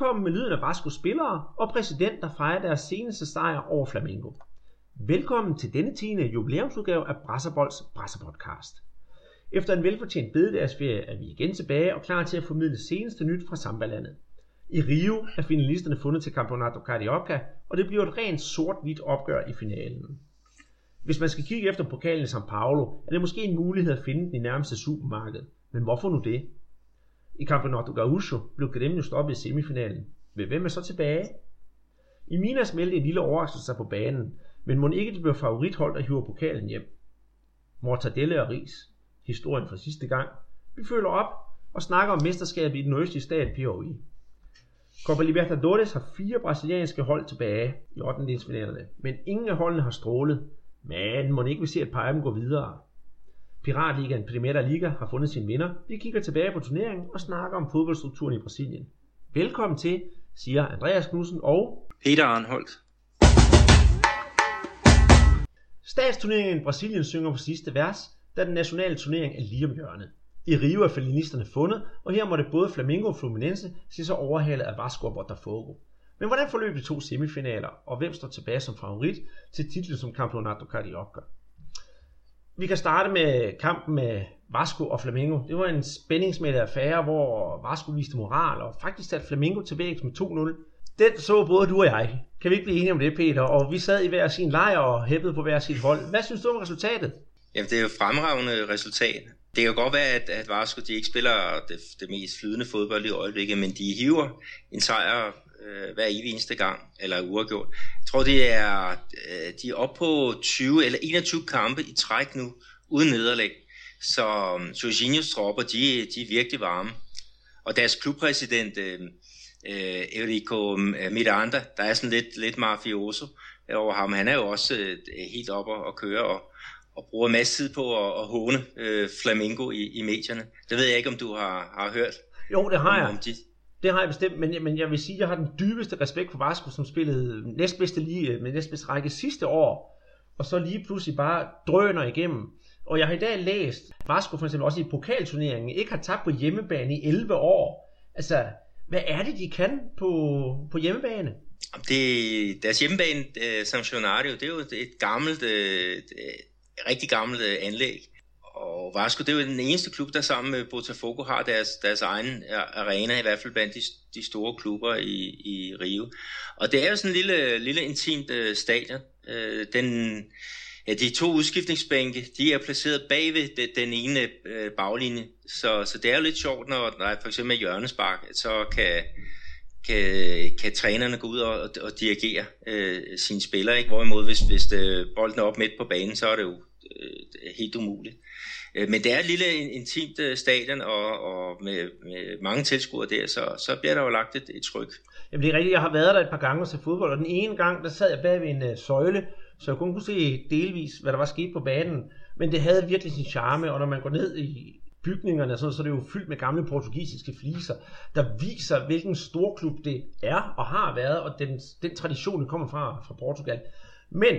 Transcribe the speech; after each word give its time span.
Velkommen 0.00 0.24
med 0.24 0.32
lyden 0.32 0.52
af 0.52 0.62
Vasco 0.62 0.90
spillere 0.90 1.44
og 1.56 1.70
præsident, 1.72 2.20
der 2.20 2.28
fejrer 2.36 2.62
deres 2.62 2.80
seneste 2.80 3.26
sejr 3.26 3.58
over 3.58 3.86
Flamengo. 3.86 4.30
Velkommen 4.94 5.56
til 5.56 5.72
denne 5.72 5.94
10. 5.94 6.22
jubilæumsudgave 6.22 7.08
af 7.08 7.16
Brasserbolds 7.26 7.82
Brasserpodcast. 7.94 8.76
Efter 9.52 9.76
en 9.76 9.82
velfortjent 9.82 10.32
bededagsferie 10.32 11.00
er 11.00 11.18
vi 11.18 11.24
igen 11.24 11.54
tilbage 11.54 11.94
og 11.94 12.02
klar 12.02 12.24
til 12.24 12.36
at 12.36 12.44
formidle 12.44 12.78
seneste 12.78 13.24
nyt 13.24 13.48
fra 13.48 13.56
Sambalandet. 13.56 14.16
I 14.68 14.80
Rio 14.80 15.26
er 15.36 15.42
finalisterne 15.42 15.96
fundet 15.96 16.22
til 16.22 16.32
Campeonato 16.32 16.80
Carioca, 16.86 17.40
og 17.68 17.76
det 17.76 17.86
bliver 17.86 18.06
et 18.06 18.16
rent 18.18 18.40
sort-hvidt 18.40 19.00
opgør 19.00 19.44
i 19.48 19.52
finalen. 19.52 20.20
Hvis 21.04 21.20
man 21.20 21.28
skal 21.28 21.44
kigge 21.44 21.68
efter 21.68 21.84
pokalen 21.84 22.22
i 22.22 22.26
São 22.26 22.46
Paulo, 22.46 22.82
er 22.84 23.10
det 23.10 23.20
måske 23.20 23.44
en 23.44 23.56
mulighed 23.56 23.92
at 23.92 24.04
finde 24.04 24.26
den 24.26 24.34
i 24.34 24.38
nærmeste 24.38 24.76
supermarked. 24.76 25.42
Men 25.72 25.82
hvorfor 25.82 26.08
nu 26.08 26.20
det? 26.24 26.42
I 27.34 27.44
Campeonato 27.44 27.92
Gaúcho 27.92 28.38
blev 28.56 28.70
Grêmio 28.76 29.02
stoppet 29.02 29.36
i 29.36 29.40
semifinalen. 29.40 30.06
Men 30.34 30.48
hvem 30.48 30.64
er 30.64 30.68
så 30.68 30.82
tilbage? 30.82 31.28
I 32.26 32.36
Minas 32.36 32.74
meldte 32.74 32.96
en 32.96 33.02
lille 33.02 33.20
overraskelse 33.20 33.64
sig 33.66 33.76
på 33.76 33.84
banen, 33.84 34.34
men 34.64 34.78
må 34.78 34.90
ikke 34.90 35.12
det 35.12 35.22
blev 35.22 35.34
favorithold, 35.34 35.94
der 35.94 36.00
hiver 36.00 36.26
pokalen 36.26 36.68
hjem. 36.68 36.98
Mortadelle 37.80 38.42
og 38.42 38.48
ris. 38.48 38.72
Historien 39.26 39.68
fra 39.68 39.76
sidste 39.76 40.06
gang. 40.06 40.28
Vi 40.76 40.84
følger 40.84 41.08
op 41.08 41.32
og 41.74 41.82
snakker 41.82 42.14
om 42.14 42.20
mesterskabet 42.24 42.78
i 42.78 42.82
den 42.82 42.94
østlige 42.94 43.22
stat 43.22 43.48
Piauí. 43.48 43.94
Copa 45.06 45.22
Libertadores 45.22 45.92
har 45.92 46.02
fire 46.16 46.40
brasilianske 46.40 47.02
hold 47.02 47.26
tilbage 47.26 47.74
i 47.96 48.00
8. 48.00 48.88
men 48.98 49.14
ingen 49.26 49.48
af 49.48 49.56
holdene 49.56 49.82
har 49.82 49.90
strålet. 49.90 50.50
Men 50.82 51.32
må 51.32 51.44
ikke 51.44 51.60
vi 51.60 51.66
se, 51.66 51.82
at 51.82 51.90
par 51.90 52.02
af 52.02 52.12
dem 52.12 52.22
går 52.22 52.30
videre. 52.30 52.78
Piratligaen 53.62 54.26
Primera 54.26 54.60
Liga 54.60 54.88
har 54.88 55.08
fundet 55.10 55.30
sin 55.30 55.48
vinder. 55.48 55.74
Vi 55.88 55.96
kigger 55.96 56.20
tilbage 56.20 56.52
på 56.52 56.60
turneringen 56.60 57.06
og 57.14 57.20
snakker 57.20 57.56
om 57.56 57.70
fodboldstrukturen 57.72 58.34
i 58.34 58.38
Brasilien. 58.38 58.86
Velkommen 59.34 59.78
til, 59.78 60.02
siger 60.34 60.66
Andreas 60.66 61.06
Knudsen 61.06 61.40
og 61.42 61.90
Peter 62.04 62.24
Arnholdt. 62.24 62.70
Statsturneringen 65.82 66.60
i 66.60 66.64
Brasilien 66.64 67.04
synger 67.04 67.30
på 67.30 67.36
sidste 67.36 67.74
vers, 67.74 67.98
da 68.36 68.44
den 68.44 68.54
nationale 68.54 68.96
turnering 68.96 69.34
er 69.34 69.40
lige 69.40 69.64
om 69.64 69.74
hjørnet. 69.74 70.10
I 70.46 70.56
Rio 70.56 70.82
er 70.82 70.88
felinisterne 70.88 71.46
fundet, 71.54 71.82
og 72.04 72.12
her 72.12 72.24
måtte 72.24 72.44
både 72.50 72.70
Flamengo 72.70 73.08
og 73.08 73.16
Fluminense 73.16 73.74
se 73.90 74.04
sig 74.04 74.16
overhalet 74.16 74.64
af 74.64 74.78
Vasco 74.78 75.06
og 75.06 75.14
Botafogo. 75.14 75.74
Men 76.18 76.28
hvordan 76.28 76.50
forløb 76.50 76.74
de 76.74 76.82
to 76.82 77.00
semifinaler, 77.00 77.68
og 77.86 77.98
hvem 77.98 78.12
står 78.12 78.28
tilbage 78.28 78.60
som 78.60 78.76
favorit 78.76 79.16
til 79.52 79.70
titlen 79.72 79.98
som 79.98 80.14
Campeonato 80.14 80.64
Carioca? 80.64 81.20
Vi 82.60 82.66
kan 82.66 82.76
starte 82.76 83.12
med 83.12 83.58
kampen 83.60 83.94
med 83.94 84.20
Vasco 84.52 84.88
og 84.88 85.00
Flamengo. 85.00 85.38
Det 85.48 85.56
var 85.56 85.66
en 85.66 85.84
spændingsmættet 85.84 86.60
affære, 86.60 87.02
hvor 87.02 87.60
Vasco 87.70 87.90
viste 87.92 88.16
moral 88.16 88.60
og 88.62 88.74
faktisk 88.82 89.08
satte 89.08 89.26
Flamengo 89.26 89.62
til 89.62 89.78
vægs 89.78 90.02
med 90.02 90.12
2-0. 90.20 90.98
Den 90.98 91.20
så 91.20 91.46
både 91.46 91.68
du 91.68 91.78
og 91.78 91.86
jeg. 91.86 92.18
Kan 92.42 92.50
vi 92.50 92.54
ikke 92.54 92.64
blive 92.64 92.78
enige 92.78 92.92
om 92.92 92.98
det, 92.98 93.16
Peter? 93.16 93.42
Og 93.42 93.72
vi 93.72 93.78
sad 93.78 94.04
i 94.04 94.08
hver 94.08 94.28
sin 94.28 94.50
lejr 94.50 94.78
og 94.78 95.06
hæppede 95.06 95.34
på 95.34 95.42
hver 95.42 95.58
sit 95.58 95.78
hold. 95.78 96.10
Hvad 96.10 96.22
synes 96.22 96.42
du 96.42 96.48
om 96.48 96.56
resultatet? 96.56 97.12
Jamen, 97.54 97.70
det 97.70 97.78
er 97.78 97.82
jo 97.82 97.88
fremragende 97.98 98.68
resultat. 98.68 99.22
Det 99.56 99.64
kan 99.64 99.74
godt 99.74 99.92
være, 99.92 100.08
at, 100.08 100.28
at 100.28 100.48
Vasco 100.48 100.80
de 100.86 100.94
ikke 100.94 101.06
spiller 101.06 101.32
det, 101.68 101.78
det 102.00 102.10
mest 102.10 102.40
flydende 102.40 102.66
fodbold 102.66 103.04
i 103.04 103.10
øjeblikket, 103.10 103.58
men 103.58 103.70
de 103.70 103.94
hiver 103.98 104.28
en 104.72 104.80
sejr 104.80 105.32
øh, 105.66 105.94
hver 105.94 106.06
evig 106.06 106.30
eneste 106.30 106.54
gang, 106.54 106.80
eller 107.00 107.20
uafgjort. 107.20 107.68
Jeg 107.70 108.06
tror, 108.10 108.22
det 108.22 108.52
er, 108.52 108.90
øh, 109.28 109.52
de 109.62 109.68
er 109.68 109.74
oppe 109.74 109.98
på 109.98 110.34
20 110.42 110.86
eller 110.86 110.98
21 111.02 111.46
kampe 111.46 111.82
i 111.82 111.94
træk 111.98 112.34
nu, 112.34 112.54
uden 112.88 113.10
nederlag. 113.10 113.50
Så 114.02 114.54
um, 114.54 114.70
Jorginhos 114.70 115.30
tropper, 115.30 115.62
de, 115.62 116.08
de 116.14 116.22
er 116.22 116.28
virkelig 116.28 116.60
varme. 116.60 116.90
Og 117.64 117.76
deres 117.76 117.94
klubpræsident, 117.94 118.78
øh, 118.78 119.00
øh, 119.68 120.04
Eurico 120.12 120.76
Miranda, 121.10 121.64
der 121.76 121.82
er 121.82 121.94
sådan 121.94 122.10
lidt, 122.10 122.36
lidt 122.36 122.58
mafioso 122.58 123.26
over 123.74 123.94
ham. 123.94 124.12
Han 124.12 124.28
er 124.28 124.34
jo 124.34 124.46
også 124.48 124.76
øh, 124.76 124.98
helt 125.32 125.50
oppe 125.50 125.72
og 125.72 125.96
køre 125.96 126.24
og, 126.24 126.42
og 126.96 127.06
bruger 127.10 127.28
masser 127.28 127.56
tid 127.56 127.74
på 127.74 128.06
at, 128.06 128.20
at 128.20 128.26
håne 128.26 128.64
øh, 128.76 129.08
Flamingo 129.22 129.70
i, 129.70 129.82
i 129.88 130.02
medierne. 130.02 130.46
Det 130.68 130.78
ved 130.78 130.84
jeg 130.84 130.96
ikke, 130.96 131.08
om 131.08 131.16
du 131.16 131.34
har, 131.34 131.72
har 131.78 131.92
hørt. 131.92 132.14
Jo, 132.52 132.68
det 132.68 132.80
har 132.80 132.98
jeg. 132.98 133.08
Om 133.08 133.18
de, 133.18 133.36
det 133.82 133.92
har 133.92 134.00
jeg 134.00 134.08
bestemt, 134.08 134.38
men, 134.38 134.64
men 134.64 134.78
jeg 134.78 134.90
vil 134.90 134.98
sige, 134.98 135.14
at 135.16 135.20
jeg 135.20 135.28
har 135.28 135.34
den 135.34 135.48
dybeste 135.58 136.00
respekt 136.00 136.30
for 136.30 136.38
Vasco, 136.38 136.70
som 136.70 136.84
spillede 136.86 137.52
næstbedste 137.56 138.00
lige 138.00 138.28
øh, 138.28 138.42
med 138.42 138.52
næstbedste 138.52 138.88
række 138.88 139.10
sidste 139.10 139.46
år, 139.46 140.00
og 140.38 140.46
så 140.46 140.58
lige 140.58 140.84
pludselig 140.84 141.16
bare 141.16 141.48
drøner 141.66 142.04
igennem. 142.04 142.46
Og 142.86 142.98
jeg 142.98 143.06
har 143.06 143.14
i 143.14 143.18
dag 143.18 143.38
læst, 143.38 143.82
at 144.00 144.08
Vasco 144.08 144.36
for 144.36 144.46
eksempel 144.46 144.64
også 144.64 144.80
i 144.80 144.84
pokalturneringen 144.90 145.70
ikke 145.70 145.90
har 145.90 146.02
tabt 146.02 146.24
på 146.24 146.30
hjemmebane 146.30 146.94
i 146.98 147.06
11 147.06 147.34
år. 147.34 147.96
Altså, 148.14 148.46
hvad 148.88 149.02
er 149.06 149.22
det, 149.22 149.38
de 149.38 149.50
kan 149.50 149.80
på, 149.98 150.08
på 150.70 150.78
hjemmebane? 150.78 151.34
Det, 151.88 152.62
deres 152.62 152.80
hjemmebane, 152.80 153.18
øh, 153.18 153.60
uh, 153.60 153.66
Sancionario, 153.66 154.32
det 154.32 154.42
er 154.42 154.46
jo 154.46 154.58
et 154.58 154.98
gammelt, 154.98 155.42
eh, 155.42 155.96
et 155.96 156.12
rigtig 156.88 157.08
gammelt 157.08 157.42
anlæg. 157.42 158.09
Og 158.54 158.92
Vasco, 158.94 159.24
det 159.24 159.28
er 159.28 159.32
jo 159.32 159.46
den 159.46 159.60
eneste 159.60 159.90
klub, 159.90 160.12
der 160.12 160.20
sammen 160.20 160.50
med 160.50 160.64
Botafogo 160.64 161.22
har 161.22 161.42
deres, 161.42 161.68
deres 161.82 162.02
egen 162.02 162.44
arena, 162.50 163.18
i 163.18 163.22
hvert 163.22 163.38
fald 163.38 163.52
blandt 163.52 163.74
de, 163.74 163.80
de 164.14 164.26
store 164.26 164.54
klubber 164.56 164.94
i, 164.94 165.24
i 165.44 165.74
Rio. 165.80 166.10
Og 166.56 166.72
det 166.72 166.86
er 166.86 166.90
jo 166.90 166.96
sådan 166.96 167.10
en 167.10 167.16
lille, 167.16 167.58
lille 167.58 167.82
intimt 167.82 168.30
øh, 168.30 168.56
stadion. 168.56 169.00
Øh, 169.28 169.66
den, 169.72 170.16
ja, 170.86 170.94
de 170.94 171.10
to 171.10 171.32
udskiftningsbænke, 171.32 172.26
de 172.38 172.52
er 172.52 172.58
placeret 172.58 173.02
bagved 173.08 173.48
den, 173.56 173.68
den 173.76 173.92
ene 173.92 174.28
øh, 174.46 174.70
baglinje. 174.70 175.26
Så, 175.46 175.84
så 175.84 175.98
det 175.98 176.10
er 176.10 176.16
jo 176.16 176.22
lidt 176.22 176.38
sjovt, 176.38 176.68
når 176.68 176.90
der 176.90 177.16
for 177.20 177.28
eksempel 177.28 177.54
er 177.56 177.58
hjørnespark, 177.58 178.26
så 178.32 178.64
kan, 178.72 179.02
kan, 179.86 180.56
kan 180.62 180.74
trænerne 180.74 181.16
gå 181.16 181.26
ud 181.26 181.38
og, 181.38 181.60
og, 181.60 181.70
og 181.80 182.00
dirigere 182.00 182.44
øh, 182.66 183.18
sine 183.18 183.40
spillere. 183.40 183.78
Ikke? 183.78 183.88
Hvorimod, 183.88 184.24
hvis, 184.24 184.40
hvis 184.40 184.62
det, 184.62 185.08
bolden 185.16 185.38
er 185.38 185.42
op 185.42 185.58
midt 185.58 185.72
på 185.78 185.84
banen, 185.84 186.16
så 186.16 186.28
er 186.28 186.36
det 186.36 186.42
jo 186.42 186.62
øh, 187.00 187.50
helt 187.58 187.76
umuligt. 187.76 188.16
Øh, 188.74 188.88
men 188.88 189.02
det 189.02 189.12
er 189.12 189.18
et 189.18 189.26
lille 189.26 189.44
intimt 189.78 190.18
øh, 190.20 190.36
stadion, 190.36 190.80
og, 190.80 191.20
og 191.20 191.56
med, 191.62 191.90
med 192.04 192.42
mange 192.42 192.62
tilskuere 192.62 193.08
der, 193.08 193.26
så, 193.26 193.40
så 193.66 193.76
bliver 193.80 193.94
der 193.94 194.02
jo 194.02 194.08
lagt 194.08 194.36
et, 194.36 194.50
et 194.54 194.62
tryk. 194.62 194.92
Jamen 195.32 195.42
det 195.42 195.54
er 195.54 195.58
rigtigt, 195.58 195.72
jeg 195.72 195.80
har 195.80 195.92
været 195.92 196.14
der 196.14 196.20
et 196.20 196.30
par 196.30 196.40
gange 196.46 196.62
og 196.62 196.66
set 196.66 196.80
fodbold, 196.80 197.12
og 197.12 197.18
den 197.18 197.26
ene 197.26 197.56
gang, 197.56 197.84
der 197.84 197.90
sad 197.90 198.10
jeg 198.10 198.22
bag 198.22 198.40
ved 198.40 198.48
en 198.48 198.62
øh, 198.62 198.78
søjle, 198.78 199.26
så 199.58 199.70
jeg 199.70 199.78
kun 199.78 199.92
kunne 199.92 200.04
se 200.04 200.46
delvis, 200.50 200.92
hvad 201.02 201.12
der 201.12 201.18
var 201.18 201.24
sket 201.24 201.52
på 201.52 201.60
banen. 201.60 202.02
Men 202.36 202.52
det 202.52 202.60
havde 202.60 202.88
virkelig 202.88 203.12
sin 203.12 203.24
charme, 203.24 203.72
og 203.72 203.78
når 203.78 203.86
man 203.86 204.00
går 204.00 204.10
ned 204.10 204.36
i 204.36 204.80
bygningerne, 205.04 205.58
så, 205.58 205.70
så 205.70 205.82
er 205.82 205.84
det 205.84 205.90
jo 205.90 206.04
fyldt 206.12 206.28
med 206.28 206.36
gamle 206.36 206.66
portugisiske 206.66 207.32
fliser, 207.40 207.74
der 208.14 208.24
viser, 208.40 208.86
hvilken 208.86 209.16
stor 209.16 209.56
klub 209.56 209.78
det 209.84 210.04
er 210.22 210.54
og 210.56 210.66
har 210.66 210.94
været, 210.94 211.20
og 211.20 211.38
den, 211.38 211.60
den 211.82 211.96
tradition, 211.96 212.40
der 212.40 212.46
kommer 212.46 212.68
fra, 212.68 213.04
fra 213.06 213.14
Portugal. 213.14 213.60
Men 214.10 214.36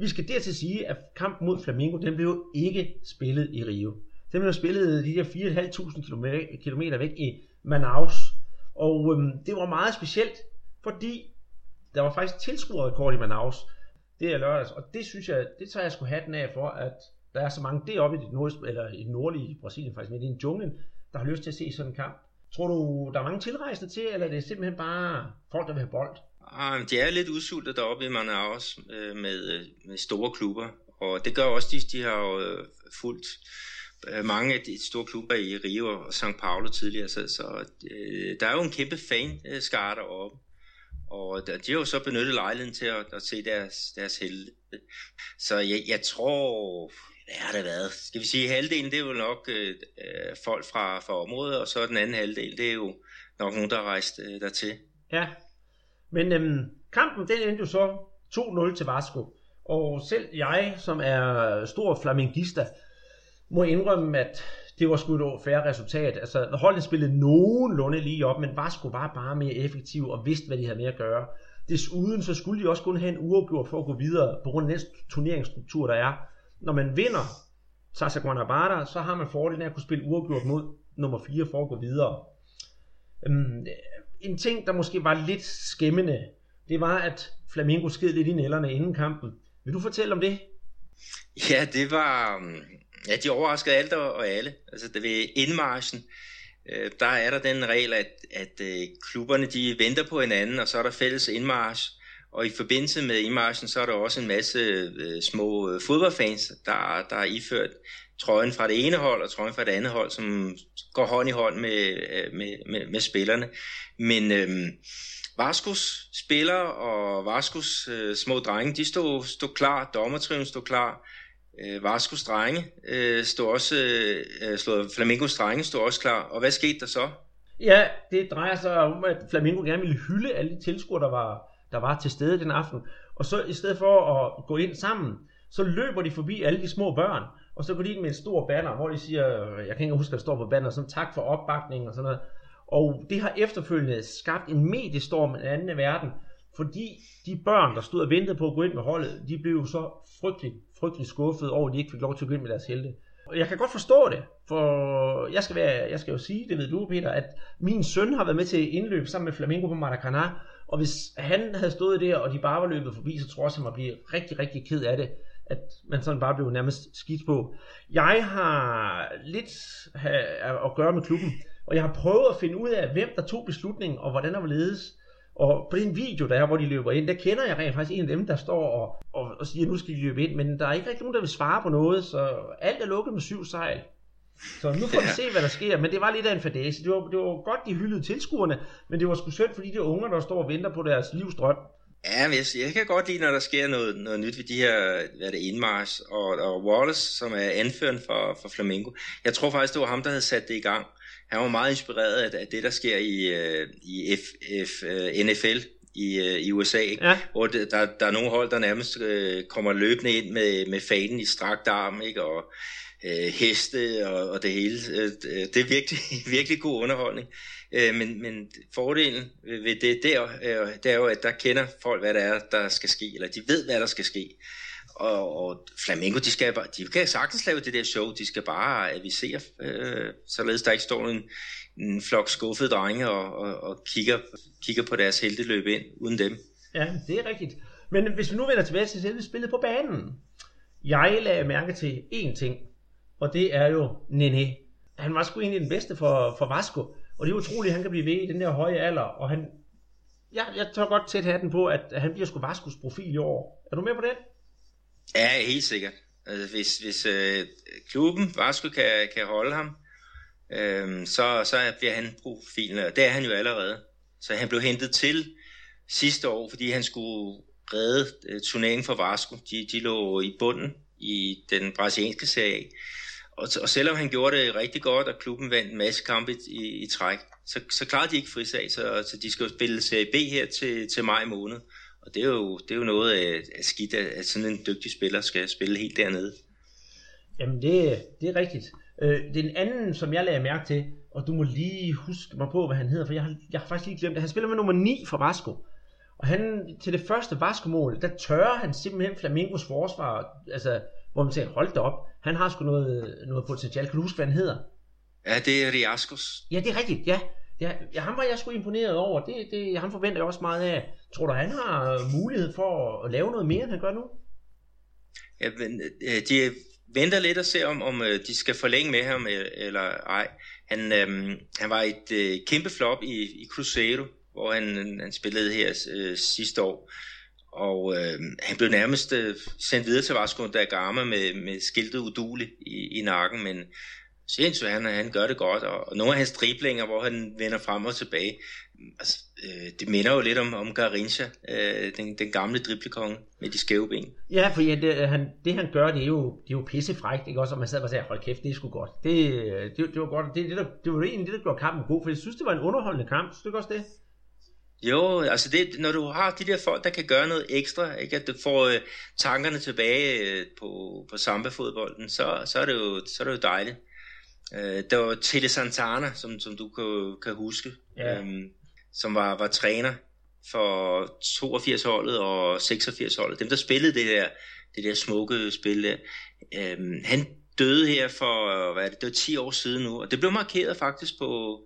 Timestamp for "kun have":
72.82-73.12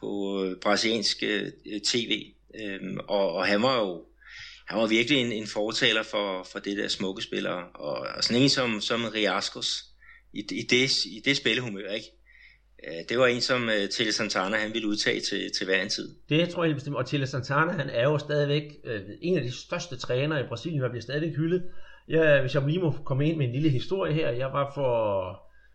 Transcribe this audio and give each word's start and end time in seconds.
på 0.00 0.44
øh, 0.44 0.56
brasiliansk 0.60 1.22
øh, 1.22 1.52
tv. 1.84 2.32
Øhm, 2.62 2.98
og, 3.08 3.32
og 3.32 3.46
han 3.46 3.62
var 3.62 3.80
jo 3.80 4.04
han 4.66 4.78
var 4.78 4.86
virkelig 4.86 5.18
en, 5.20 5.32
en 5.32 5.46
fortaler 5.46 6.02
for, 6.02 6.46
for 6.52 6.58
det 6.58 6.76
der 6.76 6.88
smukke 6.88 7.22
spillere. 7.22 7.62
Og, 7.74 7.98
og 8.16 8.24
sådan 8.24 8.42
en 8.42 8.48
som, 8.48 8.80
som 8.80 9.04
Riascos 9.14 9.84
i, 10.32 10.38
i, 10.38 10.66
det, 10.70 11.04
i 11.06 11.22
det 11.24 11.36
spillehumør, 11.36 11.90
ikke? 11.90 12.06
Øh, 12.86 13.08
det 13.08 13.18
var 13.18 13.26
en, 13.26 13.40
som 13.40 13.62
uh, 13.62 13.88
Tele 13.90 14.12
Santana 14.12 14.56
han 14.56 14.72
ville 14.74 14.88
udtage 14.88 15.20
til, 15.20 15.50
til 15.56 15.66
hver 15.66 15.82
en 15.82 15.88
tid. 15.88 16.14
Det 16.28 16.48
tror 16.48 16.64
jeg 16.64 16.68
helt 16.68 16.76
bestemt. 16.76 16.96
Og 16.96 17.06
Tele 17.06 17.26
Santana 17.26 17.72
han 17.72 17.90
er 17.90 18.02
jo 18.02 18.18
stadigvæk 18.18 18.62
uh, 18.84 18.90
en 19.22 19.36
af 19.36 19.42
de 19.42 19.52
største 19.52 19.96
trænere 19.96 20.40
i 20.40 20.46
Brasilien, 20.48 20.82
og 20.82 20.90
bliver 20.90 21.02
stadigvæk 21.02 21.36
hyldet. 21.36 21.62
Ja, 22.08 22.40
hvis 22.40 22.54
jeg 22.54 22.62
lige 22.66 22.78
må 22.78 22.90
komme 23.04 23.28
ind 23.28 23.36
med 23.36 23.46
en 23.46 23.52
lille 23.52 23.68
historie 23.68 24.14
her. 24.14 24.30
Jeg 24.30 24.52
var 24.52 24.72
for 24.74 24.90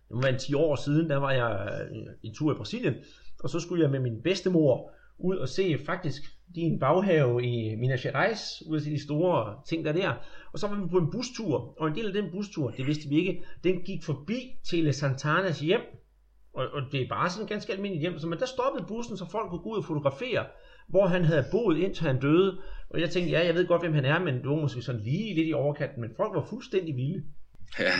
det 0.09 0.33
var 0.33 0.37
10 0.37 0.53
år 0.53 0.75
siden, 0.75 1.09
der 1.09 1.17
var 1.17 1.31
jeg 1.31 1.81
en 2.23 2.35
tur 2.35 2.51
i 2.51 2.55
Brasilien. 2.55 2.93
Og 3.39 3.49
så 3.49 3.59
skulle 3.59 3.83
jeg 3.83 3.91
med 3.91 3.99
min 3.99 4.21
bedstemor 4.23 4.91
ud 5.17 5.37
og 5.37 5.49
se 5.49 5.79
faktisk 5.85 6.21
din 6.55 6.79
baghave 6.79 7.43
i 7.43 7.75
Minas 7.75 8.01
Gerais, 8.01 8.63
ud 8.67 8.79
se 8.79 8.89
de 8.89 9.03
store 9.03 9.55
ting 9.69 9.85
der 9.85 9.91
der. 9.91 10.13
Og 10.53 10.59
så 10.59 10.67
var 10.67 10.75
vi 10.75 10.89
på 10.91 10.97
en 10.97 11.11
bustur, 11.11 11.81
og 11.81 11.87
en 11.87 11.95
del 11.95 12.07
af 12.07 12.13
den 12.13 12.31
bustur, 12.31 12.69
det 12.69 12.87
vidste 12.87 13.09
vi 13.09 13.15
ikke, 13.15 13.43
den 13.63 13.81
gik 13.81 14.03
forbi 14.03 14.39
Tele 14.69 14.93
Santanas 14.93 15.59
hjem. 15.59 15.81
Og, 16.53 16.65
og 16.73 16.81
det 16.91 17.01
er 17.01 17.07
bare 17.09 17.29
sådan 17.29 17.43
en 17.43 17.49
ganske 17.49 17.73
almindelig 17.73 18.01
hjem. 18.01 18.19
Så, 18.19 18.27
men 18.27 18.39
der 18.39 18.45
stoppede 18.45 18.85
bussen, 18.87 19.17
så 19.17 19.25
folk 19.31 19.49
kunne 19.49 19.61
gå 19.61 19.69
ud 19.69 19.77
og 19.77 19.85
fotografere, 19.85 20.45
hvor 20.87 21.07
han 21.07 21.23
havde 21.23 21.45
boet 21.51 21.77
indtil 21.77 22.05
han 22.07 22.19
døde. 22.19 22.57
Og 22.89 23.01
jeg 23.01 23.09
tænkte, 23.09 23.31
ja, 23.31 23.45
jeg 23.45 23.55
ved 23.55 23.67
godt, 23.67 23.81
hvem 23.81 23.93
han 23.93 24.05
er, 24.05 24.19
men 24.19 24.35
det 24.35 24.49
var 24.49 24.55
måske 24.55 24.81
sådan 24.81 25.01
lige 25.01 25.35
lidt 25.35 25.47
i 25.47 25.53
overkanten. 25.53 26.01
Men 26.01 26.09
folk 26.17 26.35
var 26.35 26.45
fuldstændig 26.49 26.95
vilde. 26.95 27.23
Ja, 27.79 27.91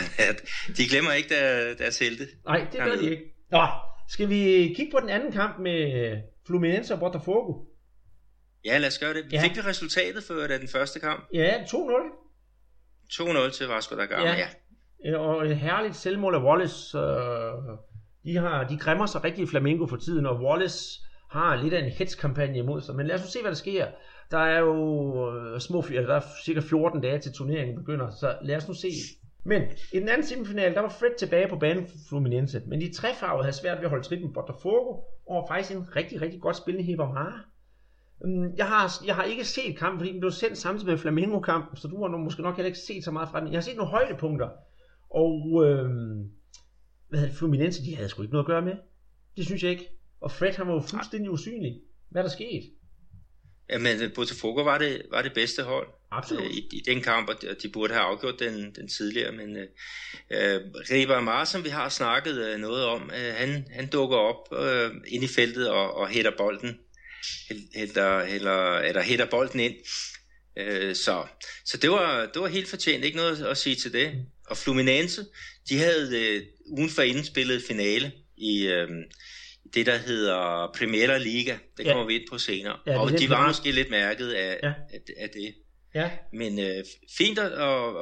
de 0.78 0.84
glemmer 0.90 1.12
ikke 1.12 1.30
der, 1.30 1.74
deres 1.78 2.00
helte. 2.00 2.24
Nej, 2.46 2.68
det 2.72 2.80
gør 2.80 2.96
de 3.02 3.10
ikke. 3.12 3.24
Nå, 3.52 3.66
skal 4.08 4.30
vi 4.30 4.74
kigge 4.76 4.92
på 4.92 5.00
den 5.02 5.10
anden 5.10 5.32
kamp 5.32 5.60
med 5.60 6.18
Fluminense 6.48 6.94
og 6.94 7.00
Botafogo? 7.00 7.69
Ja, 8.66 8.78
lad 8.78 8.88
os 8.88 9.00
gøre 9.00 9.14
det. 9.14 9.34
Ja. 9.34 9.42
Fik 9.42 9.56
vi 9.56 9.62
resultatet 9.62 10.24
før 10.24 10.48
den 10.48 10.68
første 10.68 11.00
kamp? 11.00 11.28
Ja, 11.34 11.64
2-0. 11.64 11.76
2-0 13.14 13.52
til 13.52 13.68
Vasco 13.68 13.96
da 13.96 14.06
Gama, 14.06 14.30
ja. 14.30 14.48
ja. 15.06 15.18
Og 15.18 15.46
et 15.46 15.58
herligt 15.58 15.96
selvmål 15.96 16.36
af 16.36 16.44
Wallace. 16.44 16.98
Øh, 16.98 17.04
de, 18.24 18.38
har, 18.38 18.64
de 18.64 18.78
græmmer 18.78 19.06
sig 19.06 19.24
rigtig 19.24 19.44
i 19.44 19.48
Flamengo 19.48 19.88
for 19.88 19.98
tiden, 19.98 20.26
og 20.26 20.42
Wallace 20.42 21.02
har 21.32 21.56
lidt 21.56 21.74
af 21.74 21.84
en 21.84 21.92
hetskampagne 21.92 22.58
imod 22.58 22.82
sig. 22.82 22.96
Men 22.96 23.08
lad 23.08 23.16
os 23.16 23.22
nu 23.22 23.28
se, 23.28 23.42
hvad 23.42 23.52
der 23.52 23.58
sker. 23.58 23.88
Der 24.32 24.38
er 24.38 24.60
jo 24.60 24.76
øh, 25.36 25.60
små, 25.60 25.82
der 25.90 26.16
er 26.16 26.22
cirka 26.46 26.60
14 26.60 27.02
dage 27.02 27.20
til 27.20 27.32
turneringen 27.34 27.76
begynder, 27.76 28.10
så 28.10 28.38
lad 28.42 28.56
os 28.56 28.68
nu 28.68 28.74
se. 28.74 28.90
Men 29.44 29.62
i 29.94 30.00
den 30.00 30.10
anden 30.10 30.28
semifinal, 30.28 30.74
der 30.74 30.82
var 30.82 30.90
Fred 31.00 31.18
tilbage 31.20 31.48
på 31.48 31.56
banen 31.56 31.88
for 31.88 31.96
Fluminense, 32.10 32.62
men 32.68 32.82
de 32.82 32.94
trefarvede 32.94 33.44
havde 33.44 33.56
svært 33.56 33.78
ved 33.78 33.84
at 33.84 33.90
holde 33.90 34.04
trit 34.04 34.22
med 34.22 34.34
Botafogo, 34.34 34.92
og 35.28 35.36
var 35.36 35.46
faktisk 35.48 35.76
en 35.78 35.96
rigtig, 35.96 36.22
rigtig 36.22 36.42
godt 36.42 36.58
spillende 36.58 36.86
Hibamara. 36.86 37.40
Øhm, 38.26 38.56
jeg 38.58 38.68
har, 38.68 39.02
jeg 39.06 39.16
har 39.16 39.24
ikke 39.24 39.46
set 39.46 39.78
kampen, 39.78 40.00
fordi 40.00 40.12
den 40.12 40.20
blev 40.20 40.32
sendt 40.32 40.58
samtidig 40.58 40.92
med 40.92 40.98
Flamengo-kampen, 40.98 41.78
så 41.78 41.88
du 41.88 42.02
har 42.02 42.18
måske 42.18 42.42
nok 42.42 42.56
heller 42.56 42.68
ikke 42.68 42.80
set 42.80 43.04
så 43.04 43.12
meget 43.12 43.30
fra 43.30 43.40
den. 43.40 43.48
Jeg 43.48 43.58
har 43.58 43.62
set 43.62 43.76
nogle 43.76 43.92
højdepunkter, 43.92 44.50
og 45.10 45.66
øh, 45.66 45.90
hvad 47.10 47.20
havde 47.20 47.34
Fluminense, 47.34 47.86
de 47.86 47.96
havde 47.96 48.10
sgu 48.10 48.22
ikke 48.22 48.34
noget 48.34 48.46
at 48.46 48.48
gøre 48.48 48.62
med. 48.62 48.76
Det 49.38 49.46
synes 49.46 49.64
jeg 49.64 49.72
ikke. 49.72 49.90
Og 50.22 50.32
Fred, 50.32 50.54
han 50.54 50.68
var 50.68 50.74
jo 50.74 50.80
fuldstændig 50.80 51.32
usynlig. 51.32 51.82
Hvad 52.10 52.22
er 52.22 52.26
der 52.28 52.34
sket? 52.34 52.64
Jamen, 53.70 54.02
øh, 54.04 54.14
Botafogo 54.16 54.62
var 54.62 54.78
det, 54.78 55.02
var 55.12 55.22
det 55.22 55.34
bedste 55.34 55.64
hold 55.64 55.88
Absolut. 56.12 56.44
Øh, 56.44 56.50
i, 56.50 56.70
i 56.72 56.82
den 56.86 57.02
kamp, 57.02 57.30
og 57.30 57.36
de 57.64 57.70
burde 57.70 57.94
have 57.94 58.06
afgjort 58.06 58.40
den, 58.40 58.76
den 58.76 58.88
tidligere. 58.88 59.32
Men 59.32 59.58
øh, 59.58 59.68
øh 60.32 60.62
Riva 60.92 61.14
Amar, 61.14 61.46
som 61.46 61.64
vi 61.64 61.70
har 61.70 61.90
snakket 61.90 62.38
øh, 62.48 62.60
noget 62.60 62.86
om, 62.86 63.02
øh, 63.02 63.34
han, 63.36 63.68
han 63.72 63.90
dukker 63.90 64.18
op 64.18 64.54
øh, 64.60 64.92
ind 65.08 65.24
i 65.24 65.28
feltet 65.28 65.70
og, 65.70 65.94
og 65.98 66.08
hætter 66.08 66.32
bolden. 66.38 66.80
Hætter, 67.76 68.26
hætter, 68.26 68.78
eller 68.78 69.02
hætter 69.02 69.26
bolden 69.26 69.60
ind. 69.60 69.76
Øh, 70.58 70.96
så 70.96 71.26
så 71.66 71.78
det, 71.78 71.90
var, 71.90 72.30
det 72.34 72.42
var 72.42 72.48
helt 72.48 72.68
fortjent, 72.68 73.06
ikke 73.06 73.18
noget 73.18 73.46
at 73.46 73.58
sige 73.58 73.76
til 73.76 73.94
det. 73.94 74.26
Og 74.48 74.58
Fluminense, 74.58 75.26
de 75.70 75.78
havde 75.78 76.20
øh, 76.20 76.42
ugen 76.66 76.90
for 76.90 77.02
inden 77.02 77.24
spillet 77.24 77.64
finale 77.68 78.12
i, 78.38 78.68
øh, 78.68 78.88
det, 79.74 79.86
der 79.86 79.98
hedder 79.98 80.72
Primera 80.76 81.18
Liga. 81.18 81.58
Det 81.78 81.86
kommer 81.86 82.02
ja. 82.02 82.08
vi 82.08 82.16
ind 82.16 82.30
på 82.32 82.38
senere. 82.38 82.78
Ja, 82.88 83.00
og 83.00 83.20
de 83.20 83.30
var 83.30 83.48
måske 83.48 83.72
lidt 83.72 83.90
mærket 83.90 84.32
af, 84.32 84.60
ja. 84.64 84.68
af, 84.68 85.00
af 85.18 85.30
det. 85.30 85.56
Ja. 85.96 86.10
Men 86.34 86.60
øh, 86.60 86.84
fint 87.18 87.40
at, 87.40 87.52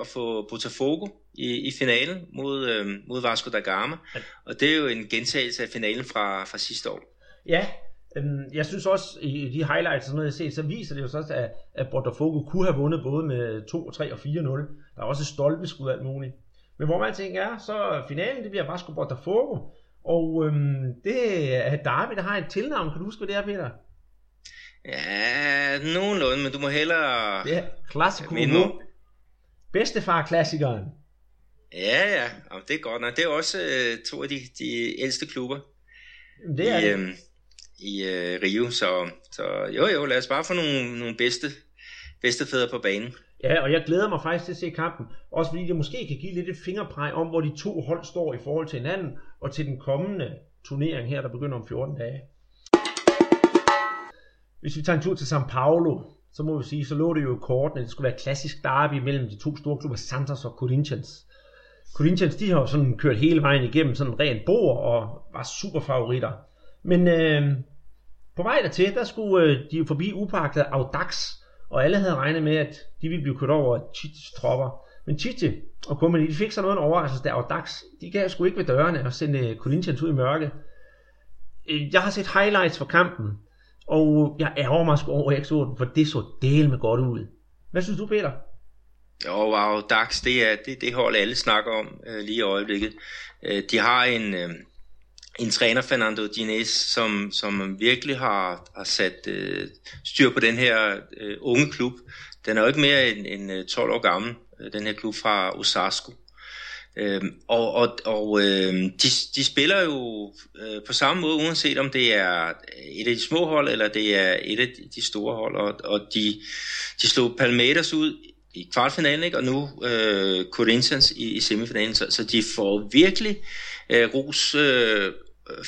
at 0.02 0.08
få 0.08 0.48
Botafogo 0.50 1.08
i, 1.34 1.68
i 1.68 1.72
finalen 1.80 2.26
mod, 2.34 2.70
øh, 2.70 2.88
mod 3.08 3.22
Vasco 3.22 3.50
da 3.50 3.60
Gama. 3.60 3.98
Ja. 4.16 4.20
Og 4.46 4.60
det 4.60 4.72
er 4.72 4.76
jo 4.76 4.88
en 4.88 5.08
gentagelse 5.08 5.64
af 5.64 5.70
finalen 5.70 6.06
fra, 6.06 6.44
fra 6.46 6.58
sidste 6.58 6.90
år. 6.90 7.02
Ja, 7.46 7.68
jeg 8.54 8.66
synes 8.66 8.86
også, 8.86 9.20
i 9.22 9.50
de 9.54 9.66
highlights, 9.66 10.06
sådan 10.06 10.16
noget, 10.16 10.26
jeg 10.26 10.34
ser, 10.34 10.62
så 10.62 10.62
viser 10.62 10.96
det 10.96 11.02
jo 11.02 11.08
så, 11.08 11.24
at, 11.30 11.52
at 11.76 11.88
Botafogo 11.92 12.44
kunne 12.50 12.66
have 12.66 12.78
vundet 12.78 13.04
både 13.04 13.28
med 13.28 13.68
2, 13.68 13.92
3 13.92 14.14
og 14.14 14.20
4-0. 14.20 14.26
Der 14.96 15.02
er 15.02 15.04
også 15.04 15.26
stolpeskud 15.26 15.92
alt 15.92 16.04
muligt. 16.04 16.34
Men 16.80 16.88
hvor 16.88 17.00
man 17.00 17.14
tænker 17.14 17.42
er, 17.42 17.58
så 17.58 18.04
finalen, 18.08 18.44
det 18.44 18.52
bliver 18.52 18.72
Vasco 18.72 18.94
Botafogo. 18.94 19.58
Og 20.06 20.46
øhm, 20.46 20.94
det 21.04 21.56
er 21.56 21.76
Darby, 21.76 22.16
der 22.16 22.22
har 22.22 22.38
et 22.38 22.46
tilnavn. 22.50 22.90
Kan 22.90 23.00
du 23.00 23.06
huske, 23.06 23.20
hvad 23.20 23.28
det 23.28 23.36
er, 23.36 23.46
Peter? 23.46 23.70
Ja, 24.86 25.78
nogenlunde, 25.94 26.44
men 26.44 26.52
du 26.52 26.60
må 26.60 26.68
hellere... 26.68 27.48
Ja, 27.48 27.64
klassiko. 27.90 28.36
Bedstefar-klassikeren. 29.74 30.86
Ja, 31.74 32.10
ja, 32.10 32.30
Jamen, 32.52 32.64
det 32.68 32.76
er 32.76 32.80
godt 32.80 33.02
nok. 33.02 33.16
Det 33.16 33.24
er 33.24 33.28
også 33.28 33.58
øh, 33.58 34.04
to 34.12 34.24
af 34.24 34.30
de, 34.30 34.40
de 34.60 35.02
ældste 35.02 35.26
klubber 35.26 35.60
det 36.58 36.70
er 36.70 36.80
i, 36.80 36.84
det. 36.84 37.00
Øh, 37.00 37.10
i 37.80 38.04
øh, 38.04 38.40
Rio, 38.44 38.70
så, 38.70 39.10
så 39.32 39.44
jo 39.76 39.88
jo, 39.88 40.06
lad 40.06 40.18
os 40.18 40.28
bare 40.28 40.44
få 40.44 40.54
nogle, 40.54 41.00
nogle 41.00 41.16
bedste, 41.18 41.48
bedste 42.22 42.46
fædre 42.46 42.70
på 42.72 42.80
banen. 42.80 43.14
Ja, 43.44 43.62
og 43.62 43.72
jeg 43.72 43.84
glæder 43.86 44.10
mig 44.10 44.20
faktisk 44.24 44.46
til 44.46 44.52
at 44.52 44.58
se 44.58 44.70
kampen, 44.70 45.06
også 45.32 45.52
fordi 45.52 45.68
det 45.68 45.76
måske 45.76 45.98
kan 46.08 46.18
give 46.18 46.34
lidt 46.34 46.50
et 46.50 46.64
fingerpræg 46.66 47.14
om, 47.14 47.28
hvor 47.28 47.42
de 47.42 47.58
to 47.58 47.82
hold 47.82 48.04
står 48.04 48.34
i 48.34 48.38
forhold 48.44 48.68
til 48.68 48.80
hinanden, 48.80 49.12
og 49.42 49.52
til 49.52 49.66
den 49.66 49.80
kommende 49.80 50.36
turnering 50.66 51.10
her, 51.10 51.22
der 51.22 51.30
begynder 51.30 51.58
om 51.58 51.68
14 51.68 51.96
dage. 51.98 52.22
Hvis 54.62 54.78
vi 54.78 54.82
tager 54.82 54.98
en 54.98 55.04
tur 55.04 55.16
til 55.16 55.26
São 55.26 55.50
Paulo, 55.50 56.02
så 56.34 56.44
må 56.44 56.58
vi 56.58 56.64
sige, 56.64 56.86
så 56.86 56.96
lå 56.96 57.14
det 57.14 57.24
jo 57.24 57.36
i 57.36 57.40
kortene, 57.42 57.82
det 57.82 57.92
skulle 57.92 58.10
være 58.10 58.20
klassisk 58.20 58.64
derby 58.64 59.00
mellem 59.04 59.30
de 59.30 59.38
to 59.38 59.58
store 59.58 59.78
klubber, 59.78 59.98
Santos 59.98 60.46
og 60.46 60.52
Corinthians. 60.52 61.28
Corinthians, 61.96 62.36
de 62.36 62.50
har 62.50 62.60
jo 62.60 62.66
sådan 62.66 62.98
kørt 62.98 63.18
hele 63.18 63.42
vejen 63.42 63.64
igennem 63.64 63.96
sådan 63.96 64.14
en 64.14 64.20
ren 64.20 64.40
bord 64.46 64.78
og 64.78 65.22
var 65.34 65.48
super 65.62 65.80
favoritter. 65.80 66.32
Men 66.84 67.08
øh, 67.08 67.58
på 68.36 68.44
vej 68.44 68.60
dertil, 68.64 68.94
der 68.94 69.04
skulle 69.04 69.46
øh, 69.46 69.72
de 69.72 69.86
forbi 69.88 70.14
upagtet 70.14 70.62
Audax, 70.62 71.32
og 71.70 71.84
alle 71.84 71.98
havde 71.98 72.16
regnet 72.16 72.44
med, 72.44 72.56
at 72.58 72.76
de 73.02 73.10
ville 73.10 73.22
blive 73.22 73.38
kørt 73.40 73.50
over 73.50 73.76
af 73.76 73.82
Chichis 73.96 74.32
tropper. 74.38 74.82
Men 75.06 75.20
Chichi 75.20 75.52
og 75.88 76.00
kompagni, 76.00 76.28
de 76.28 76.36
fik 76.36 76.52
så 76.52 76.62
noget 76.62 76.78
en 76.78 76.84
overraskelse, 76.84 77.24
der 77.24 77.34
Audax, 77.34 77.82
de 78.02 78.12
gav 78.12 78.30
sgu 78.30 78.44
ikke 78.44 78.58
ved 78.58 78.66
dørene 78.66 79.06
og 79.06 79.14
sendte 79.14 79.40
øh, 79.40 79.58
Corinthians 79.58 80.02
ud 80.02 80.10
i 80.10 80.14
mørke. 80.14 80.52
Øh, 81.70 81.94
jeg 81.94 82.02
har 82.02 82.10
set 82.10 82.28
highlights 82.34 82.78
fra 82.78 82.86
kampen, 82.86 83.40
og 83.88 84.36
jeg 84.40 84.54
ærger 84.58 84.84
mig 84.84 85.00
sgu 85.00 85.12
over, 85.12 85.32
at 85.32 85.34
jeg 85.34 85.38
ikke 85.38 85.48
så 85.48 85.66
den, 85.66 85.78
for 85.78 85.86
det 85.86 86.08
så 86.08 86.24
del 86.42 86.70
med 86.70 86.80
godt 86.80 87.00
ud. 87.00 87.28
Hvad 87.72 87.82
synes 87.82 88.00
du, 88.00 88.06
Peter? 88.06 88.32
Jo, 89.26 89.32
wow, 89.32 89.82
Dax, 89.90 90.24
det 90.24 90.52
er 90.52 90.56
det, 90.66 90.82
det 90.82 90.94
hold, 90.94 91.16
alle 91.16 91.36
snakker 91.36 91.72
om 91.72 92.02
øh, 92.08 92.20
lige 92.20 92.38
i 92.38 92.42
øjeblikket. 92.42 92.94
Øh, 93.44 93.64
de 93.72 93.78
har 93.80 94.04
en, 94.04 94.34
øh, 94.34 94.50
en 95.40 95.50
træner, 95.50 95.82
Fernando 95.82 96.28
Dines, 96.28 96.68
som, 96.68 97.32
som 97.32 97.80
virkelig 97.80 98.18
har, 98.18 98.72
har 98.78 98.84
sat 98.84 99.28
øh, 99.28 99.68
styr 100.06 100.30
på 100.30 100.40
den 100.40 100.58
her 100.58 100.98
øh, 101.18 101.38
unge 101.42 101.72
klub. 101.72 101.94
Den 102.46 102.58
er 102.58 102.62
jo 102.62 102.68
ikke 102.68 102.80
mere 102.80 103.10
end, 103.10 103.28
end 103.28 103.52
øh, 103.52 103.66
12 103.66 103.92
år 103.92 104.02
gammel, 104.02 104.36
øh, 104.62 104.74
den 104.74 104.84
her 104.84 104.94
klub 104.94 105.16
fra 105.16 105.60
Osasco. 105.60 106.14
Øhm, 107.00 107.34
og 107.48 107.74
og, 107.74 107.98
og 108.06 108.42
øh, 108.42 108.74
de, 108.74 109.10
de 109.36 109.44
spiller 109.44 109.82
jo 109.84 110.34
øh, 110.60 110.82
på 110.88 110.94
samme 110.94 111.22
måde, 111.22 111.36
uanset 111.36 111.78
om 111.78 111.90
det 111.90 112.14
er 112.14 112.54
et 112.92 113.08
af 113.08 113.16
de 113.16 113.22
små 113.22 113.46
hold, 113.46 113.70
eller 113.70 113.88
det 113.88 114.16
er 114.16 114.38
et 114.44 114.60
af 114.60 114.68
de 114.96 115.06
store 115.06 115.36
hold. 115.36 115.56
Og, 115.56 115.76
og 115.84 116.00
de, 116.14 116.42
de 117.02 117.08
slog 117.08 117.36
Palmeiras 117.38 117.94
ud 117.94 118.18
i 118.54 118.70
kvartfinalen, 118.74 119.24
ikke? 119.24 119.38
og 119.38 119.44
nu 119.44 119.70
øh, 119.84 120.46
Corinthians 120.52 121.12
i, 121.12 121.32
i 121.32 121.40
semifinalen. 121.40 121.96
Så, 121.96 122.06
så 122.10 122.24
de 122.24 122.44
får 122.56 122.90
virkelig 122.92 123.38
øh, 123.90 124.14
ros 124.14 124.56
øh, 124.56 125.14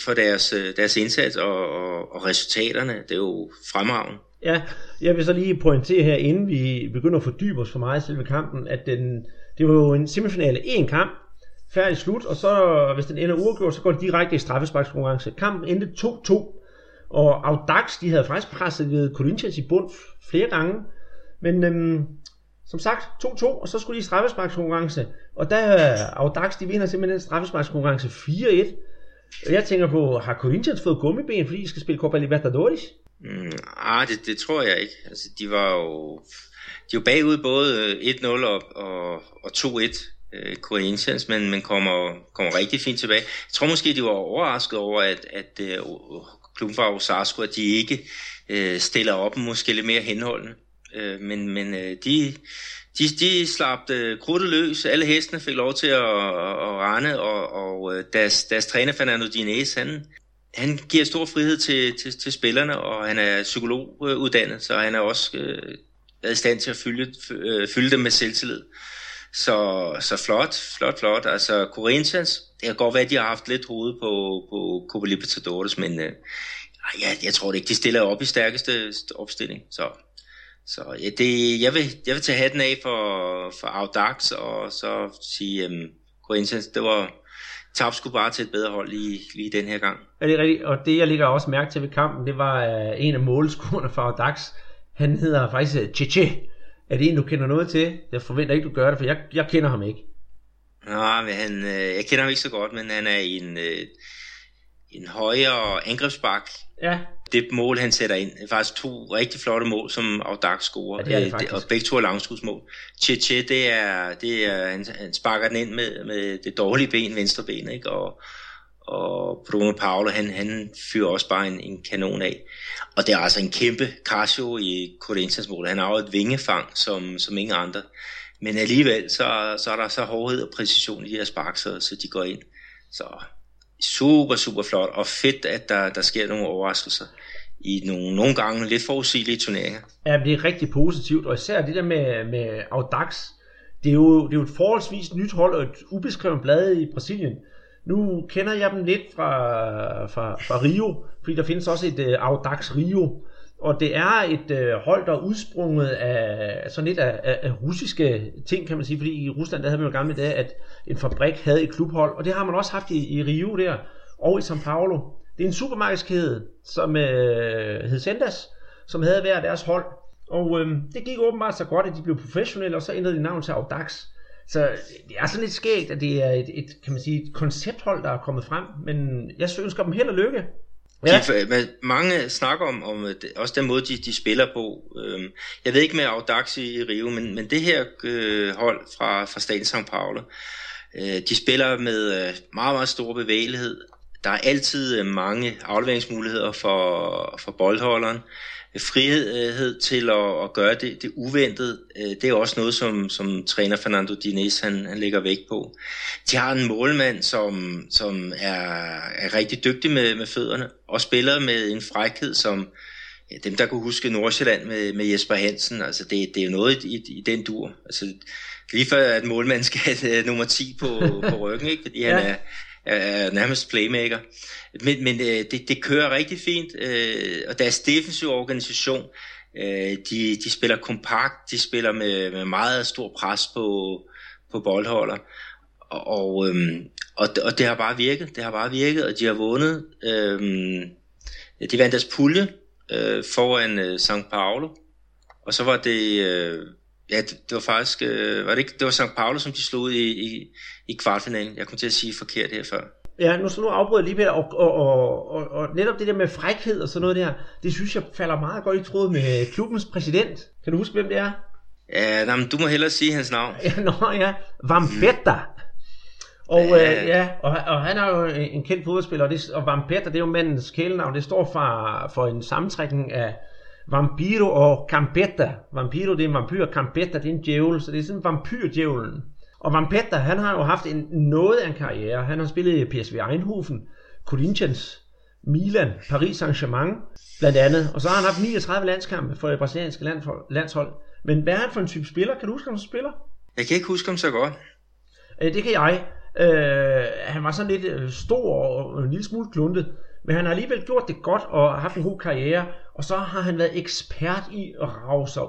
for 0.06 0.14
deres, 0.14 0.54
øh, 0.54 0.76
deres 0.78 0.98
indsats 0.98 1.36
og, 1.36 1.70
og, 1.70 2.16
og 2.16 2.26
resultaterne. 2.26 2.94
Det 2.94 3.12
er 3.12 3.16
jo 3.16 3.52
fremragende. 3.74 4.18
Ja, 4.44 4.62
jeg 5.02 5.16
vil 5.16 5.26
så 5.26 5.34
lige 5.34 5.60
pointere 5.60 6.04
her, 6.04 6.16
inden 6.16 6.48
vi 6.48 6.90
begynder 6.94 7.18
at 7.18 7.24
fordybe 7.24 7.62
os 7.62 7.72
for 7.72 7.80
meget 7.80 8.04
i 8.04 8.06
selve 8.06 8.24
kampen, 8.24 8.68
at 8.68 8.80
den, 8.86 9.26
det 9.58 9.68
var 9.68 9.74
jo 9.74 9.94
en 9.94 10.08
semifinale 10.08 10.66
en 10.66 10.88
kamp, 10.88 11.12
færdig 11.74 11.98
slut, 11.98 12.26
og 12.26 12.36
så 12.36 12.92
hvis 12.96 13.06
den 13.06 13.18
ender 13.18 13.36
uafgjort, 13.36 13.76
så 13.76 13.82
går 13.82 13.92
det 13.92 14.02
direkte 14.02 14.36
i 14.36 14.40
straffesparkskonkurrence. 14.40 15.34
Kampen 15.38 15.70
endte 15.70 15.88
2-2, 15.98 16.34
og 17.10 17.48
Audax, 17.48 18.00
de 18.02 18.10
havde 18.10 18.26
faktisk 18.26 18.54
presset 18.54 19.12
Corinthians 19.16 19.58
i 19.58 19.68
bund 19.70 19.90
flere 20.30 20.50
gange, 20.50 20.74
men 21.42 21.64
øhm, 21.64 22.06
som 22.68 22.80
sagt 22.80 23.04
2-2, 23.26 23.46
og 23.46 23.68
så 23.68 23.80
skulle 23.80 23.96
de 23.96 24.00
i 24.00 24.04
straffesparkskonkurrence, 24.04 25.08
og 25.36 25.50
der 25.50 26.06
Audax, 26.06 26.60
de 26.60 26.68
vinder 26.68 26.86
simpelthen 26.86 27.20
straffesparkskonkurrence 27.20 28.08
4-1, 28.08 28.89
jeg 29.50 29.66
tænker 29.66 29.88
på, 29.88 30.20
har 30.20 30.38
Corinthians 30.42 30.82
fået 30.82 31.00
gummiben, 31.00 31.48
fordi 31.48 31.62
de 31.62 31.70
skal 31.70 31.82
spille 31.82 32.00
Copa 32.00 32.18
Libertadores? 32.18 32.82
Mm, 33.20 33.52
ah, 33.78 34.08
det, 34.08 34.26
det 34.26 34.38
tror 34.38 34.62
jeg 34.62 34.80
ikke. 34.80 34.94
Altså, 35.06 35.30
de 35.40 35.52
var 35.52 35.76
jo, 35.76 36.22
de 36.92 36.98
var 36.98 37.04
bagud 37.04 37.38
både 37.38 37.98
øh, 38.04 38.16
1-0 38.16 38.28
og, 38.28 38.62
og, 38.76 39.14
og 39.44 39.52
2-1 39.58 40.10
øh, 40.34 40.56
Corinthians, 40.56 41.28
men, 41.28 41.50
men 41.52 41.62
kommer, 41.62 42.14
kommer 42.34 42.56
rigtig 42.56 42.82
fint 42.82 43.00
tilbage. 43.00 43.22
Jeg 43.22 43.54
tror 43.54 43.68
måske, 43.68 43.94
de 43.94 44.04
var 44.04 44.10
overrasket 44.10 44.80
over, 44.80 45.02
at, 45.02 45.26
at 45.34 45.60
øh, 45.62 45.80
klubben 46.56 46.76
fra 46.76 46.96
Osasco, 46.96 47.42
at 47.42 47.56
de 47.56 47.62
ikke 47.62 48.10
øh, 48.50 48.80
stiller 48.80 49.14
op 49.14 49.38
måske 49.38 49.74
lidt 49.74 49.86
mere 49.86 50.02
henholdende. 50.02 50.54
Øh, 50.96 51.22
men 51.22 51.50
men 51.50 51.74
øh, 51.74 51.98
de, 52.04 52.34
de, 53.00 53.08
de 53.08 53.48
slap 53.48 53.90
øh, 53.90 54.20
krudtet 54.20 54.50
løs. 54.50 54.86
Alle 54.86 55.06
hestene 55.06 55.40
fik 55.40 55.56
lov 55.56 55.74
til 55.74 55.88
at, 55.88 56.04
at, 56.04 56.76
rende, 56.86 57.20
og, 57.20 57.52
og 57.52 57.96
øh, 57.96 58.04
deres, 58.14 58.44
deres 58.44 58.66
træner 58.66 58.94
Fernando 58.94 59.28
Dines, 59.28 59.74
han, 59.74 60.06
han 60.54 60.80
giver 60.90 61.06
stor 61.06 61.26
frihed 61.26 61.58
til, 61.58 61.94
til, 62.04 62.20
til 62.20 62.32
spillerne, 62.32 62.78
og 62.78 63.08
han 63.08 63.20
er 63.20 63.44
psykologuddannet, 63.44 64.64
så 64.64 64.78
han 64.78 64.96
er 64.96 65.00
også 65.00 65.38
øh, 65.38 66.32
i 66.32 66.36
stand 66.36 66.60
til 66.60 66.70
at 66.70 66.78
fylde, 66.78 67.14
øh, 67.32 67.68
fylde 67.68 67.92
dem 67.92 68.00
med 68.00 68.12
selvtillid. 68.12 68.62
Så, 69.34 69.96
så 70.00 70.18
flot, 70.26 70.56
flot, 70.78 71.00
flot. 71.00 71.26
Altså 71.26 71.68
Corinthians, 71.74 72.42
det 72.60 72.66
kan 72.66 72.76
godt 72.76 72.94
være, 72.94 73.04
at 73.04 73.10
de 73.10 73.16
har 73.16 73.28
haft 73.28 73.48
lidt 73.48 73.66
hoved 73.66 73.94
på, 73.94 74.44
på 74.50 74.86
Copa 74.90 75.08
Libertadores, 75.08 75.78
men 75.78 76.00
øh, 76.00 76.12
jeg, 77.02 77.18
jeg 77.24 77.34
tror 77.34 77.52
det 77.52 77.58
ikke, 77.58 77.68
de 77.68 77.76
stiller 77.76 78.02
op 78.02 78.22
i 78.22 78.26
stærkeste 78.26 78.92
opstilling. 79.16 79.62
Så, 79.72 79.90
så 80.74 80.82
ja, 81.04 81.10
det, 81.18 81.62
jeg, 81.62 81.74
vil, 81.74 81.84
jeg 82.08 82.14
vil 82.16 82.22
tage 82.22 82.38
hatten 82.38 82.62
af 82.62 82.80
for, 82.84 83.00
for 83.60 83.68
Audax, 83.68 84.32
og 84.32 84.72
så 84.72 85.20
sige, 85.38 85.66
øhm, 85.66 85.88
Corinthians, 86.28 86.68
det 86.68 86.84
var 86.84 87.12
tabte 87.76 87.98
skulle 87.98 88.14
bare 88.14 88.32
til 88.32 88.46
et 88.46 88.52
bedre 88.52 88.72
hold 88.72 88.90
lige, 88.90 89.20
lige 89.36 89.52
den 89.52 89.66
her 89.66 89.78
gang. 89.78 90.00
Er 90.22 90.28
det 90.28 90.40
rigtigt? 90.40 90.64
Og 90.64 90.78
det, 90.86 90.98
jeg 90.98 91.08
ligger 91.08 91.26
også 91.26 91.50
mærke 91.50 91.72
til 91.72 91.82
ved 91.82 91.90
kampen, 91.90 92.28
det 92.28 92.38
var 92.38 92.56
uh, 92.68 93.06
en 93.06 93.14
af 93.14 93.20
målscorerne 93.20 93.90
for 93.90 94.02
Audax. 94.02 94.42
Han 94.96 95.18
hedder 95.18 95.52
faktisk 95.52 95.82
uh, 95.82 95.94
Cheche. 95.96 96.42
Er 96.90 96.98
det 96.98 97.10
en, 97.10 97.16
du 97.16 97.24
kender 97.24 97.48
noget 97.48 97.70
til? 97.70 98.00
Jeg 98.12 98.22
forventer 98.22 98.56
ikke, 98.56 98.68
du 98.68 98.74
gør 98.74 98.90
det, 98.90 98.98
for 98.98 99.06
jeg, 99.06 99.18
jeg 99.34 99.48
kender 99.50 99.70
ham 99.70 99.84
ikke. 99.84 100.04
Nej, 100.88 101.22
men 101.24 101.34
han, 101.34 101.64
øh, 101.64 101.96
jeg 101.96 102.06
kender 102.10 102.24
ham 102.24 102.30
ikke 102.30 102.42
så 102.42 102.50
godt, 102.50 102.74
men 102.74 102.90
han 102.90 103.08
er 103.08 103.18
en, 103.18 103.58
øh, 103.58 103.88
en 104.92 105.08
højere 105.08 105.88
angrebsbak. 105.88 106.50
Ja. 106.82 107.00
Det 107.32 107.48
mål, 107.52 107.80
han 107.80 107.92
sætter 107.92 108.16
ind, 108.16 108.32
er 108.42 108.48
faktisk 108.48 108.76
to 108.76 109.04
rigtig 109.04 109.42
flotte 109.42 109.68
mål, 109.68 109.90
som 109.90 110.22
Audax 110.22 110.64
scorer. 110.64 111.04
Ja, 111.10 111.20
det 111.20 111.34
er 111.34 111.38
det 111.38 111.52
og 111.52 111.62
begge 111.70 111.86
to 111.86 111.96
er 111.96 112.02
langskudsmål. 112.02 112.62
Che 113.04 113.42
det 113.42 113.72
er, 113.72 114.14
det 114.14 114.46
er 114.46 114.68
han, 114.68 114.86
han 115.00 115.14
sparker 115.14 115.48
den 115.48 115.58
ind 115.58 115.72
med, 115.72 116.06
med 116.06 116.38
det 116.44 116.58
dårlige 116.58 116.88
ben, 116.88 117.16
venstre 117.16 117.44
ben, 117.44 117.70
ikke? 117.70 117.90
Og, 117.90 118.22
og 118.88 119.46
Bruno 119.52 119.72
Paolo, 119.72 120.10
han, 120.10 120.30
han 120.30 120.72
fyrer 120.92 121.08
også 121.08 121.30
bare 121.30 121.48
en, 121.48 121.60
en 121.60 121.84
kanon 121.90 122.22
af. 122.22 122.42
Og 122.96 123.08
det 123.08 123.14
er 123.14 123.18
altså 123.18 123.40
en 123.40 123.52
kæmpe 123.52 123.88
Casio 124.06 124.58
i 124.58 124.98
Corinthians 125.02 125.50
mål. 125.50 125.68
Han 125.68 125.78
har 125.78 125.90
jo 125.90 125.98
et 125.98 126.14
vingefang 126.14 126.78
som, 126.78 127.20
som 127.20 127.38
ingen 127.38 127.56
andre. 127.56 127.82
Men 128.42 128.58
alligevel, 128.58 129.10
så, 129.10 129.56
så 129.64 129.72
er 129.72 129.76
der 129.76 129.88
så 129.88 130.04
hårdhed 130.04 130.42
og 130.42 130.50
præcision 130.56 131.06
i 131.06 131.10
de 131.10 131.16
her 131.16 131.24
spark, 131.24 131.58
så, 131.58 131.80
så 131.80 131.96
de 132.02 132.08
går 132.08 132.24
ind. 132.24 132.42
Så 132.92 133.04
super, 133.82 134.36
super 134.36 134.64
flot, 134.64 134.90
og 134.90 135.06
fedt, 135.08 135.46
at 135.46 135.70
der, 135.70 135.90
der 135.90 136.02
sker 136.02 136.28
nogle 136.28 136.48
overraskelser 136.48 137.06
i 137.60 137.84
nogle, 137.86 138.16
nogle 138.16 138.36
gange 138.36 138.66
lidt 138.66 138.86
forudsigelige 138.86 139.38
turneringer. 139.38 139.80
Ja, 140.06 140.22
det 140.26 140.34
er 140.34 140.44
rigtig 140.44 140.70
positivt, 140.70 141.26
og 141.26 141.34
især 141.34 141.66
det 141.66 141.76
der 141.76 141.84
med, 141.84 142.24
med 142.24 142.62
Audax, 142.72 143.26
det 143.84 143.90
er, 143.90 143.94
jo, 143.94 144.28
det 144.28 144.34
er 144.34 144.38
jo 144.38 144.44
et 144.44 144.56
forholdsvis 144.58 145.14
nyt 145.16 145.32
hold 145.32 145.56
og 145.56 145.64
et 145.64 145.76
ubeskrevet 145.92 146.42
blad 146.42 146.76
i 146.76 146.88
Brasilien. 146.94 147.36
Nu 147.86 148.26
kender 148.30 148.54
jeg 148.54 148.72
dem 148.72 148.84
lidt 148.84 149.02
fra, 149.16 150.06
fra, 150.08 150.36
fra 150.36 150.62
Rio, 150.64 151.06
fordi 151.24 151.36
der 151.36 151.44
findes 151.44 151.68
også 151.68 151.88
et 151.88 152.00
uh, 152.00 152.28
Audax 152.28 152.76
Rio, 152.76 153.22
og 153.62 153.80
det 153.80 153.96
er 153.96 154.24
et 154.30 154.52
øh, 154.52 154.74
hold, 154.74 155.06
der 155.06 155.14
er 155.14 155.20
udsprunget 155.20 155.88
af 155.88 156.72
sådan 156.72 156.88
lidt 156.88 157.00
af, 157.00 157.20
af, 157.24 157.40
af 157.44 157.52
russiske 157.64 158.32
ting, 158.48 158.68
kan 158.68 158.78
man 158.78 158.86
sige, 158.86 158.98
fordi 158.98 159.26
i 159.26 159.30
Rusland, 159.30 159.64
der 159.64 159.70
havde 159.70 159.82
man 159.82 159.92
jo 159.92 159.98
gamle 159.98 160.16
dage, 160.16 160.34
at 160.34 160.54
en 160.88 160.98
fabrik 160.98 161.36
havde 161.46 161.64
et 161.64 161.72
klubhold, 161.72 162.18
og 162.18 162.26
det 162.26 162.34
har 162.34 162.46
man 162.46 162.56
også 162.56 162.72
haft 162.72 162.92
i, 162.92 163.18
i 163.18 163.24
Rio 163.24 163.56
der, 163.56 163.78
og 164.20 164.40
i 164.40 164.42
São 164.42 164.64
Paulo. 164.64 165.00
Det 165.38 165.44
er 165.44 165.48
en 165.48 165.54
supermarkedskæde, 165.54 166.48
som 166.66 166.96
øh, 166.96 167.90
hed 167.90 168.00
Sendas, 168.00 168.48
som 168.88 169.04
havde 169.04 169.22
hver 169.22 169.42
deres 169.42 169.62
hold, 169.62 169.86
og 170.30 170.60
øh, 170.60 170.68
det 170.94 171.04
gik 171.06 171.18
åbenbart 171.20 171.58
så 171.58 171.66
godt, 171.66 171.86
at 171.86 171.94
de 171.98 172.04
blev 172.04 172.18
professionelle, 172.18 172.78
og 172.78 172.82
så 172.82 172.94
ændrede 172.94 173.16
de 173.16 173.22
navn 173.22 173.42
til 173.42 173.52
Audax. 173.52 174.04
Så 174.48 174.64
øh, 174.64 174.78
det 175.08 175.16
er 175.20 175.28
sådan 175.28 175.42
lidt 175.42 175.52
skægt, 175.52 175.92
at 175.92 176.02
det 176.02 176.24
er 176.24 176.32
et, 176.32 176.50
et, 176.54 176.66
kan 176.84 176.94
man 176.94 177.02
sige, 177.02 177.24
et 177.24 177.34
koncepthold, 177.34 178.04
der 178.04 178.10
er 178.10 178.18
kommet 178.18 178.46
frem, 178.46 178.64
men 178.86 179.30
jeg 179.40 179.50
ønsker 179.64 179.84
dem 179.84 179.92
held 179.92 180.10
og 180.10 180.16
lykke. 180.16 180.44
Ja. 181.06 181.22
De, 181.28 181.70
mange 181.84 182.30
snakker 182.30 182.66
om, 182.66 182.84
om 182.84 183.06
øh, 183.06 183.16
også 183.36 183.54
den 183.58 183.66
måde, 183.66 183.86
de, 183.86 183.98
de 183.98 184.16
spiller 184.16 184.48
på. 184.54 184.84
Øhm, 185.06 185.32
jeg 185.66 185.74
ved 185.74 185.82
ikke 185.82 185.96
med 185.96 186.04
Audaxi 186.04 186.80
i 186.80 186.84
Rio, 186.84 187.10
men, 187.10 187.36
men 187.36 187.50
det 187.50 187.62
her 187.62 187.86
øh, 188.04 188.56
hold 188.56 188.88
fra, 188.98 189.26
fra 189.26 189.40
staten 189.40 189.66
São 189.66 189.84
Paulo, 189.84 190.22
øh, 190.96 191.22
de 191.30 191.36
spiller 191.36 191.78
med 191.78 192.28
øh, 192.28 192.36
meget, 192.54 192.76
meget 192.76 192.90
stor 192.90 193.14
bevægelighed. 193.14 193.82
Der 194.24 194.30
er 194.30 194.38
altid 194.38 195.00
øh, 195.00 195.06
mange 195.06 195.58
afleveringsmuligheder 195.66 196.52
for, 196.52 197.40
for 197.40 197.52
boldholderen 197.52 198.20
frihed 198.78 199.80
til 199.80 200.10
at, 200.10 200.44
at 200.44 200.54
gøre 200.54 200.74
det, 200.74 201.02
det 201.02 201.12
uventet, 201.16 201.80
øh, 201.98 202.16
det 202.22 202.24
er 202.24 202.34
også 202.34 202.60
noget, 202.60 202.74
som, 202.74 203.10
som 203.10 203.44
træner 203.44 203.76
Fernando 203.76 204.16
Diniz 204.24 204.60
han, 204.60 204.86
han 204.86 205.00
lægger 205.00 205.20
vægt 205.20 205.48
på. 205.50 205.76
De 206.32 206.38
har 206.38 206.52
en 206.52 206.68
målmand, 206.68 207.24
som, 207.24 207.86
som 207.92 208.34
er, 208.38 208.62
er 209.16 209.34
rigtig 209.34 209.64
dygtig 209.64 209.92
med, 209.92 210.16
med 210.16 210.28
fødderne, 210.28 210.70
og 210.88 211.02
spiller 211.02 211.40
med 211.40 211.72
en 211.72 211.82
frækhed, 211.82 212.34
som 212.34 212.68
ja, 213.32 213.38
dem, 213.44 213.56
der 213.56 213.66
kunne 213.66 213.82
huske 213.82 214.10
Nordsjælland 214.10 214.66
med, 214.66 214.94
med 214.94 215.06
Jesper 215.06 215.36
Hansen, 215.36 215.82
altså 215.82 216.04
det, 216.04 216.32
det 216.36 216.42
er 216.42 216.46
jo 216.46 216.52
noget 216.52 216.84
i, 216.84 216.96
i, 216.96 217.18
i 217.18 217.22
den 217.22 217.44
dur. 217.44 217.72
Altså, 217.86 218.14
lige 218.74 218.86
før 218.86 219.14
at 219.14 219.24
målmanden 219.24 219.64
skal 219.64 219.82
have 219.82 220.26
nummer 220.26 220.46
10 220.46 220.76
på, 220.80 220.88
på 221.30 221.38
ryggen, 221.38 221.70
ikke? 221.70 221.84
fordi 221.84 222.00
ja. 222.00 222.18
han 222.18 222.28
er, 222.32 222.36
er 222.86 223.32
nærmest 223.32 223.70
playmaker. 223.70 224.20
Men, 224.84 225.04
men 225.04 225.22
øh, 225.22 225.46
det, 225.52 225.66
det 225.68 225.84
kører 225.84 226.10
rigtig 226.16 226.40
fint, 226.40 226.72
øh, 226.80 227.42
og 227.48 227.60
deres 227.60 227.80
defensive 227.80 228.32
organisation, 228.32 229.04
øh, 229.58 229.98
de, 230.10 230.38
de 230.44 230.50
spiller 230.50 230.78
kompakt, 230.78 231.52
de 231.52 231.60
spiller 231.60 231.92
med, 231.92 232.32
med 232.32 232.46
meget 232.46 232.88
stor 232.88 233.14
pres 233.20 233.48
på, 233.54 234.00
på 234.52 234.60
boldholder, 234.60 235.18
og, 235.80 236.08
og, 236.08 236.50
øh, 236.50 236.56
og, 237.16 237.28
og 237.44 237.58
det 237.58 237.66
har 237.66 237.76
bare 237.76 237.98
virket, 237.98 238.36
det 238.36 238.44
har 238.44 238.52
bare 238.52 238.72
virket, 238.72 239.06
og 239.06 239.20
de 239.20 239.26
har 239.26 239.34
vundet, 239.34 239.86
øh, 240.04 240.42
de 241.72 241.78
vandt 241.78 241.92
deres 241.92 242.10
pulje 242.16 242.48
øh, 242.92 243.24
foran 243.36 243.80
øh, 243.80 244.00
St. 244.00 244.30
Paulo, 244.32 244.70
og 245.46 245.54
så 245.54 245.64
var 245.64 245.78
det, 245.78 246.26
øh, 246.26 246.66
ja, 247.12 247.18
det, 247.18 247.50
det 247.50 247.56
var 247.56 247.60
faktisk, 247.60 248.02
øh, 248.02 248.46
var 248.46 248.52
det 248.52 248.60
ikke, 248.60 248.74
det 248.80 248.86
var 248.86 248.92
St. 248.92 249.16
Paulo, 249.18 249.40
som 249.40 249.52
de 249.52 249.64
slog 249.64 249.92
i, 249.92 250.12
i, 250.12 250.48
i 250.88 250.94
kvartfinalen. 250.94 251.58
Jeg 251.58 251.68
kom 251.68 251.78
til 251.78 251.86
at 251.86 251.94
sige 251.94 252.14
forkert 252.18 252.52
her 252.52 252.64
før. 252.64 252.82
Ja, 253.20 253.38
nu, 253.38 253.50
så 253.50 253.62
nu 253.62 253.68
afbryder 253.68 254.00
jeg 254.00 254.06
lige 254.06 254.16
Peter, 254.16 254.32
og, 254.32 254.54
og, 254.54 254.74
og, 254.74 255.32
og, 255.32 255.48
og 255.52 255.76
netop 255.76 256.00
det 256.00 256.08
der 256.08 256.14
med 256.14 256.28
frækhed 256.28 256.82
og 256.82 256.90
sådan 256.90 257.02
noget 257.02 257.16
der, 257.16 257.34
det 257.64 257.74
synes 257.74 257.96
jeg 257.96 258.04
falder 258.14 258.40
meget 258.40 258.64
godt 258.64 258.80
i 258.80 258.84
tråd 258.84 259.12
med 259.12 259.52
klubbens 259.54 259.86
præsident. 259.86 260.40
Kan 260.64 260.74
du 260.74 260.78
huske, 260.78 260.94
hvem 260.94 261.08
det 261.08 261.18
er? 261.18 261.32
Ja, 261.94 262.26
nej, 262.26 262.36
men 262.36 262.48
du 262.48 262.58
må 262.58 262.68
hellere 262.68 262.90
sige 262.90 263.14
hans 263.14 263.32
navn. 263.32 263.56
Ja, 263.64 263.82
nå 263.82 264.12
ja, 264.12 264.34
Vampetta. 264.64 265.34
Mm. 265.34 265.60
Og, 266.48 266.62
ja. 266.62 267.02
Øh, 267.02 267.08
ja, 267.08 267.30
og, 267.44 267.52
og 267.52 267.82
han 267.82 267.98
er 267.98 268.08
jo 268.08 268.26
en 268.26 268.64
kendt 268.64 268.84
fodboldspiller, 268.86 269.26
og, 269.26 269.32
det, 269.32 269.50
og 269.50 269.66
Vampetta, 269.66 270.06
det 270.06 270.16
er 270.16 270.20
jo 270.20 270.26
mandens 270.26 270.72
kælenavn, 270.72 271.16
det 271.16 271.24
står 271.24 271.50
for, 271.54 272.12
for 272.14 272.28
en 272.28 272.44
sammentrækning 272.44 273.14
af 273.14 273.36
Vampiro 273.92 274.46
og 274.46 274.88
Campetta. 274.90 275.54
Vampiro, 275.74 276.12
det 276.14 276.24
er 276.24 276.28
en 276.28 276.34
vampyr, 276.34 276.66
Campetta, 276.72 277.18
det 277.18 277.26
er 277.26 277.34
en 277.34 277.42
djævel, 277.42 277.82
så 277.82 277.92
det 277.92 278.00
er 278.00 278.04
sådan 278.04 278.24
vampyrdjævlen. 278.24 279.24
Og 279.60 279.74
Vampetta, 279.74 280.16
han 280.16 280.38
har 280.38 280.54
jo 280.54 280.62
haft 280.62 280.86
en 280.86 281.08
noget 281.12 281.58
af 281.58 281.68
en 281.68 281.74
karriere. 281.74 282.24
Han 282.24 282.40
har 282.40 282.48
spillet 282.48 282.78
i 282.78 282.86
PSV 282.86 283.20
Eindhoven, 283.30 283.88
Corinthians, 284.26 285.02
Milan, 285.44 285.92
Paris 286.10 286.42
Saint-Germain 286.42 286.94
blandt 287.40 287.58
andet. 287.58 287.92
Og 287.94 288.02
så 288.02 288.08
har 288.10 288.16
han 288.16 288.26
haft 288.26 288.42
39 288.42 288.86
landskampe 288.88 289.36
for 289.36 289.48
det 289.48 289.60
brasilianske 289.60 290.04
landshold. 290.50 290.94
Men 291.24 291.42
hvad 291.42 291.54
er 291.54 291.58
han 291.58 291.72
for 291.72 291.80
en 291.80 291.88
type 291.88 292.06
spiller? 292.06 292.40
Kan 292.40 292.48
du 292.48 292.54
huske, 292.54 292.68
om 292.68 292.74
han 292.74 292.80
spiller? 292.80 293.12
Jeg 293.58 293.66
kan 293.66 293.76
ikke 293.76 293.88
huske 293.88 294.10
ham 294.10 294.18
så 294.18 294.32
godt. 294.32 294.54
Øh, 295.42 295.54
det 295.54 295.64
kan 295.64 295.72
jeg. 295.72 296.04
Øh, 296.40 297.06
han 297.26 297.44
var 297.44 297.52
sådan 297.52 297.72
lidt 297.72 297.86
øh, 297.86 298.10
stor 298.10 298.54
og 298.54 299.04
en 299.04 299.10
lille 299.10 299.26
smule 299.26 299.52
kluntet. 299.52 299.92
Men 300.26 300.36
han 300.36 300.46
har 300.46 300.52
alligevel 300.52 300.86
gjort 300.86 301.04
det 301.08 301.16
godt 301.24 301.44
og 301.50 301.82
haft 301.82 301.96
en 301.96 302.04
god 302.04 302.20
karriere. 302.20 302.66
Og 303.00 303.06
så 303.06 303.18
har 303.18 303.42
han 303.42 303.58
været 303.58 303.78
ekspert 303.78 304.44
i 304.52 304.74
at 304.82 304.88
rave 304.88 305.28
sig 305.28 305.44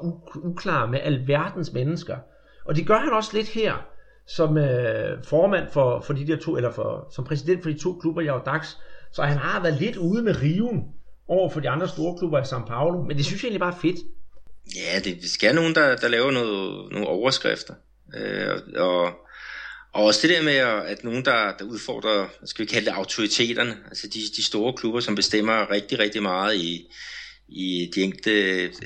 uklar 0.45 0.87
med 0.87 1.01
alverdens 1.03 1.73
mennesker. 1.73 2.17
Og 2.65 2.77
det 2.77 2.87
gør 2.87 2.99
han 2.99 3.13
også 3.13 3.31
lidt 3.37 3.49
her 3.49 3.75
som 4.27 4.59
øh, 4.59 5.25
formand 5.25 5.69
for, 5.73 6.01
for 6.01 6.13
de 6.13 6.27
der 6.27 6.37
to, 6.37 6.57
eller 6.57 6.73
for, 6.73 7.09
som 7.15 7.25
præsident 7.25 7.63
for 7.63 7.71
de 7.71 7.79
to 7.79 7.99
klubber 8.01 8.23
i 8.23 8.41
DAX. 8.47 8.67
Så 9.13 9.23
han 9.23 9.37
har 9.37 9.63
været 9.63 9.81
lidt 9.81 9.97
ude 9.97 10.23
med 10.23 10.43
riven 10.43 10.85
over 11.29 11.51
for 11.51 11.61
de 11.61 11.69
andre 11.69 11.89
store 11.89 12.19
klubber 12.19 12.39
i 12.39 12.43
São 12.43 12.67
Paulo. 12.67 13.03
Men 13.03 13.17
det 13.17 13.25
synes 13.27 13.43
jeg 13.43 13.47
egentlig 13.47 13.61
bare 13.61 13.75
er 13.75 13.81
fedt. 13.83 13.99
Ja, 14.77 15.01
det 15.11 15.31
skal 15.31 15.55
nogen, 15.55 15.75
der, 15.75 15.97
der 15.97 16.09
laver 16.09 16.31
noget, 16.31 16.93
nogle 16.93 17.07
overskrifter. 17.07 17.75
Øh, 18.17 18.59
og, 18.77 19.03
Og 19.93 20.05
også 20.05 20.27
det 20.27 20.37
der 20.37 20.43
med, 20.43 20.57
at 20.93 21.05
nogen, 21.05 21.25
der, 21.25 21.57
der 21.59 21.65
udfordrer, 21.65 22.29
skal 22.45 22.65
vi 22.65 22.71
kalde 22.71 22.87
det 22.87 22.93
autoriteterne, 22.93 23.77
altså 23.89 24.07
de, 24.07 24.21
de 24.37 24.43
store 24.43 24.73
klubber, 24.73 25.01
som 25.01 25.15
bestemmer 25.15 25.71
rigtig, 25.71 25.99
rigtig 25.99 26.23
meget 26.23 26.57
i, 26.57 26.93
i 27.51 27.91
de 27.95 28.03
enkelte 28.03 28.31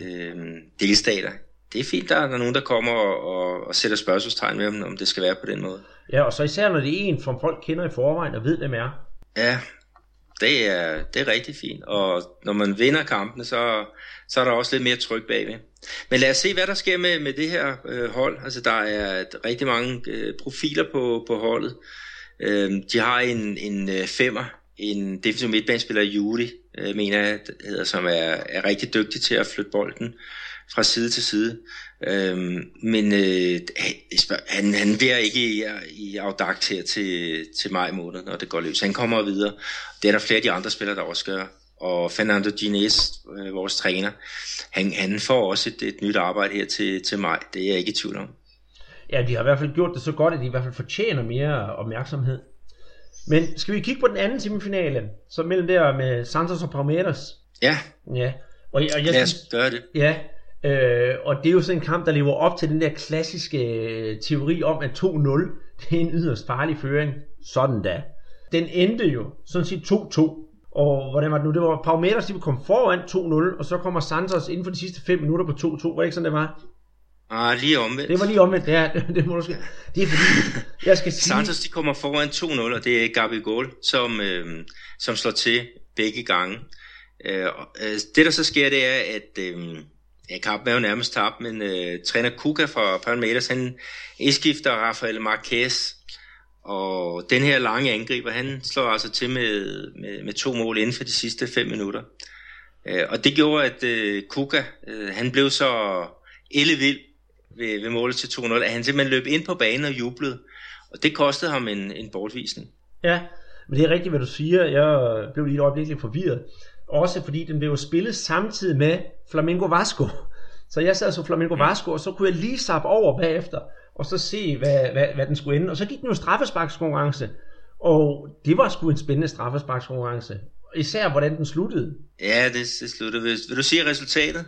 øh, 0.02 0.36
delstater. 0.80 1.30
Det 1.72 1.80
er 1.80 1.84
fint, 1.84 2.08
der 2.08 2.16
er 2.16 2.38
nogen, 2.38 2.54
der 2.54 2.60
kommer 2.60 2.92
og, 2.92 3.24
og, 3.24 3.66
og 3.66 3.74
sætter 3.74 3.96
spørgsmålstegn 3.96 4.56
med, 4.56 4.82
om 4.82 4.96
det 4.96 5.08
skal 5.08 5.22
være 5.22 5.34
på 5.34 5.46
den 5.46 5.62
måde. 5.62 5.82
Ja, 6.12 6.22
og 6.22 6.32
så 6.32 6.42
især 6.42 6.68
når 6.68 6.80
det 6.80 6.88
er 6.88 7.04
en, 7.04 7.22
som 7.22 7.40
folk 7.40 7.64
kender 7.66 7.84
i 7.84 7.94
forvejen 7.94 8.34
og 8.34 8.44
ved, 8.44 8.58
hvem 8.58 8.74
er. 8.74 8.90
Ja, 9.36 9.58
det 10.40 10.70
er, 10.70 11.02
det 11.02 11.22
er 11.22 11.32
rigtig 11.32 11.54
fint. 11.56 11.84
Og 11.84 12.38
når 12.44 12.52
man 12.52 12.78
vinder 12.78 13.04
kampene, 13.04 13.44
så, 13.44 13.84
så 14.28 14.40
er 14.40 14.44
der 14.44 14.52
også 14.52 14.74
lidt 14.76 14.84
mere 14.84 14.96
tryk 14.96 15.26
bagved. 15.26 15.54
Men 16.10 16.20
lad 16.20 16.30
os 16.30 16.36
se, 16.36 16.54
hvad 16.54 16.66
der 16.66 16.74
sker 16.74 16.98
med, 16.98 17.20
med 17.20 17.32
det 17.32 17.50
her 17.50 17.76
øh, 17.88 18.10
hold. 18.10 18.38
Altså, 18.44 18.60
der 18.60 18.70
er 18.70 19.24
rigtig 19.44 19.66
mange 19.66 20.02
øh, 20.06 20.34
profiler 20.42 20.84
på, 20.92 21.24
på 21.26 21.38
holdet. 21.38 21.76
Øh, 22.40 22.70
de 22.92 22.98
har 22.98 23.20
en, 23.20 23.58
en 23.58 23.88
øh, 23.88 24.06
femmer, 24.06 24.44
en 24.76 25.18
defensiv 25.18 25.48
midtbanespiller, 25.48 26.02
Juri, 26.02 26.50
øh, 26.78 26.96
mener 26.96 27.18
jeg, 27.18 27.40
hedder, 27.64 27.84
som 27.84 28.06
er, 28.06 28.36
er 28.48 28.64
rigtig 28.64 28.94
dygtig 28.94 29.20
til 29.20 29.34
at 29.34 29.46
flytte 29.46 29.70
bolden 29.70 30.14
fra 30.74 30.82
side 30.82 31.10
til 31.10 31.22
side. 31.22 31.58
Øhm, 32.06 32.62
men 32.82 33.12
øh, 33.12 33.60
han, 34.48 34.74
han 34.74 34.96
bliver 34.98 35.16
ikke 35.16 35.40
i, 35.40 35.64
i 35.90 36.16
afdagt 36.16 36.68
her 36.68 36.82
til, 36.82 37.44
til 37.60 37.72
maj 37.72 37.90
måned, 37.90 38.24
når 38.24 38.36
det 38.36 38.48
går 38.48 38.60
løs. 38.60 38.80
Han 38.80 38.92
kommer 38.92 39.22
videre. 39.22 39.52
Det 40.02 40.08
er 40.08 40.12
der 40.12 40.18
flere 40.18 40.36
af 40.36 40.42
de 40.42 40.52
andre 40.52 40.70
spillere, 40.70 40.96
der 40.96 41.02
også 41.02 41.24
gør. 41.24 41.46
Og 41.80 42.12
Fernando 42.12 42.50
Ginés, 42.50 43.28
øh, 43.38 43.54
vores 43.54 43.76
træner, 43.76 44.10
han, 44.70 44.92
han 44.92 45.20
får 45.20 45.50
også 45.50 45.70
et, 45.70 45.82
et 45.88 46.02
nyt 46.02 46.16
arbejde 46.16 46.54
her 46.54 46.66
til, 46.66 47.02
til 47.02 47.18
maj. 47.18 47.38
Det 47.54 47.62
er 47.62 47.66
jeg 47.66 47.78
ikke 47.78 47.90
i 47.90 47.94
tvivl 47.94 48.16
om. 48.16 48.28
Ja, 49.12 49.24
de 49.28 49.34
har 49.34 49.40
i 49.40 49.42
hvert 49.42 49.58
fald 49.58 49.74
gjort 49.74 49.90
det 49.94 50.02
så 50.02 50.12
godt, 50.12 50.34
at 50.34 50.40
de 50.40 50.46
i 50.46 50.50
hvert 50.50 50.62
fald 50.62 50.74
fortjener 50.74 51.22
mere 51.22 51.76
opmærksomhed. 51.76 52.38
Men 53.28 53.58
skal 53.58 53.74
vi 53.74 53.80
kigge 53.80 54.00
på 54.00 54.06
den 54.08 54.16
anden 54.16 54.40
semifinale, 54.40 55.02
så 55.28 55.42
mellem 55.42 55.66
der 55.66 55.96
med 55.96 56.24
Santos 56.24 56.62
og 56.62 56.70
Palmeiras? 56.70 57.36
Ja. 57.62 57.76
Ja. 58.14 58.32
Og, 58.72 58.82
og 58.94 59.04
jeg 59.04 59.12
Lad 59.12 59.22
os 59.22 59.48
gøre 59.50 59.70
det. 59.70 59.82
Ja, 59.94 60.14
øh, 60.64 61.14
og 61.24 61.36
det 61.42 61.48
er 61.48 61.52
jo 61.52 61.62
sådan 61.62 61.80
en 61.80 61.86
kamp, 61.86 62.06
der 62.06 62.12
lever 62.12 62.32
op 62.32 62.58
til 62.58 62.68
den 62.68 62.80
der 62.80 62.88
klassiske 62.88 63.58
øh, 63.58 64.20
teori 64.20 64.62
om, 64.62 64.82
at 64.82 65.04
2-0, 65.04 65.08
det 65.80 65.96
er 65.96 66.00
en 66.00 66.10
yderst 66.10 66.46
farlig 66.46 66.76
føring. 66.78 67.12
Sådan 67.46 67.82
da. 67.82 68.02
Den 68.52 68.64
endte 68.72 69.06
jo 69.06 69.30
sådan 69.46 69.66
set 69.66 69.92
2-2. 69.92 70.20
Og 70.70 71.10
hvordan 71.10 71.30
var 71.30 71.38
det 71.38 71.46
nu? 71.46 71.52
Det 71.52 71.62
var 71.62 71.80
Palmeiras, 71.84 72.26
de 72.26 72.40
kom 72.40 72.64
foran 72.66 72.98
2-0, 72.98 73.58
og 73.58 73.64
så 73.64 73.78
kommer 73.78 74.00
Santos 74.00 74.48
inden 74.48 74.64
for 74.64 74.70
de 74.70 74.78
sidste 74.78 75.00
5 75.00 75.20
minutter 75.20 75.46
på 75.46 75.52
2-2. 75.52 75.88
Var 75.88 75.96
det 75.96 76.04
ikke 76.04 76.14
sådan, 76.14 76.24
det 76.24 76.32
var? 76.32 76.64
Ah, 77.30 77.58
lige 77.60 77.78
omvendt. 77.78 78.10
Det 78.10 78.20
var 78.20 78.26
lige 78.26 78.40
omvendt, 78.40 78.68
ja. 78.68 78.90
Det, 78.94 79.06
det, 79.16 79.26
må 79.26 79.36
du 79.36 79.42
skal. 79.42 79.56
det 79.94 80.02
er 80.02 80.06
fordi, 80.06 80.60
jeg 80.86 80.98
skal 80.98 81.12
sige... 81.12 81.22
Santos, 81.22 81.60
de 81.60 81.68
kommer 81.68 81.94
foran 81.94 82.28
2-0, 82.28 82.74
og 82.74 82.84
det 82.84 83.04
er 83.04 83.08
Gabi 83.08 83.40
Gol, 83.40 83.74
som, 83.82 84.20
øh, 84.20 84.64
som 84.98 85.16
slår 85.16 85.30
til 85.30 85.68
begge 85.96 86.22
gange. 86.22 86.58
Øh, 87.24 87.46
øh, 87.80 87.98
det, 88.16 88.26
der 88.26 88.30
så 88.30 88.44
sker, 88.44 88.70
det 88.70 88.84
er, 88.86 89.14
at 89.14 89.38
øh, 89.38 89.76
ja, 90.30 90.38
kampen 90.38 90.68
er 90.68 90.74
jo 90.74 90.80
nærmest 90.80 91.12
tabt, 91.12 91.40
men 91.40 91.62
øh, 91.62 91.98
træner 92.06 92.30
Kuka 92.30 92.64
fra 92.64 92.98
Palmeiras, 92.98 93.46
han 93.46 93.78
indskifter 94.18 94.70
Rafael 94.70 95.20
Marquez, 95.20 95.94
og 96.64 97.26
den 97.30 97.42
her 97.42 97.58
lange 97.58 97.92
angriber, 97.92 98.30
han 98.30 98.60
slår 98.62 98.86
altså 98.86 99.10
til 99.10 99.30
med, 99.30 99.86
med, 100.00 100.22
med 100.24 100.32
to 100.32 100.52
mål 100.52 100.78
inden 100.78 100.96
for 100.96 101.04
de 101.04 101.12
sidste 101.12 101.46
fem 101.46 101.66
minutter. 101.66 102.02
Øh, 102.88 103.02
og 103.08 103.24
det 103.24 103.34
gjorde, 103.34 103.64
at 103.64 103.84
øh, 103.84 104.22
Kuka, 104.28 104.62
øh, 104.88 105.08
han 105.14 105.32
blev 105.32 105.50
så 105.50 106.02
ellevild 106.50 106.98
ved, 107.56 107.80
ved 107.82 107.90
målet 107.90 108.16
til 108.16 108.26
2-0, 108.26 108.54
at 108.54 108.70
han 108.70 108.84
simpelthen 108.84 109.10
løb 109.10 109.26
ind 109.26 109.46
på 109.46 109.54
banen 109.54 109.84
og 109.84 109.98
jublede. 109.98 110.38
Og 110.90 111.02
det 111.02 111.14
kostede 111.14 111.50
ham 111.50 111.68
en, 111.68 111.92
en 111.92 112.10
bortvisning. 112.10 112.68
Ja, 113.04 113.20
men 113.68 113.78
det 113.78 113.84
er 113.84 113.90
rigtigt, 113.90 114.10
hvad 114.10 114.20
du 114.20 114.26
siger. 114.26 114.64
Jeg 114.64 115.24
blev 115.34 115.46
lige 115.46 115.54
et 115.54 115.60
øjeblik 115.60 115.88
lidt 115.88 116.00
forvirret. 116.00 116.42
Også 116.88 117.24
fordi 117.24 117.44
den 117.44 117.58
blev 117.58 117.76
spillet 117.76 118.14
samtidig 118.14 118.76
med 118.76 118.98
Flamengo 119.30 119.66
Vasco. 119.66 120.08
Så 120.70 120.80
jeg 120.80 120.96
sad 120.96 121.12
så 121.12 121.24
Flamengo 121.24 121.54
Vasco, 121.54 121.92
og 121.92 122.00
så 122.00 122.12
kunne 122.12 122.28
jeg 122.28 122.36
lige 122.36 122.58
sappe 122.58 122.88
over 122.88 123.18
bagefter, 123.18 123.60
og 123.94 124.06
så 124.06 124.18
se, 124.18 124.56
hvad, 124.56 124.92
hvad, 124.92 125.06
hvad 125.14 125.26
den 125.26 125.36
skulle 125.36 125.60
ende. 125.60 125.70
Og 125.70 125.76
så 125.76 125.86
gik 125.86 126.00
den 126.00 126.08
jo 126.08 126.14
straffesparkskonkurrence. 126.14 127.30
Og 127.80 128.28
det 128.44 128.56
var 128.56 128.68
sgu 128.68 128.90
en 128.90 128.96
spændende 128.96 129.28
straffesparkskonkurrence. 129.28 130.40
Især 130.76 131.10
hvordan 131.10 131.36
den 131.36 131.46
sluttede. 131.46 131.94
Ja, 132.20 132.44
det, 132.48 132.66
det 132.80 132.90
sluttede. 132.90 133.22
Vil, 133.22 133.38
vil 133.48 133.56
du 133.56 133.62
sige 133.62 133.90
resultatet? 133.90 134.44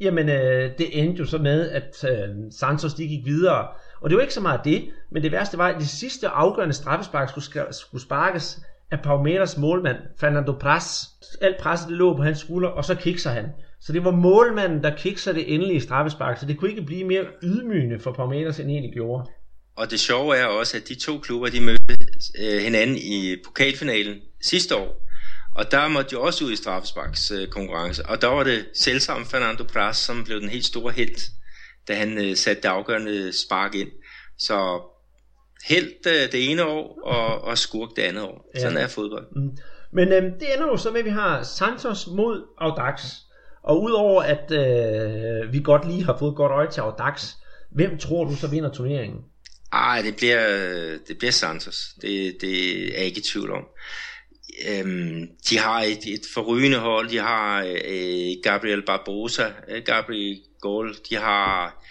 Jamen, 0.00 0.28
øh, 0.28 0.70
det 0.78 1.02
endte 1.02 1.20
jo 1.20 1.26
så 1.26 1.38
med, 1.38 1.70
at 1.70 2.04
øh, 2.04 2.28
Santos 2.50 2.94
de 2.94 3.08
gik 3.08 3.24
videre. 3.24 3.66
Og 4.00 4.10
det 4.10 4.16
var 4.16 4.22
ikke 4.22 4.34
så 4.34 4.40
meget 4.40 4.60
det, 4.64 4.88
men 5.12 5.22
det 5.22 5.32
værste 5.32 5.58
var, 5.58 5.68
at 5.68 5.80
det 5.80 5.88
sidste 5.88 6.28
afgørende 6.28 6.74
straffespark 6.74 7.28
skulle, 7.28 7.66
skulle 7.70 8.02
sparkes 8.02 8.60
af 8.90 9.00
Palmeiras 9.00 9.56
målmand, 9.56 9.96
Fernando 10.20 10.52
Pras. 10.52 11.08
Alt 11.40 11.56
presset 11.60 11.88
det 11.88 11.96
lå 11.96 12.16
på 12.16 12.22
hans 12.22 12.38
skulder, 12.38 12.68
og 12.68 12.84
så 12.84 12.94
kikser 12.94 13.30
han. 13.30 13.44
Så 13.80 13.92
det 13.92 14.04
var 14.04 14.10
målmanden, 14.10 14.82
der 14.82 14.96
kikser 14.96 15.32
det 15.32 15.54
endelige 15.54 15.80
straffespark, 15.80 16.38
så 16.38 16.46
det 16.46 16.58
kunne 16.58 16.70
ikke 16.70 16.82
blive 16.82 17.04
mere 17.04 17.24
ydmygende 17.42 18.00
for 18.00 18.12
Palmeiras, 18.12 18.60
end 18.60 18.70
egentlig 18.70 18.92
gjorde. 18.92 19.30
Og 19.76 19.90
det 19.90 20.00
sjove 20.00 20.36
er 20.36 20.46
også, 20.46 20.76
at 20.76 20.88
de 20.88 20.94
to 20.94 21.18
klubber, 21.18 21.48
de 21.48 21.60
mødte 21.60 21.96
øh, 22.40 22.62
hinanden 22.62 22.96
i 22.96 23.36
pokalfinalen 23.44 24.16
sidste 24.42 24.76
år. 24.76 25.05
Og 25.56 25.70
der 25.70 25.88
måtte 25.88 26.10
de 26.10 26.20
også 26.20 26.44
ud 26.44 26.52
i 26.52 26.56
straffesparkskonkurrence. 26.56 28.06
Og 28.06 28.22
der 28.22 28.28
var 28.28 28.44
det 28.44 28.66
selvsamme 28.74 29.26
Fernando 29.26 29.64
Pras, 29.64 29.96
som 29.96 30.24
blev 30.24 30.40
den 30.40 30.48
helt 30.48 30.64
store 30.64 30.92
held, 30.92 31.30
da 31.88 31.94
han 31.94 32.18
øh, 32.18 32.36
satte 32.36 32.62
det 32.62 32.68
afgørende 32.68 33.32
spark 33.32 33.74
ind. 33.74 33.88
Så 34.38 34.80
helt 35.68 36.06
øh, 36.06 36.32
det 36.32 36.50
ene 36.50 36.64
år, 36.64 36.98
og, 37.04 37.44
og 37.44 37.58
skurk 37.58 37.88
det 37.96 38.02
andet 38.02 38.22
år. 38.22 38.50
Ja. 38.54 38.60
Sådan 38.60 38.76
er 38.76 38.86
fodbold. 38.86 39.26
Mm. 39.36 39.56
Men 39.92 40.08
øh, 40.12 40.22
det 40.22 40.54
ender 40.54 40.66
jo 40.66 40.76
så 40.76 40.90
med, 40.90 40.98
at 40.98 41.04
vi 41.04 41.10
har 41.10 41.42
Santos 41.42 42.06
mod 42.06 42.44
Audax. 42.58 43.02
Og 43.62 43.82
udover 43.82 44.22
at 44.22 44.52
øh, 44.52 45.52
vi 45.52 45.60
godt 45.60 45.88
lige 45.88 46.04
har 46.04 46.16
fået 46.18 46.36
godt 46.36 46.52
øje 46.52 46.70
til 46.70 46.80
Audax, 46.80 47.30
hvem 47.70 47.98
tror 47.98 48.24
du 48.24 48.36
så 48.36 48.48
vinder 48.48 48.72
turneringen? 48.72 49.20
Ej, 49.72 50.02
det 50.02 50.16
bliver, 50.16 50.48
det 51.08 51.18
bliver 51.18 51.32
Santos. 51.32 51.76
Det, 52.02 52.36
det 52.40 52.88
er 52.88 52.96
jeg 52.96 53.04
ikke 53.04 53.18
i 53.18 53.22
tvivl 53.22 53.52
om. 53.52 53.64
Øhm, 54.68 55.28
de 55.50 55.58
har 55.58 55.82
et, 55.82 56.06
et 56.06 56.22
forrygende 56.34 56.78
hold. 56.78 57.08
De 57.08 57.18
har 57.18 57.64
øh, 57.64 58.42
Gabriel 58.42 58.82
Barbosa, 58.82 59.50
øh, 59.68 59.82
Gabriel 59.82 60.40
Gol. 60.60 60.94
De 61.10 61.16
har 61.16 61.84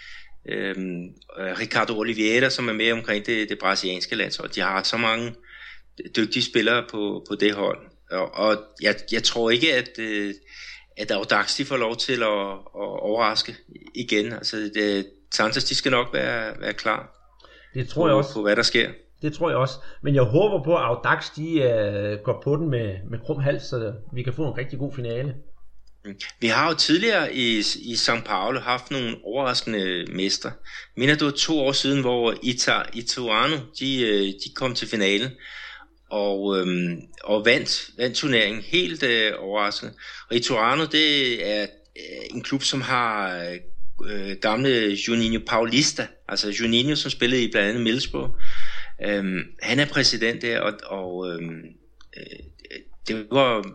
øhm, 0.48 1.04
øh, 1.38 1.58
Ricardo 1.60 1.98
Oliveira, 1.98 2.50
som 2.50 2.68
er 2.68 2.72
med 2.72 2.92
omkring 2.92 3.26
det, 3.26 3.48
det 3.48 3.58
brasilianske 3.58 4.16
landshold. 4.16 4.50
De 4.50 4.60
har 4.60 4.82
så 4.82 4.96
mange 4.96 5.34
dygtige 6.16 6.42
spillere 6.42 6.84
på, 6.90 7.24
på 7.28 7.34
det 7.34 7.54
hold. 7.54 7.78
Og, 8.10 8.34
og 8.34 8.56
jeg, 8.82 8.96
jeg 9.12 9.22
tror 9.22 9.50
ikke, 9.50 9.74
at, 9.74 9.98
øh, 9.98 10.34
at 10.96 11.10
Audax 11.10 11.56
de 11.56 11.64
får 11.64 11.76
lov 11.76 11.96
til 11.96 12.22
at, 12.22 12.50
at 12.52 13.00
overraske 13.00 13.56
igen. 13.94 14.32
Altså, 14.32 14.56
det, 14.56 15.06
Santos, 15.34 15.64
de 15.64 15.74
skal 15.74 15.90
nok 15.90 16.08
være, 16.12 16.60
være 16.60 16.72
klar 16.72 17.12
det 17.74 17.88
tror 17.88 18.02
på, 18.02 18.08
jeg 18.08 18.16
også. 18.16 18.32
på, 18.32 18.42
hvad 18.42 18.56
der 18.56 18.62
sker. 18.62 18.90
Det 19.26 19.34
tror 19.34 19.50
jeg 19.50 19.58
også. 19.58 19.74
Men 20.02 20.14
jeg 20.14 20.22
håber 20.22 20.64
på, 20.64 20.76
at 20.76 20.82
Audax 20.82 21.30
de, 21.36 21.48
uh, 21.56 22.24
går 22.24 22.40
på 22.44 22.56
den 22.56 22.70
med, 22.70 22.94
med 23.10 23.18
krum 23.18 23.40
hals, 23.40 23.62
så 23.62 23.92
vi 24.14 24.22
kan 24.22 24.32
få 24.32 24.48
en 24.48 24.58
rigtig 24.58 24.78
god 24.78 24.92
finale. 24.94 25.34
Mm. 26.04 26.14
Vi 26.40 26.46
har 26.46 26.68
jo 26.68 26.76
tidligere 26.76 27.34
i, 27.34 27.58
i 27.76 27.94
São 27.94 28.22
Paulo 28.24 28.60
haft 28.60 28.90
nogle 28.90 29.16
overraskende 29.24 30.06
mester. 30.12 30.50
Minder 30.96 31.16
du 31.16 31.30
to 31.30 31.60
år 31.60 31.72
siden, 31.72 32.00
hvor 32.00 32.34
Ita, 32.42 32.82
Ituano 32.92 33.56
de, 33.80 34.02
øh, 34.02 34.26
de 34.26 34.54
kom 34.54 34.74
til 34.74 34.88
finalen 34.88 35.30
og, 36.10 36.58
øhm, 36.58 37.00
og 37.24 37.44
vandt, 37.44 37.90
vandt 37.98 38.16
turneringen 38.16 38.62
helt 38.62 39.02
øh, 39.02 39.32
overraskende. 39.38 39.92
Og 40.30 40.36
Ituano, 40.36 40.84
det 40.84 41.50
er 41.52 41.62
øh, 41.96 42.36
en 42.36 42.42
klub, 42.42 42.62
som 42.62 42.80
har 42.80 43.38
øh, 44.04 44.36
gamle 44.40 44.96
Juninho 45.08 45.40
Paulista, 45.46 46.06
altså 46.28 46.50
Juninho, 46.60 46.94
som 46.94 47.10
spillede 47.10 47.42
i 47.42 47.50
blandt 47.50 47.68
andet 47.68 47.82
Middlesbrough. 47.82 48.30
Øhm, 49.02 49.42
han 49.62 49.78
er 49.78 49.86
præsident 49.92 50.42
der, 50.42 50.60
og, 50.60 50.72
og 50.84 51.30
øhm, 51.30 51.62
øh, 52.16 52.38
det 53.08 53.26
var 53.30 53.66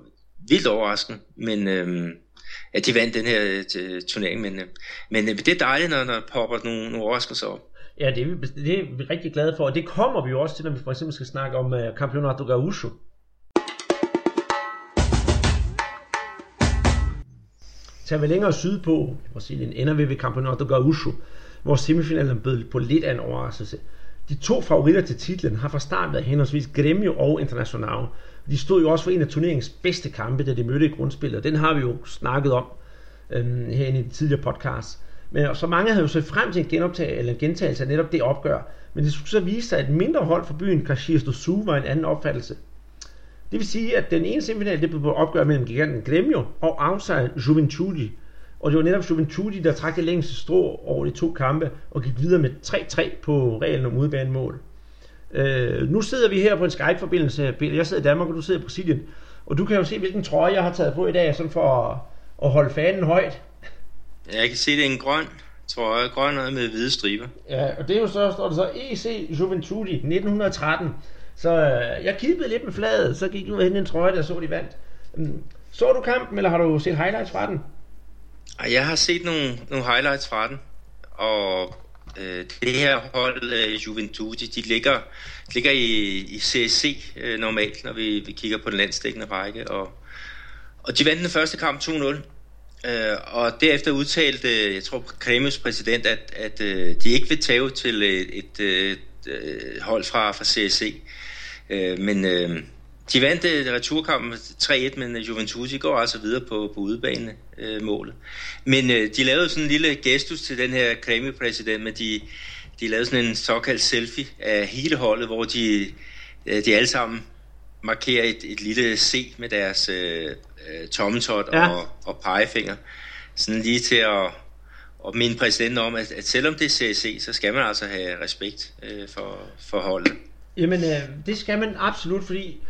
vildt 0.49 0.67
overraskende, 0.67 1.19
men 1.35 1.67
øhm, 1.67 2.11
at 2.73 2.85
de 2.85 2.95
vandt 2.95 3.13
den 3.13 3.25
her 3.25 3.63
øh, 3.79 4.01
turnering. 4.01 4.41
Men, 4.41 4.59
øh, 4.59 4.65
men 5.11 5.29
øh, 5.29 5.37
det 5.37 5.47
er 5.47 5.57
dejligt, 5.57 5.89
når 5.89 6.03
der 6.03 6.21
popper 6.33 6.57
nogle, 6.63 6.89
nogle 6.89 7.05
overraskelser 7.05 7.47
op. 7.47 7.59
Ja, 7.99 8.11
det 8.15 8.23
er, 8.23 8.25
vi, 8.25 8.47
det 8.65 8.79
er 8.79 8.95
vi 8.97 9.03
rigtig 9.03 9.33
glade 9.33 9.53
for, 9.57 9.65
og 9.65 9.75
det 9.75 9.85
kommer 9.85 10.25
vi 10.25 10.29
jo 10.29 10.41
også 10.41 10.55
til, 10.55 10.65
når 10.65 10.71
vi 10.71 10.79
for 10.83 10.91
eksempel 10.91 11.13
skal 11.13 11.25
snakke 11.25 11.57
om 11.57 11.73
uh, 11.73 11.79
Campeonato 11.97 12.43
Gaúcho. 12.43 12.89
Tager 18.05 18.21
vi 18.21 18.27
længere 18.27 18.53
sydpå, 18.53 19.17
i 19.25 19.29
Brasilien, 19.33 19.73
ender 19.73 19.93
vi 19.93 20.09
ved 20.09 20.15
Campeonato 20.15 20.65
Gaúcho, 20.65 21.11
hvor 21.63 21.75
semifinalen 21.75 22.39
bød 22.39 22.63
på 22.63 22.79
lidt 22.79 23.03
af 23.03 23.13
en 23.13 23.19
overraskelse. 23.19 23.77
De 24.29 24.35
to 24.35 24.61
favoritter 24.61 25.01
til 25.01 25.15
titlen 25.15 25.55
har 25.55 25.69
fra 25.69 25.79
start 25.79 26.13
været 26.13 26.25
henholdsvis 26.25 26.67
Gremio 26.67 27.13
og 27.17 27.41
Internacional. 27.41 28.05
De 28.49 28.57
stod 28.57 28.81
jo 28.81 28.89
også 28.89 29.03
for 29.03 29.11
en 29.11 29.21
af 29.21 29.27
turneringens 29.27 29.69
bedste 29.69 30.09
kampe, 30.09 30.43
da 30.43 30.53
de 30.53 30.63
mødte 30.63 30.85
i 30.85 30.89
grundspillet, 30.89 31.37
og 31.37 31.43
den 31.43 31.55
har 31.55 31.73
vi 31.73 31.79
jo 31.81 31.95
snakket 32.05 32.51
om 32.51 32.65
øhm, 33.29 33.65
herinde 33.69 33.99
i 33.99 34.03
de 34.03 34.09
tidligere 34.09 34.41
podcast. 34.41 34.99
Men 35.31 35.55
så 35.55 35.67
mange 35.67 35.91
havde 35.91 36.01
jo 36.01 36.07
set 36.07 36.23
frem 36.23 36.51
til 36.51 36.61
en 36.63 36.69
genoptag, 36.69 37.17
eller 37.17 37.33
en 37.33 37.39
gentagelse 37.39 37.83
af 37.83 37.89
netop 37.89 38.11
det 38.11 38.21
opgør. 38.21 38.67
Men 38.93 39.03
det 39.03 39.13
skulle 39.13 39.29
så 39.29 39.39
vise 39.39 39.67
sig, 39.67 39.79
at 39.79 39.85
et 39.89 39.95
mindre 39.95 40.25
hold 40.25 40.45
for 40.45 40.53
byen, 40.53 40.85
Caxias 40.85 41.23
do 41.23 41.31
Sul, 41.31 41.65
var 41.65 41.77
en 41.77 41.83
anden 41.83 42.05
opfattelse. 42.05 42.55
Det 43.51 43.59
vil 43.59 43.67
sige, 43.67 43.97
at 43.97 44.11
den 44.11 44.25
ene 44.25 44.41
semifinal, 44.41 44.81
det 44.81 44.89
blev 44.89 45.05
opgør 45.05 45.43
mellem 45.43 45.65
giganten 45.65 46.01
Gremio 46.01 46.45
og 46.61 46.75
outsider 46.79 47.27
Juventudi. 47.47 48.11
Og 48.61 48.71
det 48.71 48.77
var 48.77 48.83
netop 48.83 49.09
Juventudi, 49.09 49.59
der 49.59 49.73
trak 49.73 49.95
det 49.95 50.03
længste 50.03 50.35
strå 50.35 50.81
over 50.85 51.05
de 51.05 51.11
to 51.11 51.31
kampe 51.31 51.71
og 51.91 52.03
gik 52.03 52.13
videre 52.17 52.39
med 52.39 52.49
3-3 52.65 53.09
på 53.21 53.57
reglen 53.61 53.85
om 53.85 53.97
udbanemål. 53.97 54.59
Øh, 55.31 55.89
nu 55.89 56.01
sidder 56.01 56.29
vi 56.29 56.41
her 56.41 56.55
på 56.55 56.63
en 56.63 56.71
Skype-forbindelse. 56.71 57.55
Jeg 57.61 57.87
sidder 57.87 58.01
i 58.01 58.03
Danmark, 58.03 58.27
og 58.27 58.35
du 58.35 58.41
sidder 58.41 58.59
i 58.59 58.63
Brasilien. 58.63 59.01
Og 59.45 59.57
du 59.57 59.65
kan 59.65 59.77
jo 59.77 59.83
se, 59.83 59.99
hvilken 59.99 60.23
trøje 60.23 60.53
jeg 60.53 60.63
har 60.63 60.73
taget 60.73 60.93
på 60.93 61.07
i 61.07 61.11
dag, 61.11 61.35
sådan 61.35 61.51
for 61.51 62.03
at, 62.43 62.51
holde 62.51 62.69
fanen 62.69 63.03
højt. 63.03 63.41
Jeg 64.33 64.47
kan 64.47 64.57
se, 64.57 64.71
det 64.71 64.85
er 64.85 64.89
en 64.91 64.97
grøn 64.97 65.25
trøje, 65.67 66.07
grøn 66.07 66.35
med 66.35 66.69
hvide 66.69 66.91
striber. 66.91 67.25
Ja, 67.49 67.69
og 67.79 67.87
det 67.87 67.95
er 67.95 68.01
jo 68.01 68.07
så, 68.07 68.31
står 68.31 68.47
der 68.47 68.55
så 68.55 68.69
EC 68.75 69.27
Juventudi 69.39 69.93
1913. 69.93 70.89
Så 71.35 71.49
øh, 71.49 72.05
jeg 72.05 72.17
kippede 72.19 72.49
lidt 72.49 72.63
med 72.63 72.73
fladet, 72.73 73.17
så 73.17 73.27
gik 73.27 73.47
du 73.47 73.59
hen 73.59 73.75
i 73.75 73.79
en 73.79 73.85
trøje, 73.85 74.15
der 74.15 74.21
så 74.21 74.39
de 74.39 74.49
vandt. 74.49 74.77
Mm. 75.13 75.43
Så 75.71 75.93
du 75.93 76.01
kampen, 76.01 76.37
eller 76.37 76.49
har 76.49 76.57
du 76.57 76.79
set 76.79 76.97
highlights 76.97 77.31
fra 77.31 77.47
den? 77.47 77.61
Jeg 78.69 78.85
har 78.85 78.95
set 78.95 79.23
nogle, 79.23 79.59
nogle 79.69 79.85
highlights 79.85 80.27
fra 80.27 80.47
den, 80.47 80.59
og 81.11 81.75
øh, 82.19 82.45
det 82.61 82.73
her 82.73 82.99
hold, 83.13 83.53
øh, 83.53 83.73
Juventude, 83.73 84.47
de 84.47 84.61
ligger, 84.61 84.99
de 85.47 85.53
ligger 85.53 85.71
i, 85.71 86.17
i 86.17 86.39
CSC 86.39 86.97
øh, 87.17 87.39
normalt, 87.39 87.83
når 87.83 87.93
vi, 87.93 88.19
vi 88.19 88.31
kigger 88.31 88.57
på 88.57 88.69
den 88.69 88.77
landstækkende 88.77 89.27
række, 89.31 89.71
og, 89.71 89.91
og 90.83 90.97
de 90.97 91.05
vandt 91.05 91.21
den 91.21 91.29
første 91.29 91.57
kamp 91.57 91.81
2-0. 91.81 92.15
Øh, 92.87 93.17
og 93.27 93.61
derefter 93.61 93.91
udtalte, 93.91 94.73
jeg 94.73 94.83
tror, 94.83 94.99
Kremius 95.19 95.57
præsident, 95.57 96.05
at, 96.05 96.33
at 96.35 96.61
øh, 96.61 96.95
de 97.03 97.09
ikke 97.09 97.29
vil 97.29 97.41
tage 97.41 97.69
til 97.69 98.03
et, 98.03 98.37
et, 98.37 98.59
et, 98.59 98.99
et 99.27 99.81
hold 99.81 100.03
fra, 100.03 100.31
fra 100.31 100.43
CSC. 100.45 101.01
Øh, 101.69 101.99
men 101.99 102.25
øh, 102.25 102.63
de 103.13 103.21
vandt 103.21 103.45
øh, 103.45 103.73
returkampen 103.73 104.33
3-1, 104.33 104.99
men 104.99 105.15
øh, 105.15 105.27
Juventus 105.27 105.73
går 105.79 105.97
altså 105.97 106.19
videre 106.19 106.41
på, 106.41 106.71
på 106.73 106.79
udebane 106.79 107.35
øh, 107.61 107.81
målet. 107.83 108.13
Men 108.65 108.91
øh, 108.91 109.09
de 109.17 109.23
lavede 109.23 109.49
sådan 109.49 109.63
en 109.63 109.69
lille 109.69 109.95
gestus 109.95 110.41
til 110.41 110.57
den 110.57 110.71
her 110.71 110.95
Kremi-præsident, 110.95 111.83
men 111.83 111.93
de, 111.93 112.21
de 112.79 112.87
lavede 112.87 113.05
sådan 113.05 113.25
en 113.25 113.35
såkaldt 113.35 113.81
selfie 113.81 114.25
af 114.39 114.67
hele 114.67 114.95
holdet, 114.95 115.27
hvor 115.27 115.43
de, 115.43 115.93
øh, 116.45 116.65
de 116.65 116.75
alle 116.75 116.87
sammen 116.87 117.23
markerer 117.81 118.23
et, 118.23 118.43
et 118.43 118.61
lille 118.61 118.97
C 118.97 119.33
med 119.37 119.49
deres 119.49 119.89
øh, 119.89 120.35
tommetot 120.91 121.49
ja. 121.53 121.69
og, 121.69 121.87
og 122.05 122.19
pegefinger. 122.23 122.75
Sådan 123.35 123.61
lige 123.61 123.79
til 123.79 123.95
at, 123.95 124.25
at 125.07 125.15
minde 125.15 125.37
præsidenten 125.37 125.77
om, 125.77 125.95
at, 125.95 126.11
at 126.11 126.27
selvom 126.27 126.55
det 126.55 126.65
er 126.65 126.69
CSC, 126.69 127.17
så 127.19 127.33
skal 127.33 127.53
man 127.53 127.63
altså 127.63 127.85
have 127.85 128.23
respekt 128.23 128.73
øh, 128.83 129.09
for, 129.09 129.39
for 129.59 129.79
holdet. 129.79 130.13
Jamen, 130.57 130.83
øh, 130.83 131.25
det 131.25 131.37
skal 131.37 131.59
man 131.59 131.75
absolut, 131.79 132.23
fordi 132.23 132.61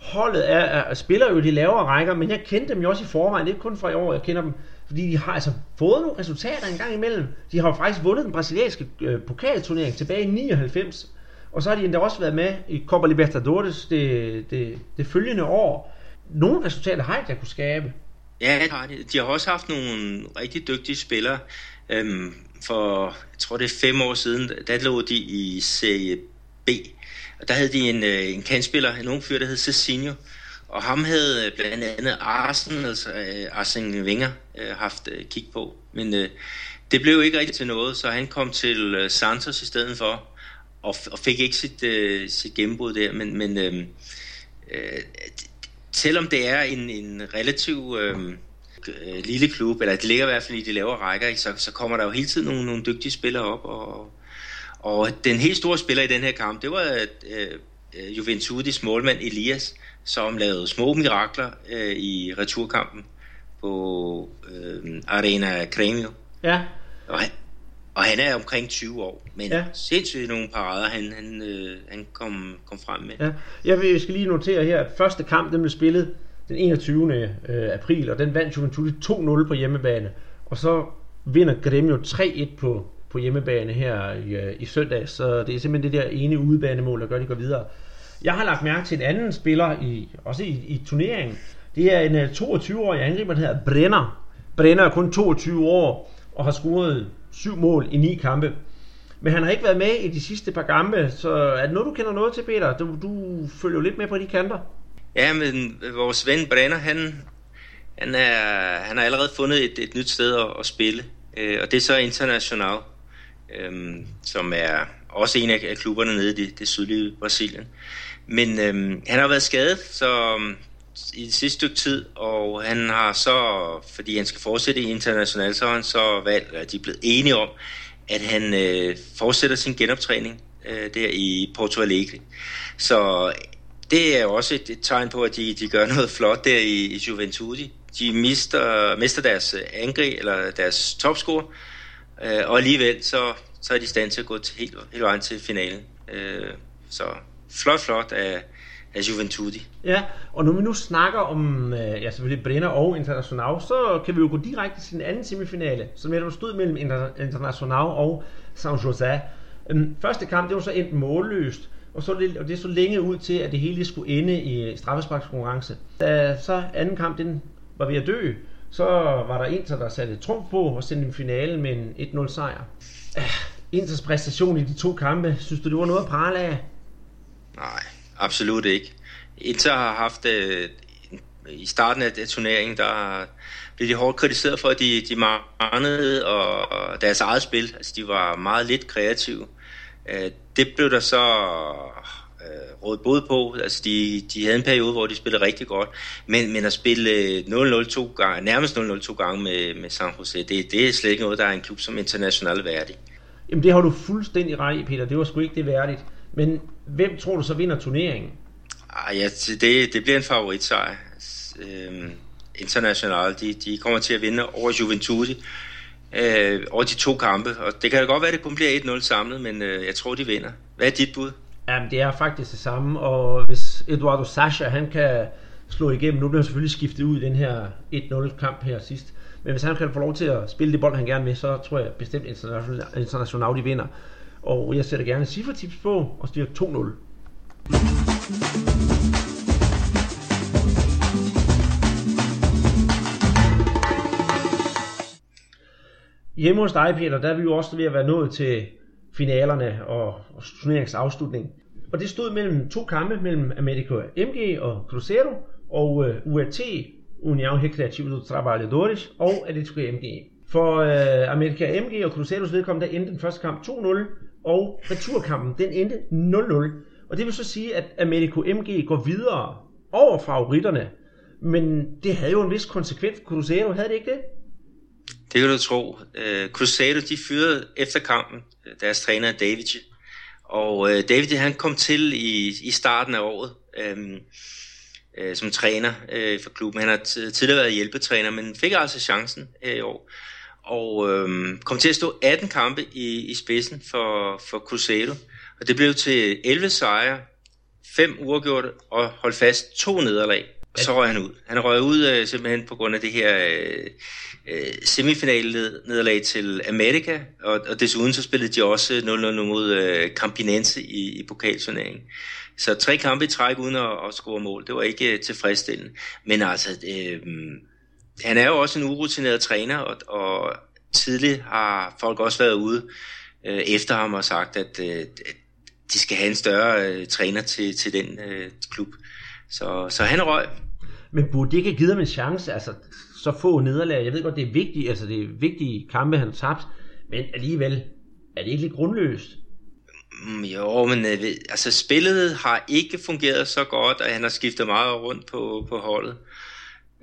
holdet 0.00 0.50
er, 0.52 0.58
er, 0.58 0.94
spiller 0.94 1.30
jo 1.30 1.40
de 1.40 1.50
lavere 1.50 1.84
rækker, 1.84 2.14
men 2.14 2.30
jeg 2.30 2.42
kendte 2.46 2.74
dem 2.74 2.82
jo 2.82 2.90
også 2.90 3.04
i 3.04 3.06
forvejen. 3.06 3.46
Det 3.46 3.54
er 3.54 3.58
kun 3.58 3.76
fra 3.76 3.90
i 3.90 3.94
år, 3.94 4.12
jeg 4.12 4.22
kender 4.22 4.42
dem. 4.42 4.52
Fordi 4.86 5.10
de 5.10 5.18
har 5.18 5.32
altså 5.32 5.52
fået 5.78 6.02
nogle 6.02 6.18
resultater 6.18 6.66
en 6.66 6.78
gang 6.78 6.94
imellem. 6.94 7.26
De 7.52 7.60
har 7.60 7.74
faktisk 7.74 8.04
vundet 8.04 8.24
den 8.24 8.32
brasilianske 8.32 8.86
øh, 9.00 9.22
pokalturnering 9.22 9.94
tilbage 9.94 10.22
i 10.22 10.26
99. 10.26 11.06
Og 11.52 11.62
så 11.62 11.68
har 11.68 11.76
de 11.76 11.84
endda 11.84 11.98
også 11.98 12.20
været 12.20 12.34
med 12.34 12.54
i 12.68 12.82
Copa 12.86 13.06
Libertadores 13.06 13.86
det, 13.86 14.50
det, 14.50 14.78
det 14.96 15.06
følgende 15.06 15.44
år. 15.44 15.96
Nogle 16.30 16.64
resultater 16.64 17.02
har 17.02 17.24
de 17.28 17.34
kunne 17.34 17.48
skabe. 17.48 17.92
Ja, 18.40 18.58
det 18.62 18.70
har 18.70 18.86
de. 18.86 18.96
De 19.12 19.18
har 19.18 19.24
også 19.24 19.50
haft 19.50 19.68
nogle 19.68 20.22
rigtig 20.40 20.68
dygtige 20.68 20.96
spillere. 20.96 21.38
Øhm, 21.88 22.34
for, 22.66 23.04
jeg 23.06 23.38
tror 23.38 23.56
det 23.56 23.64
er 23.64 23.78
fem 23.80 24.02
år 24.02 24.14
siden, 24.14 24.50
der 24.66 24.84
lå 24.84 25.02
de 25.02 25.14
i 25.16 25.60
Serie 25.60 26.18
B 26.66 26.70
og 27.40 27.48
der 27.48 27.54
havde 27.54 27.72
de 27.72 27.90
en, 27.90 28.04
øh, 28.04 28.34
en 28.34 28.42
kandspiller, 28.42 28.94
en 28.94 29.08
ung 29.08 29.24
fyr, 29.24 29.38
der 29.38 29.46
hed 29.46 29.56
Cecilio. 29.56 30.12
og 30.68 30.82
ham 30.82 31.04
havde 31.04 31.46
øh, 31.46 31.52
blandt 31.56 31.84
andet 31.84 32.16
Arsen, 32.20 32.84
altså 32.84 33.12
øh, 33.12 33.46
Arsene 33.52 34.02
Wenger, 34.02 34.30
øh, 34.58 34.76
haft 34.76 35.08
øh, 35.12 35.24
kig 35.24 35.46
på. 35.52 35.76
Men 35.92 36.14
øh, 36.14 36.28
det 36.90 37.02
blev 37.02 37.22
ikke 37.22 37.38
rigtigt 37.38 37.56
til 37.56 37.66
noget, 37.66 37.96
så 37.96 38.10
han 38.10 38.26
kom 38.26 38.50
til 38.50 38.94
øh, 38.94 39.10
Santos 39.10 39.62
i 39.62 39.66
stedet 39.66 39.98
for, 39.98 40.28
og, 40.82 40.94
og 41.10 41.18
fik 41.18 41.40
ikke 41.40 41.56
sit, 41.56 41.82
øh, 41.82 42.28
sit 42.28 42.54
gennembrud 42.54 42.94
der. 42.94 43.12
Men, 43.12 43.38
men 43.38 43.58
øh, 43.58 43.74
øh, 44.74 45.02
selvom 45.92 46.28
det 46.28 46.48
er 46.48 46.62
en, 46.62 46.90
en 46.90 47.22
relativ 47.34 47.96
øh, 48.00 48.34
lille 49.24 49.48
klub, 49.48 49.80
eller 49.80 49.96
det 49.96 50.04
ligger 50.04 50.24
i 50.24 50.30
hvert 50.30 50.42
fald 50.42 50.58
i 50.58 50.62
de 50.62 50.72
lavere 50.72 50.96
rækker, 50.96 51.36
så, 51.36 51.52
så 51.56 51.72
kommer 51.72 51.96
der 51.96 52.04
jo 52.04 52.10
hele 52.10 52.26
tiden 52.26 52.46
nogle, 52.46 52.66
nogle 52.66 52.82
dygtige 52.84 53.12
spillere 53.12 53.44
op, 53.44 53.64
og, 53.64 54.12
og 54.82 55.08
den 55.24 55.36
helt 55.36 55.56
store 55.56 55.78
spiller 55.78 56.02
i 56.02 56.06
den 56.06 56.20
her 56.20 56.32
kamp, 56.32 56.62
det 56.62 56.70
var 56.70 56.84
øh, 57.30 58.18
Juventus 58.18 58.82
målmand 58.82 59.18
Elias, 59.18 59.74
som 60.04 60.36
lavede 60.36 60.66
små 60.66 60.94
mirakler 60.94 61.50
øh, 61.72 61.92
i 61.92 62.34
returkampen 62.38 63.04
på 63.60 64.28
øh, 64.50 65.02
Arena 65.08 65.66
Cremio. 65.66 66.08
Ja. 66.42 66.62
Og 67.08 67.18
han, 67.18 67.30
og 67.94 68.02
han 68.02 68.18
er 68.20 68.34
omkring 68.34 68.68
20 68.68 69.02
år, 69.02 69.26
men 69.34 69.46
ja. 69.46 69.64
sindssygt 69.72 70.28
nogle 70.28 70.48
parader, 70.48 70.88
han, 70.88 71.12
han, 71.12 71.42
øh, 71.42 71.76
han 71.88 72.06
kom, 72.12 72.56
kom 72.64 72.78
frem 72.78 73.02
med. 73.02 73.14
Ja. 73.20 73.30
Jeg 73.64 74.00
skal 74.00 74.14
lige 74.14 74.26
notere 74.26 74.64
her, 74.64 74.80
at 74.80 74.86
første 74.98 75.24
kamp 75.24 75.52
den 75.52 75.60
blev 75.60 75.70
spillet 75.70 76.14
den 76.48 76.56
21. 76.56 77.14
Øh, 77.48 77.74
april, 77.74 78.10
og 78.10 78.18
den 78.18 78.34
vandt 78.34 78.56
Juventus 78.56 79.10
2-0 79.10 79.48
på 79.48 79.54
hjemmebane. 79.54 80.10
Og 80.46 80.56
så 80.56 80.84
vinder 81.24 81.54
Gremio 81.62 81.96
3-1 81.96 82.56
på, 82.56 82.86
på 83.10 83.18
hjemmebane 83.18 83.72
her 83.72 84.12
i, 84.12 84.34
øh, 84.34 84.54
i 84.58 84.64
søndag, 84.64 85.08
så 85.08 85.42
det 85.42 85.54
er 85.54 85.58
simpelthen 85.58 85.92
det 85.92 86.02
der 86.02 86.08
ene 86.08 86.38
udebanemål, 86.38 87.00
der 87.00 87.06
gør, 87.06 87.16
at 87.16 87.22
de 87.22 87.26
går 87.26 87.34
videre. 87.34 87.64
Jeg 88.22 88.34
har 88.34 88.44
lagt 88.44 88.62
mærke 88.62 88.86
til 88.86 88.96
en 88.96 89.02
anden 89.02 89.32
spiller, 89.32 89.82
i, 89.82 90.08
også 90.24 90.42
i, 90.42 90.48
i 90.48 90.82
turneringen. 90.86 91.38
Det 91.74 91.94
er 91.94 92.00
en 92.00 92.16
øh, 92.16 92.30
22-årig 92.30 93.02
angriber, 93.02 93.34
der 93.34 93.40
hedder 93.40 93.58
Brenner. 93.66 94.26
Brenner 94.56 94.84
er 94.84 94.90
kun 94.90 95.12
22 95.12 95.66
år 95.66 96.14
og 96.32 96.44
har 96.44 96.52
scoret 96.52 97.06
syv 97.32 97.56
mål 97.56 97.88
i 97.90 97.96
ni 97.96 98.14
kampe. 98.14 98.52
Men 99.20 99.32
han 99.32 99.42
har 99.42 99.50
ikke 99.50 99.64
været 99.64 99.76
med 99.76 99.94
i 99.94 100.08
de 100.08 100.20
sidste 100.20 100.52
par 100.52 100.62
kampe, 100.62 101.10
så 101.10 101.32
er 101.32 101.62
det 101.62 101.72
noget, 101.72 101.86
du 101.86 101.94
kender 101.94 102.12
noget 102.12 102.34
til, 102.34 102.42
Peter? 102.42 102.76
Du, 102.76 102.96
du 103.02 103.40
følger 103.62 103.76
jo 103.76 103.80
lidt 103.80 103.98
med 103.98 104.06
på 104.06 104.18
de 104.18 104.26
kanter. 104.26 104.58
Ja, 105.16 105.32
men 105.32 105.82
vores 105.94 106.26
ven 106.26 106.46
Brenner, 106.50 106.76
han, 106.76 107.22
han, 107.98 108.14
er, 108.14 108.78
han 108.80 108.96
har 108.96 109.04
allerede 109.04 109.28
fundet 109.36 109.64
et, 109.64 109.78
et 109.78 109.94
nyt 109.94 110.08
sted 110.08 110.36
at, 110.36 110.46
at 110.58 110.66
spille. 110.66 111.02
Øh, 111.36 111.58
og 111.62 111.70
det 111.70 111.76
er 111.76 111.80
så 111.80 111.96
international 111.96 112.76
øhm, 113.58 114.06
som 114.22 114.52
er 114.56 114.86
også 115.08 115.38
en 115.38 115.50
af 115.50 115.76
klubberne 115.76 116.16
nede 116.16 116.30
i 116.30 116.34
det, 116.34 116.58
det 116.58 116.68
sydlige 116.68 117.12
Brasilien. 117.20 117.64
Men 118.26 118.58
øhm, 118.58 119.02
han 119.06 119.18
har 119.18 119.28
været 119.28 119.42
skadet 119.42 119.78
så, 119.90 120.34
um, 120.34 120.56
i 121.14 121.24
det 121.24 121.34
sidste 121.34 121.56
stykke 121.56 121.74
tid, 121.74 122.04
og 122.14 122.62
han 122.62 122.88
har 122.88 123.12
så, 123.12 123.38
fordi 123.94 124.16
han 124.16 124.26
skal 124.26 124.40
fortsætte 124.40 124.80
i 124.80 124.90
international, 124.90 125.54
så 125.54 125.66
har 125.66 125.74
han 125.74 125.82
så 125.82 126.20
valgt, 126.24 126.54
at 126.54 126.72
de 126.72 126.76
er 126.76 126.80
blevet 126.82 126.98
enige 127.02 127.36
om, 127.36 127.48
at 128.08 128.20
han 128.20 128.54
øh, 128.54 128.96
fortsætter 129.18 129.56
sin 129.56 129.74
genoptræning 129.74 130.42
øh, 130.68 130.94
der 130.94 131.08
i 131.12 131.52
Porto 131.54 131.82
Alegre. 131.82 132.18
Så 132.78 133.32
det 133.90 134.16
er 134.16 134.22
jo 134.22 134.34
også 134.34 134.54
et, 134.54 134.70
et 134.70 134.78
tegn 134.82 135.08
på, 135.08 135.22
at 135.22 135.36
de, 135.36 135.54
de 135.54 135.68
gør 135.68 135.86
noget 135.86 136.10
flot 136.10 136.44
der 136.44 136.58
i, 136.58 136.84
i 136.84 136.96
Juventus. 137.08 137.58
De 137.98 138.12
mister, 138.12 138.96
mister 138.96 139.22
deres 139.22 139.54
angreb, 139.72 140.18
eller 140.18 140.50
deres 140.50 140.94
topscore, 140.94 141.44
Øh, 142.24 142.50
og 142.50 142.58
alligevel 142.58 143.04
så, 143.04 143.16
så 143.60 143.74
er 143.74 143.78
de 143.78 143.84
i 143.84 143.86
stand 143.86 144.10
til 144.10 144.20
at 144.20 144.26
gå 144.26 144.38
til 144.38 144.58
helt, 144.58 144.76
helt 144.92 145.04
vejen 145.04 145.20
til 145.20 145.40
finalen. 145.40 145.80
Øh, 146.12 146.46
så 146.90 147.04
flot, 147.50 147.80
flot 147.80 148.12
af, 148.12 148.44
af 148.94 149.00
Juventudi. 149.00 149.66
Ja, 149.84 150.02
og 150.32 150.44
når 150.44 150.52
vi 150.52 150.62
nu 150.62 150.72
snakker 150.72 151.18
om 151.18 151.72
øh, 151.72 152.02
ja, 152.02 152.10
selvfølgelig 152.10 152.42
Brenner 152.42 152.68
og 152.68 152.96
International, 152.96 153.60
så 153.60 154.02
kan 154.06 154.16
vi 154.16 154.20
jo 154.20 154.28
gå 154.30 154.36
direkte 154.36 154.80
til 154.80 154.92
den 154.92 155.02
anden 155.02 155.24
semifinale, 155.24 155.88
som 155.94 156.10
netop 156.10 156.32
stod 156.32 156.54
mellem 156.54 156.76
International 157.18 157.86
og 157.86 158.24
San 158.54 158.76
Jose. 158.76 159.20
Øhm, 159.70 159.96
første 160.02 160.26
kamp, 160.26 160.48
det 160.48 160.54
var 160.54 160.62
så 160.62 160.70
endt 160.70 160.92
målløst, 160.92 161.70
og, 161.94 162.02
så 162.02 162.14
det, 162.14 162.36
og 162.36 162.48
det 162.48 162.58
så 162.58 162.68
længe 162.68 163.00
ud 163.00 163.18
til, 163.18 163.38
at 163.38 163.52
det 163.52 163.60
hele 163.60 163.84
skulle 163.84 164.12
ende 164.12 164.40
i 164.40 164.76
straffesparkskonkurrence. 164.76 165.76
Da 166.00 166.36
så 166.42 166.62
anden 166.74 166.96
kamp, 166.96 167.18
den 167.18 167.42
var 167.76 167.86
ved 167.86 167.96
at 167.96 168.06
dø, 168.06 168.32
så 168.70 168.84
var 169.28 169.38
der 169.38 169.44
Inter, 169.44 169.78
der 169.78 169.88
satte 169.88 170.16
trumf 170.16 170.50
på 170.50 170.62
og 170.62 170.84
sendte 170.84 171.06
en 171.06 171.14
finale 171.14 171.60
med 171.60 171.70
en 171.70 171.94
1-0 171.98 172.34
sejr. 172.34 172.64
Ah, 173.16 173.30
Inters 173.72 174.00
præstation 174.00 174.56
i 174.56 174.64
de 174.64 174.74
to 174.74 174.92
kampe, 174.92 175.36
synes 175.40 175.60
du, 175.60 175.68
det 175.68 175.78
var 175.78 175.86
noget 175.86 176.00
at 176.00 176.08
prale 176.08 176.38
af? 176.38 176.58
Nej, 177.56 177.82
absolut 178.18 178.64
ikke. 178.64 178.92
Inter 179.38 179.72
har 179.72 179.94
haft 179.94 180.26
øh, 180.26 180.68
i 181.48 181.66
starten 181.66 182.02
af 182.02 182.12
turneringen, 182.28 182.76
der 182.76 183.24
blev 183.76 183.88
de 183.88 183.94
hårdt 183.94 184.16
kritiseret 184.16 184.60
for, 184.60 184.68
at 184.68 184.78
de, 184.78 185.02
de 185.08 185.16
manglede 185.16 186.26
og, 186.26 186.72
og 186.72 187.00
deres 187.00 187.20
eget 187.20 187.42
spil. 187.42 187.74
Altså, 187.76 187.92
de 187.96 188.08
var 188.08 188.36
meget 188.36 188.66
lidt 188.66 188.86
kreative. 188.86 189.46
Øh, 190.08 190.30
det 190.56 190.68
blev 190.76 190.90
der 190.90 191.00
så 191.00 191.22
øh, 192.46 192.82
råd 192.82 192.98
både 192.98 193.24
på. 193.28 193.56
Altså, 193.62 193.82
de, 193.84 194.22
de 194.34 194.44
havde 194.44 194.56
en 194.56 194.62
periode, 194.62 194.92
hvor 194.92 195.06
de 195.06 195.14
spillede 195.14 195.44
rigtig 195.44 195.66
godt, 195.66 195.88
men, 196.26 196.52
men 196.52 196.64
at 196.64 196.72
spille 196.72 197.38
0-0 197.40 197.84
to 197.84 198.12
gange, 198.16 198.44
nærmest 198.44 198.78
0-0 198.78 199.00
to 199.00 199.12
gange 199.12 199.42
med, 199.42 199.80
med 199.80 199.90
San 199.90 200.10
Jose, 200.18 200.38
det, 200.42 200.72
det 200.72 200.88
er 200.88 200.92
slet 200.92 201.10
ikke 201.10 201.22
noget, 201.22 201.38
der 201.38 201.44
er 201.44 201.52
en 201.52 201.60
klub 201.60 201.80
som 201.80 201.98
international 201.98 202.64
værdig. 202.64 202.96
Jamen 203.50 203.62
det 203.62 203.72
har 203.72 203.80
du 203.80 203.90
fuldstændig 203.90 204.58
ret 204.58 204.80
i, 204.80 204.84
Peter. 204.84 205.04
Det 205.04 205.18
var 205.18 205.24
sgu 205.24 205.40
ikke 205.40 205.54
det 205.54 205.66
værdigt. 205.66 206.00
Men 206.32 206.60
hvem 206.86 207.16
tror 207.16 207.36
du 207.36 207.42
så 207.42 207.54
vinder 207.54 207.78
turneringen? 207.78 208.30
Ah, 208.90 209.18
ja, 209.18 209.28
det, 209.60 209.92
det 209.92 210.02
bliver 210.02 210.16
en 210.16 210.22
favoritsejr. 210.22 210.94
Øhm, 211.58 212.10
International, 212.54 213.34
de, 213.40 213.52
de 213.52 213.78
kommer 213.78 213.98
til 213.98 214.14
at 214.14 214.22
vinde 214.22 214.46
over 214.46 214.72
Juventus 214.80 215.28
øh, 216.12 216.66
over 216.70 216.84
de 216.84 216.94
to 216.94 217.16
kampe. 217.16 217.56
Og 217.58 217.82
det 217.82 217.90
kan 217.90 218.00
da 218.00 218.06
godt 218.06 218.22
være, 218.22 218.28
at 218.28 218.34
det 218.34 218.42
kun 218.42 218.54
bliver 218.54 218.80
1-0 218.80 219.00
samlet, 219.00 219.40
men 219.40 219.62
øh, 219.62 219.86
jeg 219.86 219.94
tror, 219.94 220.14
de 220.14 220.26
vinder. 220.26 220.50
Hvad 220.76 220.86
er 220.86 220.90
dit 220.90 221.14
bud? 221.14 221.30
Jamen, 221.70 221.90
det 221.90 222.00
er 222.00 222.10
faktisk 222.10 222.50
det 222.50 222.58
samme, 222.58 223.00
og 223.00 223.46
hvis 223.46 223.84
Eduardo 223.88 224.24
Sasha, 224.24 224.68
han 224.68 224.90
kan 224.90 225.26
slå 225.68 225.90
igennem, 225.90 226.20
nu 226.20 226.28
bliver 226.28 226.40
han 226.40 226.44
selvfølgelig 226.44 226.70
skiftet 226.70 227.04
ud 227.04 227.16
i 227.16 227.20
den 227.20 227.34
her 227.34 227.66
1-0 227.94 228.36
kamp 228.38 228.62
her 228.62 228.78
sidst, 228.78 229.14
men 229.44 229.50
hvis 229.52 229.62
han 229.62 229.76
kan 229.76 229.92
få 229.92 230.00
lov 230.00 230.14
til 230.14 230.24
at 230.24 230.50
spille 230.50 230.72
det 230.72 230.80
bold, 230.80 230.94
han 230.94 231.06
gerne 231.06 231.24
vil, 231.24 231.36
så 231.36 231.56
tror 231.56 231.78
jeg 231.78 231.92
bestemt 231.98 232.24
International, 232.24 232.84
International 232.96 233.56
de 233.56 233.62
vinder. 233.62 233.86
Og 234.42 234.76
jeg 234.76 234.84
sætter 234.84 235.06
gerne 235.06 235.24
cifretips 235.24 235.76
på 235.82 236.16
og 236.20 236.28
styrer 236.28 236.46
2-0. 236.46 236.60
Hjemme 246.36 246.60
hos 246.60 246.72
dig, 246.72 246.94
Peter, 246.98 247.18
der 247.18 247.28
er 247.28 247.36
vi 247.36 247.42
jo 247.42 247.52
også 247.52 247.76
ved 247.76 247.84
at 247.84 247.92
være 247.92 248.06
nået 248.06 248.30
til 248.30 248.66
finalerne 249.12 249.86
og, 249.86 250.06
og 250.06 250.42
turneringsafslutning. 250.62 251.50
Og 251.92 252.00
det 252.00 252.08
stod 252.08 252.32
mellem 252.32 252.68
to 252.68 252.84
kampe 252.84 253.18
mellem 253.22 253.52
America 253.58 253.94
MG 254.16 254.60
og 254.60 254.84
Cruzeiro 254.88 255.30
og 255.70 255.96
uh, 255.96 256.06
øh, 256.06 256.14
UAT, 256.24 256.60
União 257.22 257.54
Recreativa 257.64 258.10
dos 258.10 258.28
Trabalhadores 258.28 259.12
og 259.18 259.48
Atletico 259.48 259.80
MG. 259.80 260.04
For 260.48 260.76
øh, 260.76 261.22
uh, 261.22 261.32
America 261.32 261.80
MG 261.80 262.04
og 262.04 262.10
Cruzeiros 262.10 262.52
vedkommende, 262.52 262.86
der 262.86 262.92
endte 262.92 263.12
den 263.12 263.20
første 263.20 263.40
kamp 263.40 263.66
2-0, 263.66 263.70
og 264.44 264.80
returkampen, 264.90 265.54
den 265.58 265.72
endte 265.72 265.96
0-0. 266.12 267.08
Og 267.10 267.16
det 267.16 267.26
vil 267.26 267.32
så 267.32 267.44
sige, 267.44 267.76
at 267.76 267.84
Americo 267.98 268.40
MG 268.40 268.86
går 268.86 269.04
videre 269.04 269.56
over 269.92 270.18
favoritterne. 270.18 270.90
Men 271.42 271.86
det 272.02 272.14
havde 272.14 272.32
jo 272.32 272.42
en 272.42 272.50
vis 272.50 272.64
konsekvens. 272.64 273.18
Cruzeiro 273.24 273.72
havde 273.72 273.88
det 273.88 273.94
ikke 273.94 274.10
det? 274.10 274.20
Det 275.32 275.40
kan 275.40 275.50
du 275.50 275.58
tro. 275.58 275.90
Uh, 275.92 276.50
Cruzeiro, 276.52 277.00
de 277.08 277.16
fyrede 277.28 277.66
efter 277.76 278.00
kampen 278.00 278.38
øh, 278.66 278.72
deres 278.80 279.00
træner 279.00 279.32
David. 279.32 279.89
Og 280.50 280.90
øh, 280.90 281.08
David, 281.08 281.36
han 281.36 281.54
kom 281.54 281.76
til 281.76 282.12
i, 282.12 282.54
i 282.62 282.70
starten 282.70 283.14
af 283.14 283.20
året 283.20 283.54
øh, 283.78 284.20
øh, 285.18 285.36
som 285.36 285.50
træner 285.50 285.92
øh, 286.12 286.40
for 286.42 286.50
klubben. 286.50 286.80
Han 286.80 286.88
har 286.88 286.96
tidligere 287.30 287.56
været 287.56 287.72
hjælpetræner, 287.72 288.30
men 288.30 288.56
fik 288.56 288.72
altså 288.76 289.00
chancen 289.00 289.48
her 289.62 289.74
i 289.74 289.80
år. 289.80 290.10
Og 290.64 291.10
øh, 291.10 291.58
kom 291.64 291.78
til 291.78 291.88
at 291.88 291.96
stå 291.96 292.18
18 292.22 292.48
kampe 292.48 292.84
i, 292.92 293.30
i 293.30 293.34
spidsen 293.34 293.82
for, 293.90 294.40
for 294.50 294.58
Crusader. 294.58 295.14
Og 295.60 295.68
det 295.68 295.76
blev 295.76 295.94
til 295.94 296.40
11 296.44 296.70
sejre, 296.70 297.20
5 297.96 298.16
uafgjorte 298.20 298.70
og 298.90 299.08
hold 299.08 299.32
fast 299.32 299.76
to 299.78 300.00
nederlag. 300.00 300.59
Og 300.74 300.80
så 300.80 300.96
røg 300.96 301.08
han 301.08 301.18
ud. 301.18 301.30
Han 301.46 301.60
røg 301.60 301.80
ud 301.82 302.20
uh, 302.20 302.28
simpelthen 302.28 302.66
på 302.66 302.74
grund 302.76 302.94
af 302.94 303.00
det 303.00 303.12
her 303.12 303.36
uh, 303.46 303.86
uh, 304.52 304.74
semifinale 304.84 305.52
nederlag 305.86 306.22
til 306.22 306.60
Amerika, 306.68 307.18
og, 307.42 307.60
og 307.68 307.80
desuden 307.80 308.12
så 308.12 308.22
spillede 308.22 308.52
de 308.52 308.64
også 308.64 308.98
0-0 308.98 309.42
mod 309.42 309.78
uh, 309.78 310.14
Campinense 310.14 310.82
i, 310.82 311.20
i 311.20 311.26
pokalturneringen. 311.26 312.02
Så 312.58 312.74
tre 312.74 312.96
kampe 312.96 313.24
i 313.24 313.28
træk 313.28 313.58
uden 313.58 313.76
at, 313.76 313.90
at 314.08 314.14
score 314.14 314.40
mål, 314.40 314.66
det 314.66 314.74
var 314.74 314.82
ikke 314.82 315.14
uh, 315.14 315.20
tilfredsstillende. 315.20 315.90
Men 316.26 316.42
altså, 316.42 316.70
uh, 316.70 317.28
han 318.24 318.38
er 318.38 318.46
jo 318.46 318.58
også 318.58 318.78
en 318.78 318.84
urutineret 318.84 319.40
træner, 319.40 319.76
og, 319.78 319.96
og 320.08 320.56
tidligt 320.92 321.42
har 321.42 321.96
folk 322.00 322.20
også 322.20 322.38
været 322.38 322.54
ude 322.54 322.82
uh, 323.48 323.52
efter 323.52 323.94
ham 323.94 324.14
og 324.14 324.24
sagt, 324.24 324.56
at, 324.56 324.80
at 324.80 325.36
de 325.92 325.98
skal 325.98 326.16
have 326.16 326.28
en 326.28 326.34
større 326.36 327.00
uh, 327.00 327.06
træner 327.06 327.42
til, 327.42 327.76
til 327.76 327.92
den 327.92 328.18
uh, 328.18 328.52
klub. 328.70 328.88
Så, 329.50 329.86
så 329.88 330.02
han 330.02 330.22
røg. 330.22 330.46
Men 331.12 331.24
burde 331.32 331.50
de 331.50 331.56
ikke 331.56 331.70
have 331.70 331.78
givet 331.78 331.92
ham 331.92 332.00
en 332.00 332.06
chance? 332.06 332.52
Altså, 332.52 332.74
så 333.22 333.32
få 333.40 333.60
nederlag. 333.60 334.04
Jeg 334.04 334.12
ved 334.12 334.22
godt, 334.22 334.36
det 334.36 334.48
er 334.48 334.52
vigtigt, 334.52 334.88
altså 334.88 335.06
det 335.06 335.22
er 335.22 335.28
vigtige 335.40 335.88
kampe, 335.92 336.18
han 336.18 336.28
har 336.28 336.34
tabt, 336.34 336.62
men 337.10 337.24
alligevel 337.34 337.82
er 338.36 338.42
det 338.42 338.50
ikke 338.50 338.62
lidt 338.62 338.72
grundløst? 338.72 339.30
Mm, 340.26 340.44
jo, 340.44 340.84
men 340.84 341.04
øh, 341.06 341.18
altså 341.48 341.70
spillet 341.70 342.34
har 342.34 342.64
ikke 342.68 342.98
fungeret 342.98 343.48
så 343.48 343.64
godt, 343.64 344.00
og 344.00 344.06
han 344.06 344.22
har 344.22 344.28
skiftet 344.28 344.66
meget 344.66 345.00
rundt 345.00 345.26
på, 345.26 345.66
på 345.68 345.78
holdet. 345.78 346.16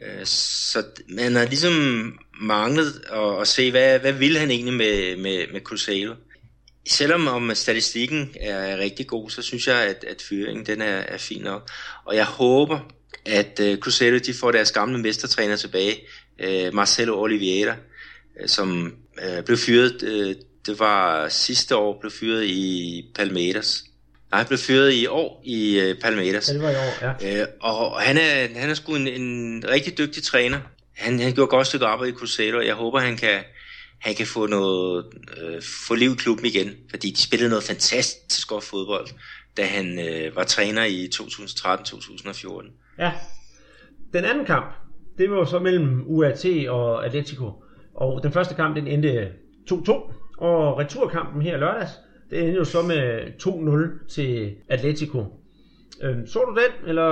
Øh, 0.02 0.26
så 0.26 0.86
man 1.10 1.36
har 1.36 1.46
ligesom 1.46 1.74
manglet 2.42 3.02
at, 3.12 3.42
at 3.42 3.48
se, 3.48 3.72
hvad, 3.72 4.00
hvad 4.00 4.14
vil 4.14 4.38
han 4.38 4.52
egentlig 4.52 4.74
med, 4.74 5.18
med, 5.18 5.54
med 5.54 5.62
Cruzeiro. 5.62 6.14
Selvom 6.88 7.28
om 7.28 7.56
statistikken 7.56 8.36
er 8.41 8.78
rigtig 8.78 9.08
god, 9.08 9.30
så 9.30 9.41
synes 9.41 9.67
jeg, 9.67 9.76
at, 9.76 10.06
at 10.08 10.21
fyringen 10.30 10.65
den 10.65 10.82
er, 10.82 10.97
er 10.97 11.17
fin 11.17 11.41
nok. 11.41 11.69
Og 12.06 12.15
jeg 12.15 12.26
håber, 12.26 12.80
at 13.26 13.60
uh, 13.63 13.78
Cruzeiro 13.78 14.17
de 14.17 14.34
får 14.34 14.52
deres 14.52 14.71
gamle 14.71 14.97
mestertræner 14.97 15.56
tilbage, 15.56 15.95
uh, 16.43 16.73
Marcelo 16.73 17.21
Oliveira, 17.21 17.76
uh, 18.41 18.47
som 18.47 18.93
uh, 19.23 19.43
blev 19.45 19.58
fyret, 19.58 20.04
uh, 20.04 20.36
det 20.65 20.80
var 20.80 21.30
sidste 21.30 21.76
år, 21.76 21.97
blev 22.00 22.12
fyret 22.12 22.43
i 22.43 23.04
Palmeiras. 23.15 23.84
Nej, 24.32 24.39
han 24.39 24.47
blev 24.47 24.60
fyret 24.60 24.93
i 24.93 25.08
år 25.08 25.41
i 25.45 25.82
uh, 25.82 26.00
Palmeiras. 26.02 26.47
Ja, 26.50 26.54
det 26.54 26.62
var 26.62 26.69
i 26.69 26.76
år, 26.76 27.21
ja. 27.21 27.43
Uh, 27.43 27.47
og 27.60 28.02
han 28.02 28.17
er, 28.17 28.60
han 28.60 28.69
er 28.69 28.73
sgu 28.73 28.95
en, 28.95 29.08
en 29.08 29.63
rigtig 29.69 29.97
dygtig 29.97 30.23
træner. 30.23 30.60
Han, 30.95 31.19
han 31.19 31.34
gjorde 31.34 31.50
godt 31.50 31.67
stykke 31.67 31.86
arbejde 31.86 32.12
i 32.12 32.15
Cruzeiro, 32.15 32.58
og 32.58 32.65
jeg 32.65 32.76
håber, 32.76 33.00
han 33.00 33.17
kan, 33.17 33.39
han 34.02 34.16
kan 34.16 34.28
få, 34.28 34.48
noget, 34.48 35.06
øh, 35.38 35.62
få 35.88 35.96
liv 35.96 36.12
i 36.12 36.16
klubben 36.16 36.46
igen, 36.46 36.70
fordi 36.90 37.10
de 37.12 37.22
spillede 37.22 37.50
noget 37.50 37.64
fantastisk 37.64 38.48
godt 38.48 38.64
fodbold, 38.64 39.08
da 39.58 39.66
han 39.66 40.00
øh, 40.00 40.36
var 40.36 40.44
træner 40.44 40.84
i 40.84 41.10
2013-2014. 41.16 42.72
Ja. 43.00 43.12
Den 44.14 44.26
anden 44.26 44.46
kamp, 44.46 44.74
det 45.18 45.32
var 45.32 45.46
så 45.46 45.60
mellem 45.60 46.04
UAT 46.06 46.46
og 46.70 47.06
Atletico. 47.06 47.64
Og 47.96 48.24
den 48.24 48.32
første 48.32 48.56
kamp, 48.56 48.76
den 48.76 48.88
endte 48.88 49.32
2-2. 49.72 49.92
Og 50.38 50.80
returkampen 50.80 51.42
her 51.42 51.58
lørdags, 51.58 51.92
det 52.30 52.40
endte 52.40 52.54
jo 52.54 52.64
så 52.64 52.82
med 52.82 53.34
2-0 54.08 54.14
til 54.14 54.56
Atletico. 54.70 55.26
Øhm, 56.04 56.28
så 56.28 56.40
du 56.40 56.62
den, 56.62 56.90
eller 56.90 57.08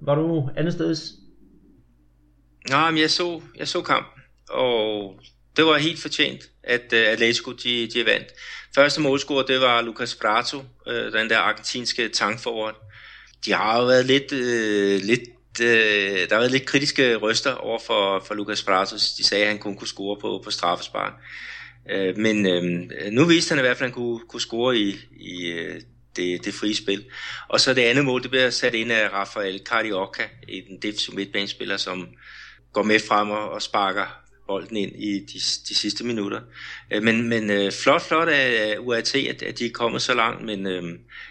var 0.00 0.14
du 0.14 0.48
andet 0.56 0.72
steds? 0.72 1.12
Nej, 2.70 2.90
men 2.90 3.00
jeg 3.00 3.10
så, 3.10 3.40
jeg 3.56 3.68
så 3.68 3.82
kampen, 3.82 4.22
og 4.50 5.14
det 5.58 5.66
var 5.66 5.78
helt 5.78 6.00
fortjent, 6.00 6.50
at 6.62 6.92
uh, 6.92 6.98
Atletico 6.98 7.52
de, 7.52 7.86
de 7.94 8.06
vandt. 8.06 8.28
Første 8.74 9.00
målscorer, 9.00 9.42
det 9.42 9.60
var 9.60 9.82
Lucas 9.82 10.14
Prato, 10.14 10.58
uh, 10.86 11.12
den 11.12 11.30
der 11.30 11.38
argentinske 11.38 12.08
tankforward 12.08 12.88
de 13.44 13.52
har 13.52 13.78
jo 13.78 13.86
været 13.86 14.06
lidt, 14.06 14.32
øh, 14.32 15.00
lidt 15.02 15.28
øh, 15.60 16.28
der 16.28 16.34
har 16.34 16.38
været 16.38 16.50
lidt 16.50 16.66
kritiske 16.66 17.16
røster 17.16 17.54
over 17.54 17.78
for, 17.86 18.24
for 18.26 18.34
Lucas 18.34 18.62
Pratos. 18.62 19.12
De 19.18 19.24
sagde, 19.24 19.44
at 19.44 19.50
han 19.50 19.58
kun 19.58 19.76
kunne 19.76 19.88
score 19.88 20.20
på, 20.20 20.40
på 20.44 20.50
straffespark. 20.50 21.12
Øh, 21.90 22.18
men 22.18 22.46
øh, 22.46 23.12
nu 23.12 23.24
viste 23.24 23.50
han 23.50 23.58
i 23.58 23.62
hvert 23.62 23.76
fald, 23.76 23.90
at 23.90 23.94
han 23.94 24.02
kunne, 24.02 24.20
kunne 24.28 24.40
score 24.40 24.76
i, 24.76 24.96
i 25.20 25.46
øh, 25.46 25.80
det, 26.16 26.44
det 26.44 26.54
frie 26.54 26.76
spil. 26.76 27.04
Og 27.48 27.60
så 27.60 27.74
det 27.74 27.82
andet 27.82 28.04
mål, 28.04 28.22
det 28.22 28.30
bliver 28.30 28.50
sat 28.50 28.74
ind 28.74 28.92
af 28.92 29.12
Rafael 29.12 29.60
Carioca, 29.64 30.22
en 30.48 30.82
defensiv 30.82 31.14
midtbanespiller, 31.14 31.76
som 31.76 32.08
går 32.72 32.82
med 32.82 33.00
frem 33.08 33.30
og, 33.30 33.50
og 33.50 33.62
sparker 33.62 34.20
bolden 34.48 34.76
ind 34.76 34.92
i 34.96 35.18
de, 35.18 35.38
de 35.68 35.74
sidste 35.74 36.04
minutter. 36.04 36.40
Øh, 36.92 37.02
men, 37.02 37.28
men 37.28 37.50
øh, 37.50 37.72
flot, 37.72 38.02
flot 38.02 38.28
af 38.28 38.76
UAT, 38.80 39.14
at, 39.14 39.42
at 39.42 39.58
de 39.58 39.66
er 39.66 39.70
kommet 39.74 40.02
så 40.02 40.14
langt, 40.14 40.44
men 40.44 40.66
øh, 40.66 40.82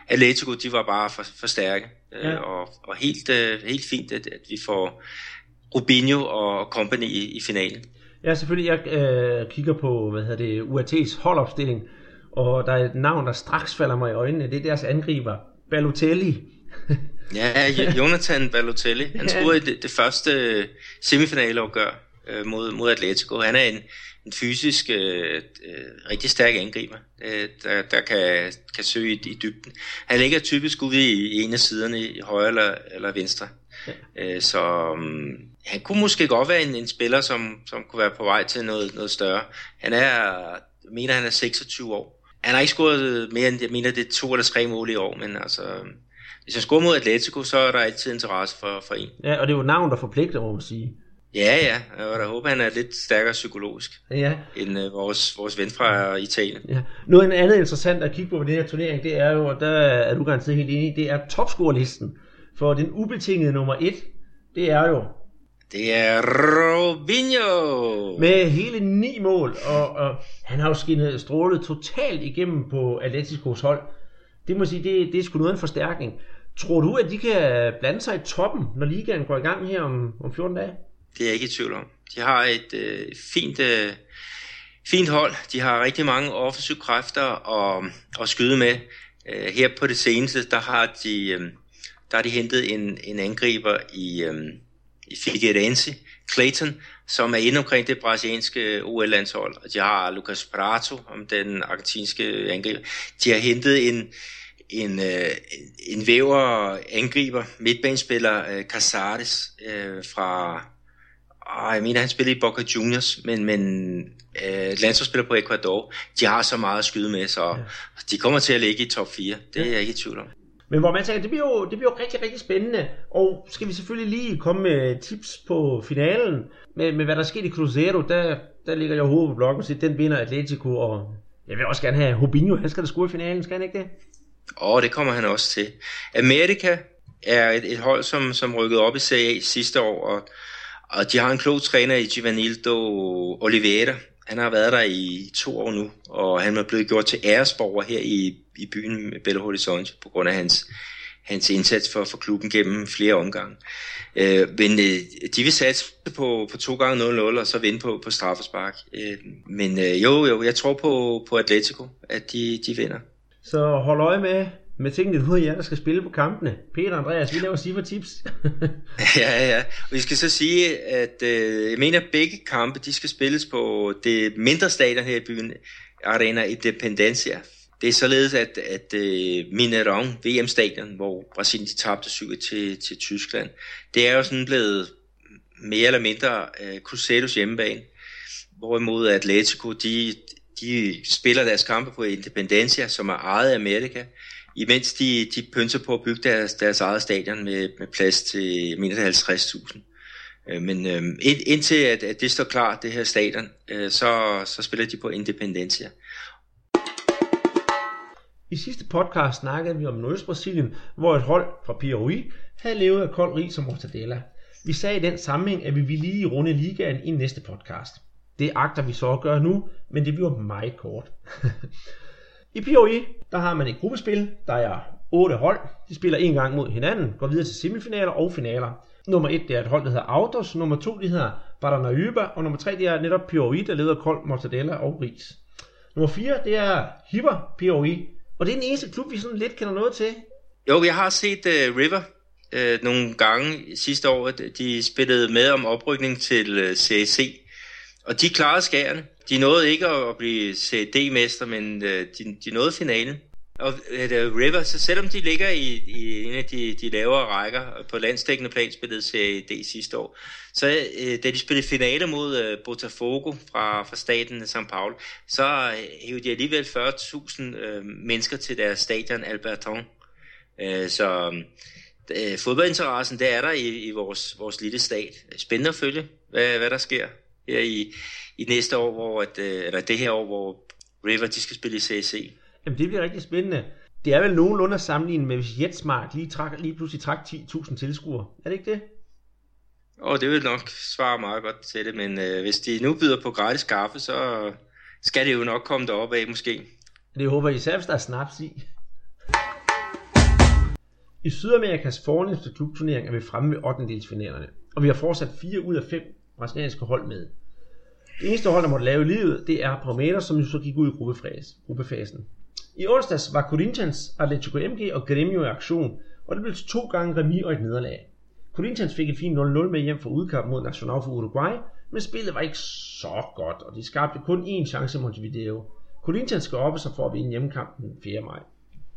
Atletico, 0.08 0.54
de 0.54 0.72
var 0.72 0.84
bare 0.84 1.10
for, 1.10 1.24
for 1.40 1.48
stærke. 1.48 1.86
Øh, 2.14 2.24
ja. 2.26 2.36
og, 2.36 2.70
og 2.84 2.96
helt, 2.96 3.30
øh, 3.30 3.60
helt 3.66 3.86
fint, 3.86 4.12
at, 4.12 4.28
at 4.28 4.42
vi 4.50 4.58
får 4.66 5.04
Rubinho 5.76 6.26
og 6.26 6.68
company 6.72 7.04
i, 7.04 7.38
i 7.38 7.42
finalen. 7.42 7.84
Ja, 8.24 8.36
selvfølgelig. 8.36 8.70
Jeg 8.70 8.88
øh, 8.88 9.50
kigger 9.50 9.74
på, 9.74 10.12
hvad 10.12 10.22
hedder 10.22 10.38
det, 10.38 10.62
UAT's 10.62 11.22
holdopstilling, 11.22 11.82
og 12.32 12.66
der 12.66 12.74
er 12.74 12.86
et 12.86 12.96
navn, 12.96 13.28
der 13.28 13.34
straks 13.34 13.76
falder 13.76 13.96
mig 13.96 14.12
i 14.12 14.14
øjnene. 14.14 14.50
Det 14.50 14.58
er 14.58 14.64
deres 14.64 14.84
angriber, 14.84 15.36
Balotelli. 15.70 16.44
ja, 17.36 17.52
Jonathan 17.98 18.50
Balotelli. 18.50 19.06
Han 19.16 19.30
scorede 19.30 19.60
ja. 19.66 19.72
det, 19.72 19.84
det 19.84 19.92
første 19.92 20.32
semifinaleopgør 21.02 22.07
øh, 22.30 22.46
mod, 22.46 22.72
mod 22.72 22.92
Atletico. 22.92 23.40
Han 23.40 23.56
er 23.56 23.64
en, 23.64 23.80
en 24.26 24.32
fysisk 24.32 24.90
øh, 24.90 25.42
øh, 25.66 25.86
rigtig 26.10 26.30
stærk 26.30 26.56
angriber, 26.56 26.98
øh, 27.26 27.50
der, 27.64 27.82
der 27.82 28.02
kan, 28.02 28.54
kan 28.76 28.84
søge 28.84 29.14
i, 29.14 29.30
i 29.30 29.40
dybden. 29.42 29.74
Han 30.06 30.20
ligger 30.20 30.40
typisk 30.40 30.82
ude 30.82 31.12
i, 31.12 31.28
i 31.28 31.42
en 31.42 31.54
af 31.54 31.60
siderne, 31.60 32.00
i 32.00 32.20
højre 32.20 32.48
eller, 32.48 32.76
eller 32.96 33.12
venstre. 33.12 33.48
Øh, 34.16 34.42
så 34.42 34.92
um, 34.92 35.36
han 35.66 35.82
kunne 35.82 36.00
måske 36.00 36.28
godt 36.28 36.50
være 36.50 36.62
en, 36.62 36.76
en 36.76 36.88
spiller, 36.88 37.22
som, 37.22 37.56
som 37.66 37.84
kunne 37.90 38.00
være 38.00 38.12
på 38.18 38.24
vej 38.24 38.44
til 38.44 38.66
noget, 38.66 38.96
noget 38.96 39.12
større. 39.12 39.42
Han 39.78 39.94
er, 39.94 40.00
jeg 40.84 40.92
mener 40.92 41.14
han 41.14 41.26
er 41.26 41.30
26 41.30 41.94
år. 41.94 42.18
Han 42.44 42.54
har 42.54 42.62
ikke 42.62 42.72
scoret 42.72 43.34
mere 43.34 43.48
end, 43.48 43.62
jeg 43.62 43.72
mener 43.72 43.92
det 43.92 44.08
er 44.08 44.12
to 44.12 44.34
eller 44.34 44.44
tre 44.44 44.68
mål 44.68 44.90
i 44.90 44.96
år, 44.96 45.18
men 45.18 45.38
altså, 45.38 45.62
hvis 46.44 46.56
han 46.56 46.62
scorer 46.62 46.82
mod 46.82 46.96
Atletico, 46.96 47.44
så 47.44 47.58
er 47.58 47.72
der 47.72 47.80
altid 47.80 48.14
interesse 48.14 48.58
for, 48.60 48.84
for 48.88 48.96
en. 48.96 49.10
Ja, 49.24 49.36
og 49.36 49.48
det 49.48 49.54
er 49.54 49.58
jo 49.58 49.64
navn, 49.64 49.92
der 49.92 49.98
forpligter, 49.98 50.42
må 50.42 50.52
man 50.52 50.62
sige. 50.62 50.94
Ja, 51.38 51.56
ja, 51.56 52.04
og 52.14 52.20
jeg 52.20 52.28
håber, 52.28 52.50
han 52.50 52.62
er 52.62 52.70
lidt 52.76 52.96
stærkere 52.96 53.32
psykologisk 53.32 53.92
Ja, 54.12 54.34
end 54.56 54.70
uh, 54.80 54.94
vores, 54.94 55.38
vores 55.38 55.58
ven 55.60 55.70
fra 55.70 56.16
Italien. 56.16 56.62
ja. 56.70 56.82
Noget 57.08 57.32
andet 57.32 57.56
interessant 57.58 58.04
at 58.04 58.12
kigge 58.12 58.30
på 58.30 58.38
ved 58.38 58.46
den 58.46 58.56
her 58.56 58.68
turnering, 58.68 59.04
det 59.04 59.18
er 59.20 59.32
jo, 59.32 59.46
og 59.48 59.60
der 59.60 59.70
er 59.70 60.16
du 60.16 60.24
garanteret 60.24 60.58
helt 60.58 60.70
enig, 60.70 60.94
det 60.96 61.10
er 61.12 61.20
topscorelisten. 61.30 62.18
For 62.60 62.74
den 62.74 62.92
ubetingede 62.92 63.54
nummer 63.54 63.76
et, 63.82 63.94
det 64.56 64.72
er 64.72 64.88
jo 64.90 65.04
Det 65.72 65.96
er 65.96 66.22
Robinho! 66.22 68.18
med 68.20 68.50
hele 68.50 68.80
ni 68.80 69.20
mål, 69.22 69.56
og, 69.66 69.90
og 69.90 70.16
han 70.46 70.60
har 70.60 70.68
jo 70.68 70.74
skinnet 70.74 71.22
strålet 71.22 71.62
totalt 71.62 72.24
igennem 72.24 72.70
på 72.70 72.96
Atleticos 72.98 73.62
hold. 73.62 73.80
Det 74.48 74.58
må 74.58 74.66
sige, 74.66 74.84
det, 74.84 75.10
det 75.14 75.20
er 75.20 75.24
sgu 75.24 75.38
noget 75.40 75.52
en 75.54 75.58
forstærkning. 75.60 76.14
Tror 76.58 76.82
du, 76.82 76.94
at 76.96 77.10
de 77.12 77.18
kan 77.18 77.74
blande 77.80 78.02
sig 78.02 78.16
i 78.16 78.20
toppen, 78.26 78.66
når 78.78 78.86
ligaen 78.86 79.26
går 79.26 79.38
i 79.38 79.42
gang 79.42 79.68
her 79.68 79.82
om, 79.82 80.14
om 80.24 80.34
14 80.34 80.56
dage? 80.56 80.72
Det 81.18 81.24
er 81.24 81.26
jeg 81.26 81.34
ikke 81.34 81.46
i 81.46 81.50
tvivl 81.50 81.74
om. 81.74 81.86
De 82.16 82.22
har 82.22 82.44
et 82.44 82.74
øh, 82.74 83.16
fint, 83.34 83.60
øh, 83.60 83.94
fint 84.88 85.10
hold. 85.10 85.36
De 85.52 85.60
har 85.60 85.84
rigtig 85.84 86.06
mange 86.06 86.34
offensive 86.34 86.80
kræfter 86.80 87.50
at, 87.50 87.92
at 88.22 88.30
skyde 88.30 88.58
med. 88.58 88.80
Øh, 89.30 89.54
her 89.54 89.70
på 89.80 89.88
det 89.88 89.98
seneste, 89.98 90.50
der 90.50 90.60
har 90.60 90.98
de, 91.04 91.28
øh, 91.30 91.42
der 92.12 92.18
har 92.18 92.22
de 92.22 92.30
hentet 92.30 92.74
en, 92.74 92.98
en 93.04 93.20
angriber 93.20 93.78
i, 93.94 94.24
øh, 94.24 94.36
i 95.08 95.16
Figueirense, 95.16 95.96
Clayton, 96.34 96.82
som 97.08 97.34
er 97.34 97.38
inde 97.38 97.60
omkring 97.60 97.88
det 97.88 98.00
brasilianske 98.00 98.82
OL-landshold. 98.84 99.56
Og 99.64 99.74
de 99.74 99.80
har 99.80 100.12
Lucas 100.12 100.46
Prato, 100.46 101.00
om 101.08 101.26
den 101.26 101.64
argentinske 101.64 102.24
angriber. 102.52 102.80
De 103.24 103.32
har 103.32 103.38
hentet 103.38 103.88
en, 103.88 104.14
en, 104.70 105.00
øh, 105.00 105.32
en 105.88 106.08
væver 106.08 106.78
angriber, 106.92 107.44
midtbanespiller 107.60 108.52
øh, 108.52 108.64
Casares 108.64 109.52
øh, 109.68 110.04
fra, 110.14 110.62
åh, 111.50 111.74
jeg 111.74 111.84
mener 111.84 112.00
han 112.00 112.10
spiller 112.10 112.36
i 112.36 112.40
Boca 112.40 112.64
Juniors, 112.76 113.20
men, 113.26 113.46
men 113.46 113.62
øh, 114.46 114.72
landsholdsspiller 114.82 115.28
på 115.28 115.36
Ecuador. 115.36 115.94
De 116.20 116.26
har 116.26 116.42
så 116.42 116.58
meget 116.58 116.80
at 116.80 116.86
skyde 116.86 117.10
med, 117.10 117.28
så 117.28 117.46
ja. 117.46 117.56
de 118.12 118.18
kommer 118.18 118.40
til 118.40 118.54
at 118.54 118.62
ligge 118.62 118.86
i 118.86 118.90
top 118.90 119.08
4. 119.14 119.36
Det 119.54 119.62
er 119.62 119.72
jeg 119.72 119.80
ikke 119.80 119.94
i 119.94 119.96
tvivl 119.96 120.20
om. 120.20 120.28
Men 120.70 120.80
hvor 120.80 120.92
man 120.92 121.04
tænker, 121.04 121.22
det 121.22 121.30
bliver, 121.30 121.48
jo, 121.50 121.66
det 121.70 121.78
bliver 121.78 121.92
jo 121.92 122.04
rigtig, 122.04 122.22
rigtig 122.22 122.40
spændende. 122.40 122.88
Og 123.12 123.48
skal 123.50 123.68
vi 123.68 123.74
selvfølgelig 123.74 124.20
lige 124.20 124.38
komme 124.38 124.62
med 124.62 125.02
tips 125.02 125.38
på 125.48 125.84
finalen. 125.88 126.44
Med, 126.76 126.92
med 126.92 127.06
hvad 127.06 127.16
der 127.16 127.24
skete 127.24 127.48
i 127.48 127.52
Cruzeiro, 127.52 128.02
der, 128.02 128.38
der 128.66 128.76
ligger 128.76 128.96
jeg 128.96 129.04
hovedet 129.04 129.30
på 129.30 129.36
blokken 129.36 129.60
og 129.60 129.66
siger, 129.66 129.80
den 129.80 129.98
vinder 129.98 130.18
Atletico. 130.18 130.78
Og 130.78 131.16
jeg 131.48 131.58
vil 131.58 131.66
også 131.66 131.82
gerne 131.82 131.98
have 131.98 132.22
Robinho, 132.22 132.56
han 132.56 132.70
skal 132.70 132.84
da 132.84 132.88
score 132.88 133.06
i 133.06 133.10
finalen, 133.10 133.44
skal 133.44 133.54
han 133.54 133.64
ikke 133.64 133.78
det? 133.78 133.88
Og 134.58 134.82
det 134.82 134.92
kommer 134.92 135.14
han 135.14 135.26
også 135.26 135.50
til. 135.50 135.68
Amerika 136.16 136.78
er 137.24 137.52
et, 137.52 137.72
et 137.72 137.78
hold, 137.78 138.04
som, 138.04 138.34
som 138.34 138.56
rykkede 138.56 138.82
op 138.82 138.96
i 138.96 139.00
Serie 139.00 139.38
A 139.38 139.40
sidste 139.40 139.82
år, 139.82 140.08
og, 140.08 140.28
og 140.90 141.12
de 141.12 141.18
har 141.18 141.32
en 141.32 141.38
klog 141.38 141.62
træner 141.62 141.96
i 141.96 142.06
Givanildo 142.06 142.78
Oliveira. 143.42 143.94
Han 144.26 144.38
har 144.38 144.50
været 144.50 144.74
der 144.74 144.82
i 144.82 145.32
to 145.36 145.60
år 145.60 145.72
nu, 145.72 145.92
og 146.10 146.42
han 146.42 146.58
er 146.58 146.64
blevet 146.64 146.88
gjort 146.88 147.06
til 147.06 147.20
æresborger 147.24 147.84
her 147.84 148.00
i, 148.00 148.38
i 148.58 148.66
byen 148.66 149.14
Belo 149.24 149.42
Horizonte 149.44 149.94
på 150.02 150.10
grund 150.10 150.30
af 150.30 150.36
hans, 150.36 150.66
hans 151.24 151.50
indsats 151.50 151.94
for, 151.94 152.04
for 152.04 152.18
klubben 152.18 152.50
gennem 152.50 152.88
flere 152.88 153.14
omgange. 153.14 153.56
Øh, 154.16 154.48
men 154.58 154.72
øh, 154.80 155.30
de 155.36 155.44
vil 155.44 155.52
satse 155.52 155.86
på, 156.16 156.48
på 156.52 156.58
to 156.58 156.76
gange 156.76 157.04
0-0 157.04 157.40
og 157.40 157.48
så 157.48 157.60
vinde 157.60 157.80
på, 157.80 158.02
på 158.04 158.12
straffespark. 158.12 158.76
Øh, 158.94 159.18
men 159.46 159.80
øh, 159.80 160.04
jo, 160.04 160.26
jo, 160.26 160.44
jeg 160.44 160.56
tror 160.56 160.74
på, 160.74 161.26
på 161.30 161.38
Atletico, 161.38 161.88
at 162.10 162.32
de, 162.32 162.60
de 162.68 162.76
vinder. 162.76 163.00
Så 163.44 163.82
hold 163.86 164.02
øje 164.02 164.20
med, 164.20 164.46
med 164.80 164.92
tingene, 164.92 165.26
ud 165.30 165.40
af 165.40 165.46
jer, 165.46 165.56
der 165.56 165.62
skal 165.62 165.78
spille 165.78 166.02
på 166.02 166.10
kampene. 166.10 166.58
Peter 166.76 166.92
og 166.92 166.98
Andreas, 166.98 167.34
vi 167.34 167.40
laver 167.40 167.56
Sifa 167.56 167.82
tips. 167.82 168.24
Ja, 169.18 169.48
ja. 169.48 169.60
Og 169.60 169.92
vi 169.92 170.00
skal 170.00 170.18
så 170.18 170.30
sige, 170.30 170.80
at 170.80 171.24
øh, 171.24 171.72
jeg 171.72 171.80
mener, 171.80 172.00
at 172.00 172.06
begge 172.12 172.38
kampe, 172.48 172.80
de 172.86 172.94
skal 172.94 173.10
spilles 173.10 173.46
på 173.46 173.94
det 174.04 174.38
mindre 174.38 174.70
stadion 174.70 175.04
her 175.04 175.16
i 175.16 175.26
byen, 175.28 175.54
Arena 176.04 176.44
Independencia. 176.44 177.40
Det 177.82 177.90
er 177.90 177.94
således, 177.94 178.34
at, 178.34 178.58
at 178.58 178.94
øh, 178.94 179.46
Mineirão, 179.46 180.06
VM-stadion, 180.24 180.96
hvor 180.96 181.26
Brasilien 181.36 181.68
de 181.68 181.76
tabte 181.76 182.10
7 182.10 182.40
til, 182.50 182.82
til 182.82 182.98
Tyskland, 182.98 183.50
det 183.94 184.08
er 184.08 184.14
jo 184.14 184.24
sådan 184.24 184.46
blevet 184.46 184.88
mere 185.64 185.88
eller 185.88 186.00
mindre 186.00 186.46
øh, 186.64 186.80
Crusaders 186.80 187.36
hjemmebane. 187.36 187.82
Hvorimod 188.58 189.08
Atletico, 189.08 189.72
de, 189.72 190.16
de 190.62 191.02
spiller 191.04 191.44
deres 191.44 191.64
kampe 191.64 191.92
på 191.92 192.04
Independencia, 192.04 192.88
som 192.88 193.10
er 193.10 193.18
ejet 193.18 193.52
af 193.52 193.56
Amerika, 193.56 194.04
imens 194.58 194.94
de, 194.94 195.28
de 195.36 195.48
pynser 195.54 195.80
på 195.86 195.94
at 195.94 196.04
bygge 196.04 196.22
deres, 196.24 196.54
deres 196.54 196.82
eget 196.82 197.02
stadion 197.02 197.44
med, 197.44 197.70
med 197.80 197.88
plads 197.88 198.24
til, 198.24 198.70
jeg 198.70 198.80
mener 198.80 198.96
50.000. 198.96 199.80
Men 200.60 200.86
øh, 200.86 201.02
ind, 201.22 201.40
indtil 201.46 201.84
at, 201.84 202.04
at 202.04 202.22
det 202.22 202.32
står 202.32 202.44
klart, 202.44 202.84
det 202.84 202.92
her 202.92 203.04
stadion, 203.04 203.50
øh, 203.68 203.92
så, 203.92 204.42
så 204.46 204.62
spiller 204.62 204.86
de 204.86 204.98
på 204.98 205.10
Independencia. 205.10 205.90
I 208.52 208.56
sidste 208.56 208.86
podcast 208.86 209.40
snakkede 209.40 209.78
vi 209.78 209.86
om 209.86 209.96
Nordøst-Brasilien, 209.96 210.76
hvor 210.96 211.16
et 211.16 211.22
hold 211.22 211.46
fra 211.66 211.74
Piauí 211.74 212.32
havde 212.58 212.80
levet 212.80 213.02
af 213.02 213.12
kold 213.12 213.34
ris 213.34 213.58
og 213.58 213.64
mortadella. 213.64 214.22
Vi 214.66 214.74
sagde 214.74 214.98
i 214.98 215.02
den 215.02 215.18
sammenhæng, 215.18 215.66
at 215.66 215.76
vi 215.76 215.82
ville 215.82 216.02
lige 216.02 216.26
runde 216.26 216.54
ligaen 216.54 217.04
i 217.04 217.12
næste 217.12 217.42
podcast. 217.42 217.94
Det 218.40 218.52
agter 218.56 218.82
vi 218.82 218.94
så 218.94 219.12
at 219.12 219.22
gøre 219.22 219.40
nu, 219.40 219.70
men 219.92 220.06
det 220.06 220.14
bliver 220.14 220.38
meget 220.38 220.78
kort. 220.78 221.12
I 222.54 222.62
POE, 222.62 223.06
der 223.32 223.38
har 223.38 223.54
man 223.54 223.68
et 223.68 223.76
gruppespil, 223.80 224.30
der 224.48 224.54
er 224.54 224.80
otte 225.12 225.36
hold. 225.36 225.60
De 225.90 225.96
spiller 225.96 226.18
en 226.18 226.34
gang 226.34 226.56
mod 226.56 226.70
hinanden, 226.70 227.14
går 227.20 227.28
videre 227.28 227.46
til 227.46 227.56
semifinaler 227.56 228.12
og 228.12 228.34
finaler. 228.34 228.72
Nummer 229.08 229.30
1 229.30 229.42
det 229.48 229.56
er 229.56 229.60
et 229.62 229.68
hold, 229.68 229.84
der 229.84 229.90
hedder 229.90 230.04
Autos, 230.04 230.56
nummer 230.56 230.76
2 230.76 230.98
det 230.98 231.10
hedder 231.10 231.32
Paranaíba, 231.66 232.22
og 232.36 232.44
nummer 232.44 232.58
3 232.58 232.76
det 232.76 232.88
er 232.88 233.02
netop 233.02 233.28
POE, 233.28 233.64
der 233.64 233.74
leder 233.74 233.96
kold 233.96 234.28
mortadella 234.28 234.76
og 234.76 235.02
ris. 235.02 235.34
Nummer 235.96 236.08
4 236.08 236.40
det 236.44 236.56
er 236.56 236.86
Hiver 237.12 237.56
POE. 237.60 237.98
og 238.40 238.46
det 238.46 238.52
er 238.52 238.56
den 238.56 238.64
eneste 238.64 238.90
klub, 238.90 239.12
vi 239.12 239.18
sådan 239.18 239.38
lidt 239.38 239.56
kender 239.56 239.74
noget 239.74 239.94
til. 239.94 240.16
Jo, 240.70 240.84
jeg 240.84 240.96
har 240.96 241.10
set 241.10 241.46
uh, 241.46 241.78
River 241.78 242.02
uh, 242.56 242.84
nogle 242.84 243.14
gange 243.14 243.76
sidste 243.76 244.10
år. 244.10 244.28
at 244.28 244.42
De 244.58 244.84
spillede 244.84 245.34
med 245.34 245.50
om 245.50 245.66
oprykning 245.66 246.22
til 246.22 246.58
øh, 246.58 246.70
uh, 246.70 246.76
CAC, 246.76 247.20
og 248.06 248.22
de 248.22 248.30
klarede 248.30 248.62
skærene. 248.62 249.06
De 249.30 249.38
nåede 249.38 249.72
ikke 249.72 249.88
at, 249.88 250.18
blive 250.18 250.56
CD-mester, 250.56 251.46
men 251.46 251.84
øh, 251.84 252.08
de, 252.18 252.38
de 252.46 252.52
nåede 252.52 252.72
finalen. 252.72 253.16
Og 253.60 253.74
uh, 253.74 254.38
River, 254.38 254.64
så 254.64 254.80
selvom 254.80 255.10
de 255.10 255.20
ligger 255.20 255.50
i, 255.50 255.84
i 255.88 256.24
en 256.24 256.34
af 256.34 256.46
de, 256.46 256.74
de 256.74 256.90
lavere 256.90 257.26
rækker 257.26 257.66
på 257.90 257.98
landstækkende 257.98 258.50
plan, 258.50 258.72
spillede 258.72 259.02
CD 259.02 259.64
sidste 259.66 259.98
år, 259.98 260.18
så 260.54 260.68
uh, 261.02 261.24
da 261.24 261.32
de 261.32 261.40
spillede 261.40 261.68
finale 261.68 262.08
mod 262.08 262.54
uh, 262.54 262.64
Botafogo 262.66 263.32
fra, 263.52 263.84
fra 263.84 263.96
staten 263.96 264.42
São 264.42 264.68
Paulo, 264.68 264.96
så 265.28 265.74
hævde 266.02 266.24
de 266.24 266.32
alligevel 266.32 266.64
40.000 266.64 267.44
uh, 267.44 267.86
mennesker 267.86 268.38
til 268.38 268.58
deres 268.58 268.80
stadion 268.80 269.24
Alberton. 269.24 269.86
Uh, 270.64 270.88
så 270.88 271.30
uh, 272.12 272.40
fodboldinteressen, 272.40 273.20
det 273.20 273.34
er 273.34 273.42
der 273.42 273.52
i, 273.52 273.68
i 273.68 273.92
vores, 273.92 274.40
vores 274.40 274.62
lille 274.62 274.80
stat. 274.80 275.26
Spændende 275.38 275.70
at 275.70 275.76
følge, 275.76 276.08
hvad, 276.30 276.58
hvad 276.58 276.70
der 276.70 276.78
sker 276.78 277.08
her 277.48 277.60
i, 277.60 277.94
i 278.38 278.44
næste 278.44 278.78
år, 278.78 278.94
hvor 278.94 279.22
at, 279.22 279.38
uh, 279.38 279.46
eller 279.46 279.82
det 279.82 279.98
her 279.98 280.12
år, 280.12 280.26
hvor 280.26 280.64
River 281.06 281.28
de 281.28 281.42
skal 281.42 281.56
spille 281.56 281.78
i 281.78 281.80
CAC. 281.80 282.34
Jamen 282.66 282.78
det 282.78 282.88
bliver 282.88 283.02
rigtig 283.02 283.22
spændende. 283.22 283.66
Det 284.06 284.14
er 284.14 284.22
vel 284.22 284.36
nogenlunde 284.36 284.74
at 284.74 284.82
sammenligne 284.82 285.26
med, 285.26 285.36
hvis 285.36 285.60
Jetsmart 285.60 286.16
lige, 286.16 286.30
trak, 286.30 286.60
lige 286.60 286.76
pludselig 286.76 287.02
trak 287.02 287.18
10.000 287.28 287.76
tilskuere. 287.76 288.26
Er 288.46 288.50
det 288.50 288.58
ikke 288.60 288.72
det? 288.72 288.82
Og 290.02 290.22
det 290.22 290.30
vil 290.30 290.44
nok 290.44 290.70
svare 290.70 291.20
meget 291.20 291.44
godt 291.44 291.62
til 291.62 291.86
det, 291.86 291.96
men 291.96 292.20
øh, 292.20 292.42
hvis 292.42 292.60
de 292.60 292.80
nu 292.82 292.94
byder 292.94 293.22
på 293.22 293.32
gratis 293.32 293.64
kaffe, 293.64 294.00
så 294.00 294.52
skal 295.02 295.28
det 295.28 295.34
jo 295.34 295.44
nok 295.44 295.62
komme 295.66 295.88
derop 295.88 296.14
af 296.14 296.28
måske. 296.28 296.66
Det 297.16 297.30
håber 297.30 297.50
jeg 297.50 297.56
især, 297.56 297.78
hvis 297.78 297.86
der 297.86 297.94
er 297.94 297.98
snaps 297.98 298.40
i. 298.40 298.64
I 301.24 301.30
Sydamerikas 301.30 302.02
fornemmeste 302.06 302.54
klubturnering 302.56 303.08
er 303.08 303.12
vi 303.12 303.22
fremme 303.22 303.56
ved 303.56 303.64
8. 303.64 303.88
delsfinalerne, 303.88 304.48
og 304.76 304.84
vi 304.84 304.88
har 304.88 304.96
fortsat 304.96 305.30
4 305.42 305.62
ud 305.62 305.76
af 305.76 305.84
5 305.90 306.02
brasilianske 306.38 306.86
hold 306.86 307.08
med. 307.08 307.28
Det 308.22 308.28
eneste 308.30 308.50
hold, 308.50 308.64
der 308.64 308.70
måtte 308.70 308.86
lave 308.86 309.06
livet, 309.06 309.44
det 309.48 309.64
er 309.64 309.80
Palmeiras, 309.84 310.24
som 310.24 310.38
jo 310.38 310.46
så 310.46 310.60
gik 310.60 310.78
ud 310.78 310.88
i 310.88 310.98
gruppefasen. 311.68 312.26
I 312.76 312.88
onsdags 312.88 313.34
var 313.34 313.48
Corinthians, 313.50 314.16
Atletico 314.20 314.58
MG 314.58 314.94
og 314.94 315.12
Grêmio 315.12 315.42
i 315.42 315.50
aktion, 315.50 316.00
og 316.28 316.36
det 316.36 316.44
blev 316.44 316.56
til 316.56 316.68
to 316.68 316.80
gange 316.80 317.18
remis 317.18 317.44
og 317.44 317.54
et 317.54 317.62
nederlag. 317.62 318.00
Corinthians 318.54 318.96
fik 318.96 319.10
et 319.10 319.18
fint 319.18 319.38
0-0 319.38 319.42
med 319.42 319.80
hjem 319.80 320.00
for 320.00 320.10
udkamp 320.10 320.48
mod 320.48 320.64
Nacional 320.64 321.02
for 321.04 321.12
Uruguay, 321.12 321.54
men 321.92 322.02
spillet 322.02 322.36
var 322.36 322.42
ikke 322.42 322.58
så 322.58 323.24
godt, 323.36 323.62
og 323.62 323.76
de 323.76 323.86
skabte 323.86 324.20
kun 324.26 324.44
én 324.46 324.66
chance 324.66 324.98
mod 324.98 325.04
Montevideo. 325.04 325.64
Corinthians 326.04 326.44
skal 326.44 326.58
oppe 326.58 326.80
sig 326.80 326.92
for 326.96 327.08
at 327.08 327.14
vinde 327.14 327.30
hjemmekampen 327.30 327.98
4. 328.04 328.22
maj. 328.22 328.40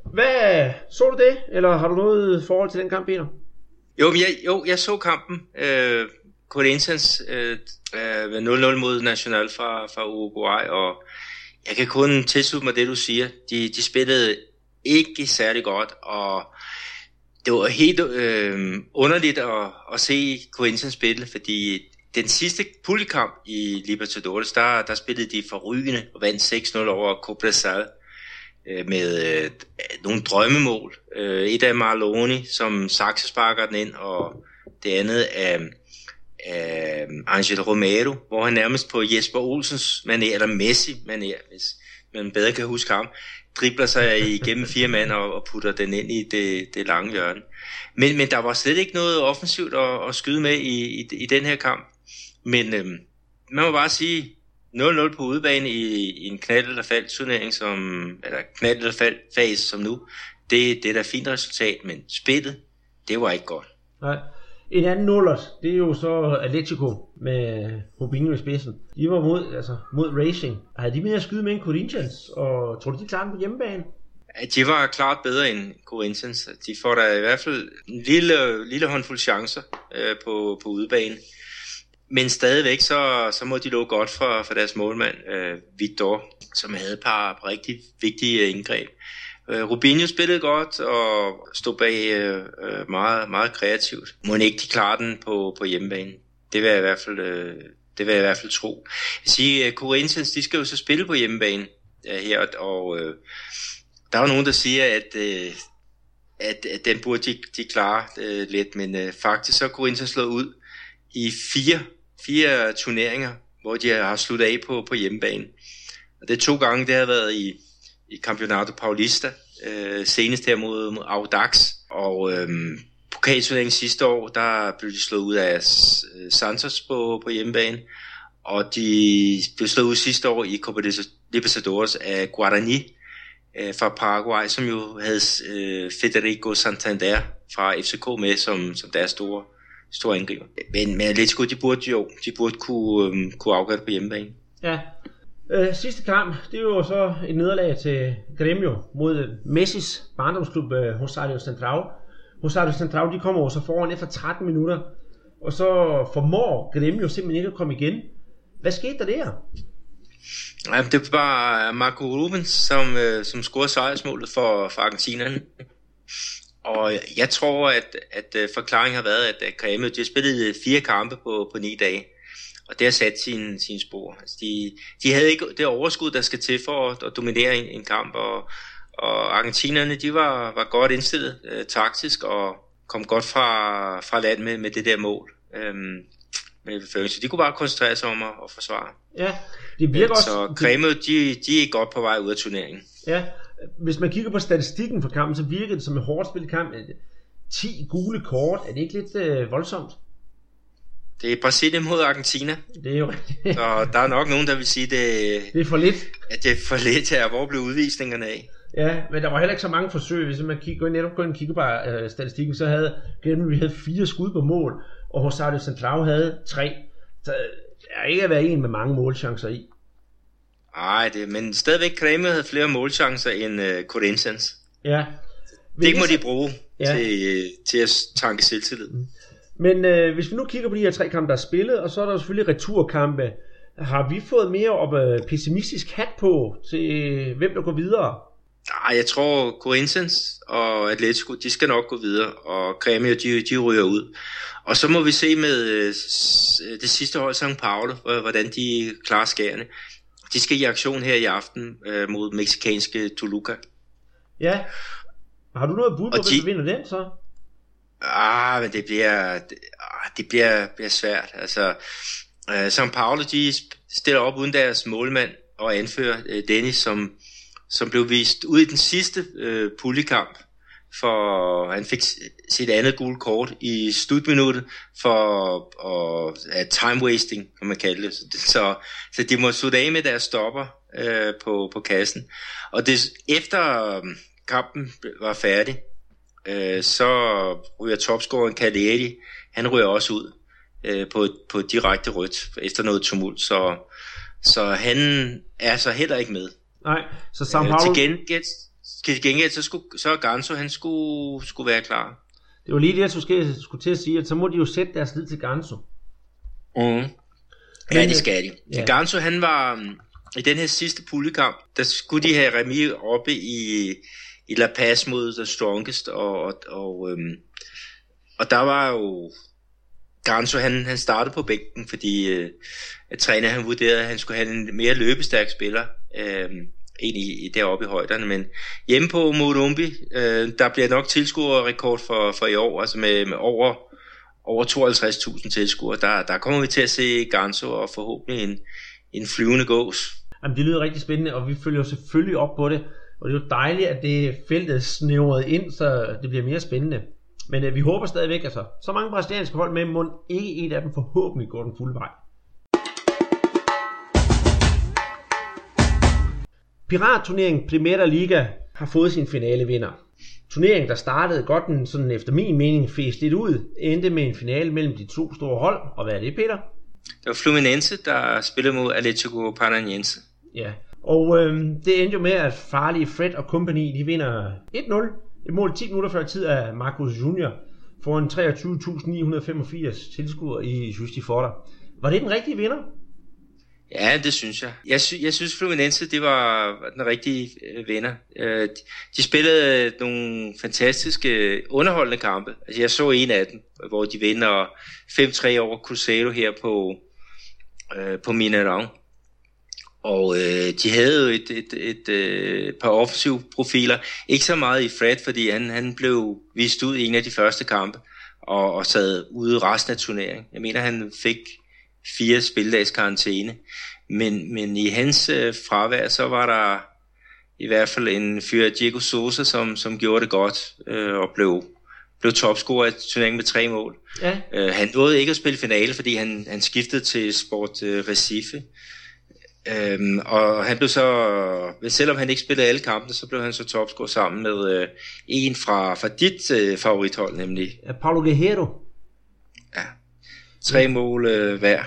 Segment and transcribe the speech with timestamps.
[0.05, 3.26] Hvad, så du det, eller har du noget forhold til den kamp, Peter?
[4.01, 5.47] Jo, men jeg, jo, jeg så kampen.
[5.55, 6.09] Øh,
[6.51, 7.59] Corinthians øh,
[7.94, 11.03] øh, 0-0 mod Nacional fra, fra Uruguay, og
[11.68, 13.28] jeg kan kun tilslutte mig det, du siger.
[13.51, 14.36] De, de spillede
[14.84, 16.44] ikke særlig godt, og
[17.44, 21.80] det var helt øh, underligt at, at se Corinthians spille, fordi
[22.14, 27.86] den sidste puljekamp i Libertadores, der, der spillede de forrygende og vandt 6-0 over Cobresal
[28.68, 29.51] øh, med øh,
[30.05, 30.96] nogle drømmemål.
[31.16, 34.44] Øh, et af Marloni, som Saxe sparker den ind, og
[34.82, 35.61] det andet af,
[36.47, 41.64] af Angel Romero, hvor han nærmest på Jesper Olsens manér, eller Messi manér, hvis
[42.14, 43.09] man bedre kan huske ham,
[43.61, 47.41] dribler sig igennem fire mand og, og putter den ind i det, det lange hjørne.
[47.97, 51.26] Men, men der var slet ikke noget offensivt at, at skyde med i, i, i
[51.26, 51.97] den her kamp.
[52.45, 52.99] Men øhm,
[53.51, 54.36] man må bare sige,
[54.76, 57.78] 0-0 på udebane i, i en knald eller fald turnering, som,
[58.24, 60.01] eller knald eller fald fase som nu,
[60.51, 62.61] det, det er da fint resultat, men spillet,
[63.09, 63.66] det var ikke godt.
[64.03, 64.16] Nej.
[64.71, 68.75] En anden nullers, det er jo så Atletico med Rubinho i spidsen.
[68.97, 70.59] De var mod, altså, mod Racing.
[70.79, 73.39] Havde de mere at skyde med end Corinthians, og tror du, de klarer den på
[73.39, 73.85] hjemmebane?
[74.41, 76.49] Ja, de var klart bedre end Corinthians.
[76.66, 79.62] De får da i hvert fald en lille, lille håndfuld chancer
[79.95, 81.16] øh, på, på udebane.
[82.11, 86.23] Men stadigvæk, så, så må de lå godt for, for deres målmand, øh, Victor,
[86.55, 88.89] som havde et par rigtig vigtige indgreb.
[89.51, 94.14] Øh, Rubinho spillede godt og stod bag øh, meget, meget kreativt.
[94.26, 96.12] Må ikke de klare den på, på hjemmebane.
[96.53, 97.55] Det vil jeg i hvert fald, øh,
[97.98, 98.86] det vil jeg i hvert fald tro.
[99.24, 101.66] Jeg siger, at øh, Corinthians, de skal jo så spille på hjemmebane
[102.09, 103.14] øh, her, og øh,
[104.12, 105.53] der er jo nogen, der siger, at, øh,
[106.38, 110.11] at, at den burde de, de klare øh, lidt, men øh, faktisk så er Corinthians
[110.11, 110.55] slået ud
[111.14, 111.80] i fire,
[112.26, 113.32] fire turneringer,
[113.62, 115.44] hvor de har sluttet af på, på hjemmebane.
[116.22, 117.61] Og det er to gange, det har været i,
[118.11, 119.31] i Campeonato Paulista,
[119.67, 122.49] øh, senest her mod, mod Audax, og øh,
[123.11, 125.57] pokalturneringen sidste år, der blev de slået ud af
[126.15, 127.79] øh, Santos på, på hjemmebane,
[128.45, 130.81] og de blev slået ud sidste år i Copa
[131.33, 132.97] Libertadores af Guarani
[133.61, 137.21] øh, fra Paraguay, som jo havde øh, Federico Santander
[137.55, 139.45] fra FCK med som, som deres store,
[139.93, 140.45] store angriber.
[140.73, 144.29] Men, men Atletico, de burde jo de burde kunne, øh, kunne afgøre det på hjemmebane.
[144.63, 144.79] Ja,
[145.53, 151.38] Øh, sidste kamp, det var så et nederlag til Gremio mod Messis barndomsklub øh, Rosario
[151.38, 151.82] Central.
[152.44, 154.78] Rosario Central, de kommer jo så foran efter 13 minutter,
[155.44, 155.66] og så
[156.14, 158.01] formår Gremio simpelthen ikke at komme igen.
[158.61, 159.30] Hvad skete der der?
[160.68, 165.40] Ja, det var Marco Rubens, som, øh, som scorede sejrsmålet for, for Argentinerne.
[166.64, 170.80] Og jeg tror, at, at øh, forklaringen har været, at Gremio de har spillet fire
[170.80, 172.05] kampe på, på ni dage
[172.71, 174.16] og det har sat sine, sin spor.
[174.21, 177.64] Altså de, de havde ikke det overskud, der skal til for at, at dominere en,
[177.64, 178.37] en kamp, og,
[178.93, 182.57] og argentinerne, de var, var godt indstillet øh, taktisk, og
[182.87, 185.31] kom godt fra, fra land med, med det der mål.
[185.57, 185.99] Øhm,
[186.64, 188.89] med så de kunne bare koncentrere sig om at, at forsvare.
[189.18, 189.35] Ja,
[189.79, 190.25] det virker også...
[190.25, 192.83] Så Kremø, de, de er godt på vej ud af turneringen.
[193.07, 193.25] Ja,
[193.79, 196.75] hvis man kigger på statistikken for kampen, så virker det som en hårdt spillet kamp.
[197.53, 199.93] 10 gule kort, er det ikke lidt øh, voldsomt?
[201.23, 202.57] Det er Brasilien mod Argentina.
[202.85, 203.55] Det er jo rigtigt.
[203.55, 205.97] Så der er nok nogen, der vil sige, det, det er for lidt.
[206.31, 207.29] At det er for lidt her.
[207.29, 208.49] Hvor blev udvisningerne af?
[208.77, 210.27] Ja, men der var heller ikke så mange forsøg.
[210.27, 212.95] Hvis man kigger, netop går ind og kigger på uh, statistikken, så havde
[213.25, 216.75] vi havde fire skud på mål, og Rosario Central havde tre.
[217.25, 217.35] Så
[217.81, 219.66] der er ikke at være en med mange målchancer i.
[220.77, 224.57] Nej, det, men stadigvæk Kreme havde flere målchancer end uh, Corinthians.
[224.85, 225.05] Ja.
[225.81, 226.51] det må de bruge
[226.81, 226.85] ja.
[226.85, 228.89] til, til at tanke selvtillid.
[228.89, 229.07] Mm.
[229.61, 231.91] Men øh, hvis vi nu kigger på de her tre kampe, der er spillet, og
[231.91, 233.33] så er der selvfølgelig returkampe,
[233.79, 238.19] har vi fået mere op øh, pessimistisk hat på til hvem der går videre?
[238.69, 243.59] Nej, jeg tror Corinthians og Atletico, de skal nok gå videre, og Grêmio, de, de
[243.59, 244.17] ryger ud.
[244.65, 245.95] Og så må vi se med øh,
[246.81, 249.65] det sidste hold, São Paulo, hvordan de klarer skærene.
[250.33, 253.55] De skal i aktion her i aften øh, mod meksikanske Toluca.
[254.41, 254.65] Ja.
[255.57, 256.45] Har du noget bud på, hvem de...
[256.45, 257.09] vinder den så?
[258.03, 261.30] Ah, men det bliver, det, ah, det bliver, bliver svært.
[261.34, 261.74] Altså,
[262.51, 263.55] øh, São Paulo, de
[263.96, 267.12] stiller op uden deres målmand og anfører øh, Dennis, som,
[267.70, 270.38] som blev vist ud i den sidste øh, puljekamp,
[271.01, 272.03] for han fik
[272.51, 274.64] sit andet gule kort i slutminuttet
[275.03, 275.14] for
[275.84, 278.14] og, uh, time wasting, kan man kalde det.
[278.40, 278.74] Så,
[279.12, 280.66] så de må slutte af med deres stopper
[280.98, 282.24] øh, på, på kassen.
[282.72, 284.03] Og det, efter øh,
[284.48, 285.78] kampen var færdig,
[286.47, 287.09] øh, så
[287.80, 289.16] ryger topscoren Cagliari,
[289.53, 290.32] han ryger også ud
[290.84, 293.76] øh, på, på direkte rødt efter noget tumult, så,
[294.43, 294.99] så han
[295.59, 296.49] er så heller ikke med.
[296.84, 297.72] Nej, så Paulo...
[297.72, 298.45] Øh, til gengæld,
[299.05, 302.26] til gengæld så, skulle, så Ganso, han skulle, skulle være klar.
[302.66, 304.66] Det var lige det, jeg skulle, skulle til at sige, at så må de jo
[304.66, 305.76] sætte deres lid til Ganso.
[306.76, 307.05] Mm.
[307.93, 308.51] Ja, det skal de.
[308.74, 308.84] Ja.
[308.84, 309.95] Ganso, han var,
[310.36, 313.95] i den her sidste puljekamp, der skulle de have Remi oppe i,
[314.51, 317.36] i La Paz mod The Strongest, og, og, og, øhm,
[318.38, 319.30] og der var jo
[320.24, 322.51] Ganso, han, han startede på bænken, fordi øh,
[323.18, 325.84] træner han vurderede, at han skulle have en mere løbestærk spiller,
[326.18, 326.51] øh,
[327.01, 328.44] ind i, i deroppe i højderne, men
[328.88, 333.36] hjemme på Modumbi, øh, der bliver nok tilskuerrekord for, for i år, altså med, med
[333.36, 333.74] over,
[334.44, 335.98] over 52.000 tilskuere.
[336.01, 338.59] Der, der kommer vi til at se Ganso og forhåbentlig en,
[339.12, 340.14] en flyvende gås.
[340.42, 342.84] Jamen, det lyder rigtig spændende, og vi følger selvfølgelig op på det.
[343.21, 347.03] Og det er jo dejligt, at det feltet snævret ind, så det bliver mere spændende.
[347.49, 350.83] Men øh, vi håber stadigvæk, altså, så mange brasilianske hold med, må ikke en af
[350.83, 352.09] dem forhåbentlig går den fulde vej.
[356.89, 359.91] Piratturneringen Primera Liga har fået sin finale vinder.
[360.51, 364.35] Turneringen, der startede godt den sådan efter min mening fæst lidt ud, endte med en
[364.35, 365.79] finale mellem de to store hold.
[365.97, 366.59] Og hvad er det, Peter?
[367.05, 370.21] Det var Fluminense, der spillede mod Atletico Paranaense.
[370.55, 375.46] Ja, og øh, det endte jo med, at farlige Fred og company, de vinder 1-0.
[375.48, 377.53] Et mål 10 minutter før tid af Marcus Junior
[378.05, 381.51] foran 23.985 tilskuere i Justi Forter.
[382.03, 382.76] Var det den rigtige vinder?
[383.94, 384.72] Ja, det synes jeg.
[384.86, 388.12] Jeg, sy- jeg synes Fluminense, det var den rigtige øh, vinder.
[388.36, 388.68] Øh, de,
[389.16, 392.55] de spillede øh, nogle fantastiske øh, underholdende kampe.
[392.66, 394.64] Altså, jeg så en af dem, hvor de vinder
[395.12, 396.94] 5-3 over Cruzeiro her på,
[397.96, 398.86] øh, på Mineirão.
[400.03, 403.98] Og øh, de havde jo et, et, et, et øh, par offensive profiler.
[404.28, 407.30] Ikke så meget i Fred, fordi han, han blev vist ud i en af de
[407.30, 407.98] første kampe
[408.42, 410.44] og, og sad ude resten af turneringen.
[410.53, 411.38] Jeg mener, han fik
[412.18, 413.57] fire spildags karantæne.
[414.11, 416.80] Men, men i hans øh, fravær, så var der
[417.59, 421.64] i hvert fald en fyr Diego Sosa, som, som gjorde det godt øh, og blev,
[422.20, 423.96] blev topscorer i turneringen med tre mål.
[424.22, 424.40] Ja.
[424.53, 428.62] Øh, han nåede ikke at spille finale, fordi han, han skiftede til Sport øh, Recife.
[429.69, 433.65] Øhm, og han blev så, selvom han ikke spillede alle kampene, så blev han så
[433.65, 434.89] topscorer sammen med øh,
[435.29, 438.67] en fra, fra dit øh, favorithold, nemlig Paulo Guerrero.
[439.77, 439.83] Ja,
[440.65, 441.83] tre mål øh, hver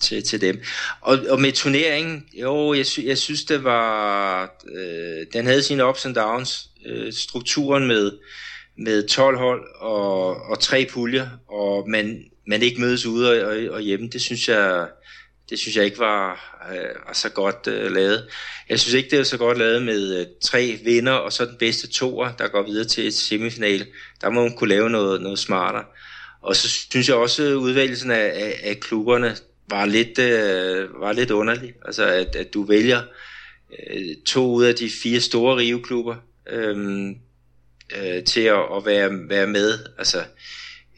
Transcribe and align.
til, 0.00 0.22
til 0.22 0.40
dem. 0.40 0.60
Og, 1.00 1.18
og 1.30 1.40
med 1.40 1.52
turneringen, 1.52 2.24
jo, 2.32 2.74
jeg, 2.74 2.86
sy, 2.86 3.00
jeg 3.00 3.18
synes, 3.18 3.44
det 3.44 3.64
var, 3.64 4.42
øh, 4.74 5.26
den 5.32 5.46
havde 5.46 5.62
sine 5.62 5.86
ups 5.86 6.06
and 6.06 6.14
downs. 6.14 6.68
Øh, 6.86 7.12
strukturen 7.12 7.86
med, 7.86 8.12
med 8.78 9.08
12 9.08 9.38
hold 9.38 9.64
og, 9.80 10.36
og 10.36 10.60
tre 10.60 10.86
puljer, 10.90 11.28
og 11.48 11.90
man, 11.90 12.24
man 12.46 12.62
ikke 12.62 12.80
mødes 12.80 13.06
ude 13.06 13.30
og, 13.30 13.50
og, 13.50 13.74
og 13.74 13.80
hjemme, 13.80 14.08
det 14.08 14.20
synes 14.20 14.48
jeg, 14.48 14.88
det 15.50 15.58
synes 15.58 15.76
jeg 15.76 15.84
ikke 15.84 15.98
var, 15.98 16.30
øh, 16.72 17.06
var 17.06 17.12
så 17.12 17.28
godt 17.28 17.66
øh, 17.66 17.92
lavet. 17.92 18.28
Jeg 18.68 18.80
synes 18.80 18.94
ikke, 18.94 19.10
det 19.10 19.18
er 19.18 19.22
så 19.22 19.38
godt 19.38 19.58
lavet 19.58 19.82
med 19.82 20.20
øh, 20.20 20.26
tre 20.42 20.78
vinder, 20.84 21.12
og 21.12 21.32
så 21.32 21.44
den 21.44 21.56
bedste 21.58 21.88
toer, 21.88 22.32
der 22.32 22.48
går 22.48 22.62
videre 22.62 22.84
til 22.84 23.06
et 23.06 23.14
semifinal. 23.14 23.86
Der 24.20 24.30
må 24.30 24.42
man 24.42 24.56
kunne 24.56 24.68
lave 24.68 24.90
noget, 24.90 25.22
noget 25.22 25.38
smartere. 25.38 25.84
Og 26.42 26.56
så 26.56 26.68
synes 26.68 27.08
jeg 27.08 27.16
også, 27.16 27.42
at 27.42 27.54
udvælgelsen 27.54 28.10
af, 28.10 28.30
af, 28.34 28.60
af 28.62 28.80
klubberne 28.80 29.36
var 29.70 29.86
lidt, 29.86 30.18
øh, 30.18 31.00
var 31.00 31.12
lidt 31.12 31.30
underlig. 31.30 31.74
Altså, 31.86 32.04
at, 32.04 32.36
at 32.36 32.54
du 32.54 32.62
vælger 32.62 33.02
øh, 33.90 34.16
to 34.26 34.52
ud 34.52 34.64
af 34.64 34.74
de 34.74 34.90
fire 35.02 35.20
store 35.20 35.56
riveklubber 35.56 36.16
øh, 36.50 37.08
øh, 37.96 38.24
til 38.24 38.40
at, 38.40 38.60
at 38.76 38.86
være, 38.86 39.28
være 39.28 39.46
med. 39.46 39.78
Altså, 39.98 40.24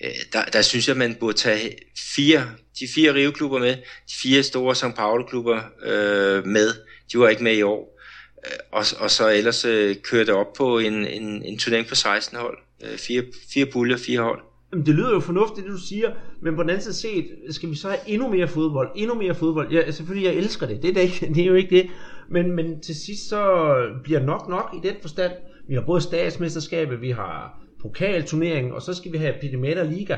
øh, 0.05 0.11
der, 0.32 0.44
der 0.44 0.62
synes 0.62 0.88
jeg, 0.88 0.96
man 0.96 1.14
burde 1.14 1.38
tage 1.38 1.76
fire 2.14 2.51
de 2.81 2.87
fire 2.95 3.14
Rio-klubber 3.14 3.59
med, 3.59 3.74
de 3.76 4.14
fire 4.22 4.43
store 4.43 4.74
São 4.74 4.95
Paulo-klubber 4.95 5.61
øh, 5.83 6.47
med. 6.47 6.68
De 7.12 7.18
var 7.18 7.28
ikke 7.28 7.43
med 7.43 7.57
i 7.57 7.62
år. 7.62 8.01
Øh, 8.47 8.59
og, 8.72 8.85
og 8.99 9.11
så 9.11 9.28
ellers 9.28 9.64
øh, 9.64 9.97
kørte 9.97 10.35
op 10.35 10.53
på 10.53 10.78
en, 10.78 11.07
en, 11.07 11.43
en 11.43 11.59
turnering 11.59 11.87
på 11.87 11.95
16 11.95 12.39
hold. 12.39 12.59
Øh, 12.85 12.99
fire, 12.99 13.22
fire 13.55 13.66
puljer, 13.66 13.97
fire 13.97 14.20
hold. 14.20 14.41
Jamen, 14.72 14.87
det 14.87 14.95
lyder 14.95 15.11
jo 15.11 15.20
fornuftigt, 15.20 15.66
det 15.66 15.72
du 15.74 15.81
siger, 15.89 16.11
men 16.43 16.57
på 16.57 16.62
den 16.62 16.70
anden 16.70 16.83
side 16.83 16.95
set, 16.95 17.26
skal 17.51 17.70
vi 17.70 17.74
så 17.76 17.89
have 17.89 18.01
endnu 18.07 18.28
mere 18.28 18.49
fodbold, 18.49 18.91
endnu 18.97 19.14
mere 19.14 19.35
fodbold. 19.35 19.72
Ja, 19.72 19.91
selvfølgelig, 19.91 20.26
jeg 20.26 20.35
elsker 20.35 20.66
det, 20.66 20.83
det 20.83 20.97
er, 20.97 21.01
ikke, 21.01 21.26
det 21.35 21.43
er 21.43 21.47
jo 21.47 21.55
ikke 21.55 21.76
det. 21.76 21.91
Men, 22.31 22.53
men 22.53 22.81
til 22.81 22.95
sidst 22.95 23.28
så 23.28 23.74
bliver 24.05 24.20
nok 24.20 24.49
nok 24.49 24.74
i 24.85 24.89
den 24.89 24.97
forstand. 25.01 25.33
Vi 25.68 25.74
har 25.74 25.83
både 25.87 26.01
statsmesterskabet, 26.01 27.01
vi 27.01 27.11
har 27.11 27.61
pokalturnering, 27.83 28.72
og 28.72 28.83
så 28.83 28.95
skal 28.95 29.12
vi 29.12 29.18
have 29.18 29.35
Pirimeta 29.41 29.83
Liga. 29.83 30.16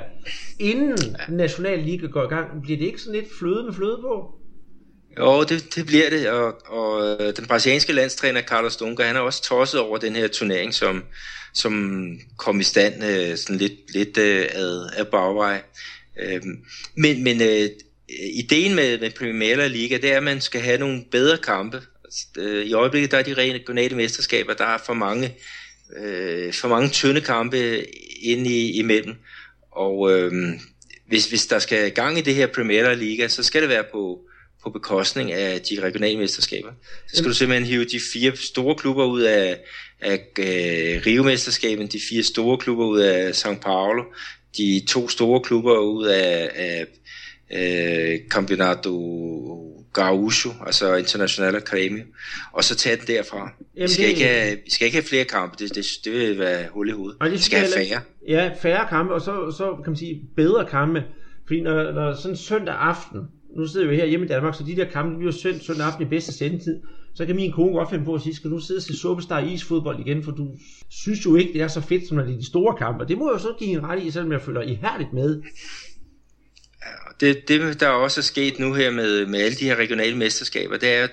Inden 0.58 0.98
ja. 0.98 1.34
National 1.34 1.78
Liga 1.78 2.06
går 2.06 2.24
i 2.24 2.34
gang, 2.34 2.62
bliver 2.62 2.78
det 2.78 2.86
ikke 2.86 2.98
sådan 2.98 3.20
lidt 3.20 3.32
fløde 3.38 3.64
med 3.64 3.72
fløde 3.72 3.98
på? 4.00 4.34
Jo, 5.18 5.42
det, 5.42 5.74
det 5.74 5.86
bliver 5.86 6.10
det, 6.10 6.30
og, 6.30 6.54
og 6.66 7.16
øh, 7.20 7.36
den 7.36 7.46
brasilianske 7.46 7.92
landstræner 7.92 8.42
Carlos 8.42 8.76
Dunga, 8.76 9.02
han 9.04 9.16
er 9.16 9.20
også 9.20 9.42
tosset 9.42 9.80
over 9.80 9.98
den 9.98 10.16
her 10.16 10.28
turnering, 10.28 10.74
som, 10.74 11.04
som 11.54 12.04
kom 12.38 12.60
i 12.60 12.62
stand 12.62 13.04
øh, 13.04 13.36
sådan 13.36 13.56
lidt, 13.56 13.92
lidt 13.94 14.18
øh, 14.18 14.46
ad, 14.52 14.88
ad 14.96 15.04
bagvej. 15.04 15.62
Øh, 16.22 16.42
men 16.96 17.24
men 17.24 17.42
øh, 17.42 17.68
ideen 18.34 18.74
med, 18.74 19.00
med 19.00 19.10
Primera 19.10 19.66
Liga, 19.66 19.96
det 19.96 20.12
er, 20.12 20.16
at 20.16 20.22
man 20.22 20.40
skal 20.40 20.60
have 20.60 20.78
nogle 20.78 21.04
bedre 21.10 21.38
kampe. 21.38 21.82
Altså, 22.04 22.26
øh, 22.38 22.66
I 22.66 22.72
øjeblikket 22.72 23.10
der 23.10 23.18
er 23.18 23.22
de 23.22 23.34
regionale 23.34 23.96
mesterskaber, 23.96 24.54
der 24.54 24.64
er 24.64 24.78
for 24.86 24.94
mange 24.94 25.34
øh, 25.96 26.52
for 26.52 26.68
mange 26.68 26.88
tynde 26.88 27.20
kampe 27.20 27.86
ind 28.22 28.46
i, 28.46 28.78
imellem. 28.78 29.14
Og 29.70 30.12
øh, 30.12 30.32
hvis, 31.06 31.26
hvis 31.26 31.46
der 31.46 31.58
skal 31.58 31.90
gang 31.90 32.18
i 32.18 32.20
det 32.20 32.34
her 32.34 32.46
Premier 32.46 32.94
Liga, 32.94 33.28
så 33.28 33.42
skal 33.42 33.62
det 33.62 33.68
være 33.68 33.84
på, 33.92 34.20
på 34.62 34.70
bekostning 34.70 35.32
af 35.32 35.60
de 35.60 35.80
regionale 35.80 36.18
mesterskaber. 36.18 36.72
Så 37.08 37.16
skal 37.16 37.28
du 37.28 37.34
simpelthen 37.34 37.68
hive 37.68 37.84
de 37.84 38.00
fire 38.12 38.36
store 38.36 38.74
klubber 38.74 39.04
ud 39.04 39.22
af, 39.22 39.58
af 40.00 40.26
øh, 40.38 41.02
Rio-mesterskaben, 41.06 41.86
de 41.86 42.00
fire 42.08 42.22
store 42.22 42.58
klubber 42.58 42.86
ud 42.86 43.00
af 43.00 43.30
São 43.30 43.58
Paulo, 43.60 44.04
de 44.56 44.82
to 44.88 45.08
store 45.08 45.40
klubber 45.40 45.78
ud 45.78 46.06
af, 46.06 46.50
af 46.54 46.86
øh, 47.52 48.20
Campeonato 48.30 49.81
Gaúcho, 49.98 50.50
altså 50.66 50.94
International 50.94 51.56
Academy, 51.56 52.00
og 52.52 52.64
så 52.64 52.74
tage 52.74 52.96
den 52.96 53.06
derfra. 53.06 53.38
Jamen, 53.38 53.88
vi, 53.88 53.88
skal 53.88 54.04
det... 54.04 54.10
ikke 54.10 54.24
have, 54.24 54.56
vi 54.64 54.70
skal 54.70 54.84
ikke 54.84 54.96
have 54.96 55.04
flere 55.04 55.24
kampe, 55.24 55.56
det, 55.58 55.74
det, 55.74 55.86
det 56.04 56.12
vil 56.12 56.38
være 56.38 56.68
hul 56.70 56.88
i 56.88 56.92
hovedet. 56.92 57.32
vi 57.32 57.38
skal 57.38 57.58
have 57.58 57.70
færre. 57.76 58.00
Ja, 58.28 58.50
færre 58.62 58.88
kampe, 58.88 59.14
og 59.14 59.20
så, 59.20 59.54
så 59.56 59.76
kan 59.84 59.90
man 59.90 59.96
sige 59.96 60.22
bedre 60.36 60.66
kampe. 60.70 61.04
Fordi 61.46 61.60
når, 61.60 61.92
når 61.92 62.14
sådan 62.14 62.36
søndag 62.36 62.74
aften, 62.74 63.20
nu 63.56 63.66
sidder 63.66 63.88
vi 63.88 63.96
her 63.96 64.06
hjemme 64.06 64.26
i 64.26 64.28
Danmark, 64.28 64.54
så 64.54 64.64
de 64.66 64.76
der 64.76 64.84
kampe, 64.84 65.24
vi 65.24 65.32
sendt 65.32 65.64
søndag 65.64 65.86
aften 65.86 66.06
i 66.06 66.08
bedste 66.08 66.32
sendetid, 66.32 66.80
så 67.14 67.26
kan 67.26 67.36
min 67.36 67.52
kone 67.52 67.72
godt 67.72 67.90
finde 67.90 68.04
på 68.04 68.14
at 68.14 68.20
sige, 68.20 68.34
skal 68.34 68.50
du 68.50 68.58
sidde 68.58 68.78
og 68.78 68.82
se 68.82 68.96
Superstar 68.96 69.40
isfodbold 69.40 70.00
igen, 70.06 70.22
for 70.22 70.32
du 70.32 70.48
synes 70.90 71.24
jo 71.26 71.36
ikke, 71.36 71.52
det 71.52 71.62
er 71.62 71.68
så 71.68 71.80
fedt, 71.80 72.08
som 72.08 72.16
når 72.16 72.24
det 72.24 72.34
er 72.34 72.38
de 72.38 72.46
store 72.46 72.76
kampe. 72.76 73.04
Det 73.08 73.18
må 73.18 73.28
jeg 73.28 73.34
jo 73.34 73.38
så 73.38 73.54
give 73.58 73.70
en 73.70 73.84
ret 73.84 74.02
i, 74.02 74.10
selvom 74.10 74.32
jeg 74.32 74.40
følger 74.40 74.62
ihærdigt 74.62 75.12
med 75.12 75.42
det, 77.20 77.48
det, 77.48 77.80
der 77.80 77.88
også 77.88 78.20
er 78.20 78.22
sket 78.22 78.58
nu 78.58 78.74
her 78.74 78.90
med, 78.90 79.26
med 79.26 79.40
alle 79.40 79.56
de 79.56 79.64
her 79.64 79.76
regionale 79.76 80.16
mesterskaber, 80.16 80.76
det 80.76 80.88
er, 80.88 81.08